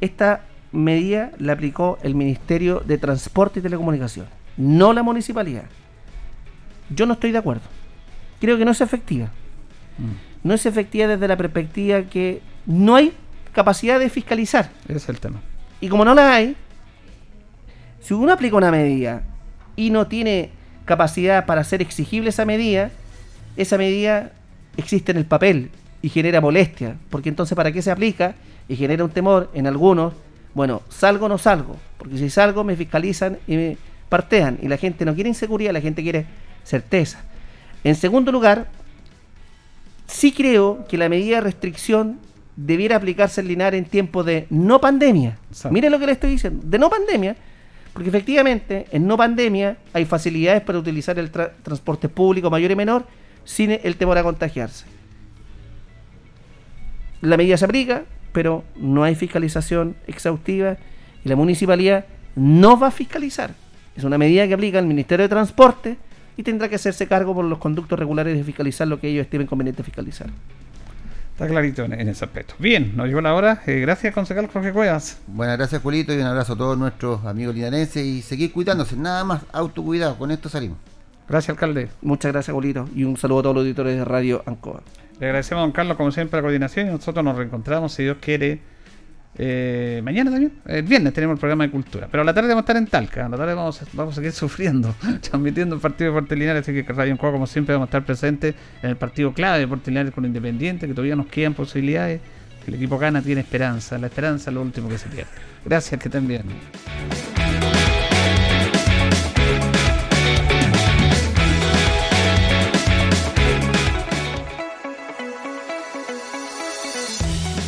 esta 0.00 0.40
medida 0.72 1.30
la 1.38 1.52
aplicó 1.52 1.98
el 2.02 2.14
Ministerio 2.14 2.80
de 2.80 2.96
Transporte 2.96 3.60
y 3.60 3.62
Telecomunicaciones, 3.62 4.32
no 4.56 4.94
la 4.94 5.02
municipalidad. 5.02 5.64
Yo 6.88 7.04
no 7.04 7.12
estoy 7.12 7.32
de 7.32 7.38
acuerdo. 7.38 7.62
Creo 8.44 8.58
que 8.58 8.66
no 8.66 8.72
es 8.72 8.82
efectiva. 8.82 9.30
No 10.42 10.52
es 10.52 10.66
efectiva 10.66 11.06
desde 11.06 11.26
la 11.26 11.36
perspectiva 11.38 12.02
que 12.02 12.42
no 12.66 12.94
hay 12.94 13.14
capacidad 13.54 13.98
de 13.98 14.10
fiscalizar. 14.10 14.70
Ese 14.86 14.98
es 14.98 15.08
el 15.08 15.18
tema. 15.18 15.40
Y 15.80 15.88
como 15.88 16.04
no 16.04 16.14
la 16.14 16.34
hay, 16.34 16.54
si 18.02 18.12
uno 18.12 18.30
aplica 18.34 18.56
una 18.56 18.70
medida 18.70 19.22
y 19.76 19.88
no 19.88 20.08
tiene 20.08 20.50
capacidad 20.84 21.46
para 21.46 21.62
hacer 21.62 21.80
exigible 21.80 22.28
esa 22.28 22.44
medida, 22.44 22.90
esa 23.56 23.78
medida 23.78 24.32
existe 24.76 25.12
en 25.12 25.16
el 25.16 25.24
papel 25.24 25.70
y 26.02 26.10
genera 26.10 26.42
molestia, 26.42 26.96
porque 27.08 27.30
entonces 27.30 27.56
¿para 27.56 27.72
qué 27.72 27.80
se 27.80 27.90
aplica? 27.90 28.34
Y 28.68 28.76
genera 28.76 29.04
un 29.04 29.10
temor 29.10 29.50
en 29.54 29.66
algunos, 29.66 30.12
bueno, 30.52 30.82
salgo 30.90 31.24
o 31.24 31.28
no 31.30 31.38
salgo, 31.38 31.78
porque 31.96 32.18
si 32.18 32.28
salgo 32.28 32.62
me 32.62 32.76
fiscalizan 32.76 33.38
y 33.46 33.56
me 33.56 33.78
partean, 34.10 34.58
y 34.60 34.68
la 34.68 34.76
gente 34.76 35.06
no 35.06 35.14
quiere 35.14 35.30
inseguridad, 35.30 35.72
la 35.72 35.80
gente 35.80 36.02
quiere 36.02 36.26
certeza. 36.62 37.24
En 37.84 37.94
segundo 37.94 38.32
lugar, 38.32 38.68
sí 40.06 40.32
creo 40.32 40.86
que 40.88 40.98
la 40.98 41.08
medida 41.08 41.36
de 41.36 41.42
restricción 41.42 42.18
debiera 42.56 42.96
aplicarse 42.96 43.40
en 43.40 43.48
Linares 43.48 43.78
en 43.78 43.84
tiempo 43.84 44.24
de 44.24 44.46
no 44.50 44.80
pandemia. 44.80 45.38
Mire 45.70 45.90
lo 45.90 45.98
que 45.98 46.06
le 46.06 46.12
estoy 46.12 46.30
diciendo, 46.30 46.62
de 46.64 46.78
no 46.78 46.88
pandemia, 46.88 47.36
porque 47.92 48.08
efectivamente 48.08 48.86
en 48.90 49.06
no 49.06 49.16
pandemia 49.16 49.76
hay 49.92 50.04
facilidades 50.04 50.62
para 50.62 50.78
utilizar 50.78 51.18
el 51.18 51.30
tra- 51.30 51.52
transporte 51.62 52.08
público 52.08 52.50
mayor 52.50 52.70
y 52.70 52.76
menor 52.76 53.06
sin 53.44 53.70
el 53.70 53.96
temor 53.96 54.18
a 54.18 54.22
contagiarse. 54.22 54.86
La 57.20 57.36
medida 57.36 57.56
se 57.56 57.64
aplica, 57.64 58.04
pero 58.32 58.64
no 58.76 59.04
hay 59.04 59.14
fiscalización 59.14 59.96
exhaustiva 60.06 60.76
y 61.24 61.28
la 61.28 61.36
municipalidad 61.36 62.06
no 62.36 62.78
va 62.78 62.88
a 62.88 62.90
fiscalizar. 62.90 63.54
Es 63.96 64.04
una 64.04 64.18
medida 64.18 64.46
que 64.48 64.54
aplica 64.54 64.78
el 64.78 64.86
Ministerio 64.86 65.24
de 65.24 65.28
Transporte 65.28 65.96
y 66.36 66.42
tendrá 66.42 66.68
que 66.68 66.76
hacerse 66.76 67.06
cargo 67.06 67.34
por 67.34 67.44
los 67.44 67.58
conductos 67.58 67.98
regulares 67.98 68.36
de 68.36 68.44
fiscalizar 68.44 68.88
lo 68.88 69.00
que 69.00 69.08
ellos 69.08 69.24
estimen 69.24 69.46
conveniente 69.46 69.82
fiscalizar. 69.82 70.28
Está 71.32 71.48
clarito 71.48 71.82
en, 71.84 71.94
en 71.94 72.08
ese 72.08 72.24
aspecto. 72.24 72.54
Bien, 72.60 72.96
nos 72.96 73.08
llegó 73.08 73.20
la 73.20 73.34
hora. 73.34 73.60
Eh, 73.66 73.80
gracias, 73.80 74.14
concejal 74.14 74.46
Jorge 74.46 74.72
Cuevas. 74.72 75.18
Buenas 75.26 75.58
gracias, 75.58 75.82
Julito, 75.82 76.14
y 76.14 76.18
un 76.18 76.26
abrazo 76.26 76.52
a 76.52 76.56
todos 76.56 76.78
nuestros 76.78 77.24
amigos 77.24 77.56
linarenses 77.56 78.04
y 78.04 78.22
seguir 78.22 78.52
cuidándose, 78.52 78.96
nada 78.96 79.24
más, 79.24 79.42
autocuidado, 79.52 80.16
con 80.16 80.30
esto 80.30 80.48
salimos. 80.48 80.78
Gracias, 81.28 81.50
alcalde. 81.50 81.88
Muchas 82.02 82.32
gracias, 82.32 82.54
Bolito, 82.54 82.88
y 82.94 83.02
un 83.02 83.16
saludo 83.16 83.40
a 83.40 83.42
todos 83.42 83.56
los 83.56 83.62
auditores 83.62 83.96
de 83.96 84.04
Radio 84.04 84.44
Ancoa. 84.46 84.82
Le 85.18 85.26
agradecemos 85.26 85.62
a 85.62 85.62
don 85.62 85.72
Carlos, 85.72 85.96
como 85.96 86.12
siempre, 86.12 86.38
la 86.38 86.42
coordinación 86.42 86.86
y 86.86 86.90
nosotros 86.90 87.24
nos 87.24 87.36
reencontramos, 87.36 87.92
si 87.92 88.04
Dios 88.04 88.18
quiere, 88.20 88.60
eh, 89.36 90.00
mañana 90.04 90.30
también. 90.30 90.52
El 90.66 90.82
viernes 90.84 91.12
tenemos 91.12 91.34
el 91.34 91.40
programa 91.40 91.64
de 91.64 91.70
cultura. 91.70 92.08
Pero 92.10 92.22
a 92.22 92.24
la 92.24 92.34
tarde 92.34 92.48
vamos 92.48 92.62
a 92.62 92.64
estar 92.64 92.76
en 92.76 92.86
Talca. 92.86 93.26
A 93.26 93.28
la 93.28 93.36
tarde 93.36 93.54
vamos 93.54 93.80
vamos 93.92 94.14
a 94.14 94.16
seguir 94.16 94.32
sufriendo, 94.32 94.94
transmitiendo 95.20 95.74
el 95.74 95.80
partido 95.80 96.10
de 96.10 96.14
Deportes 96.14 96.38
Linares. 96.38 96.62
Así 96.62 96.72
que 96.72 96.92
Radio 96.92 97.12
Ancoa, 97.12 97.32
como 97.32 97.46
siempre, 97.46 97.74
vamos 97.74 97.86
a 97.86 97.90
estar 97.90 98.04
presentes 98.04 98.54
en 98.82 98.90
el 98.90 98.96
partido 98.96 99.32
clave 99.32 99.58
de 99.58 99.60
Deportes 99.64 99.88
Linares 99.88 100.12
con 100.12 100.24
Independiente, 100.24 100.86
que 100.86 100.94
todavía 100.94 101.16
nos 101.16 101.26
quedan 101.26 101.54
posibilidades. 101.54 102.20
El 102.66 102.74
equipo 102.74 102.98
gana 102.98 103.20
tiene 103.20 103.42
esperanza. 103.42 103.98
La 103.98 104.06
esperanza 104.06 104.50
es 104.50 104.54
lo 104.54 104.62
último 104.62 104.88
que 104.88 104.98
se 104.98 105.08
pierde. 105.08 105.30
Gracias, 105.64 106.00
que 106.00 106.08
estén 106.08 106.26
bien. 106.26 106.44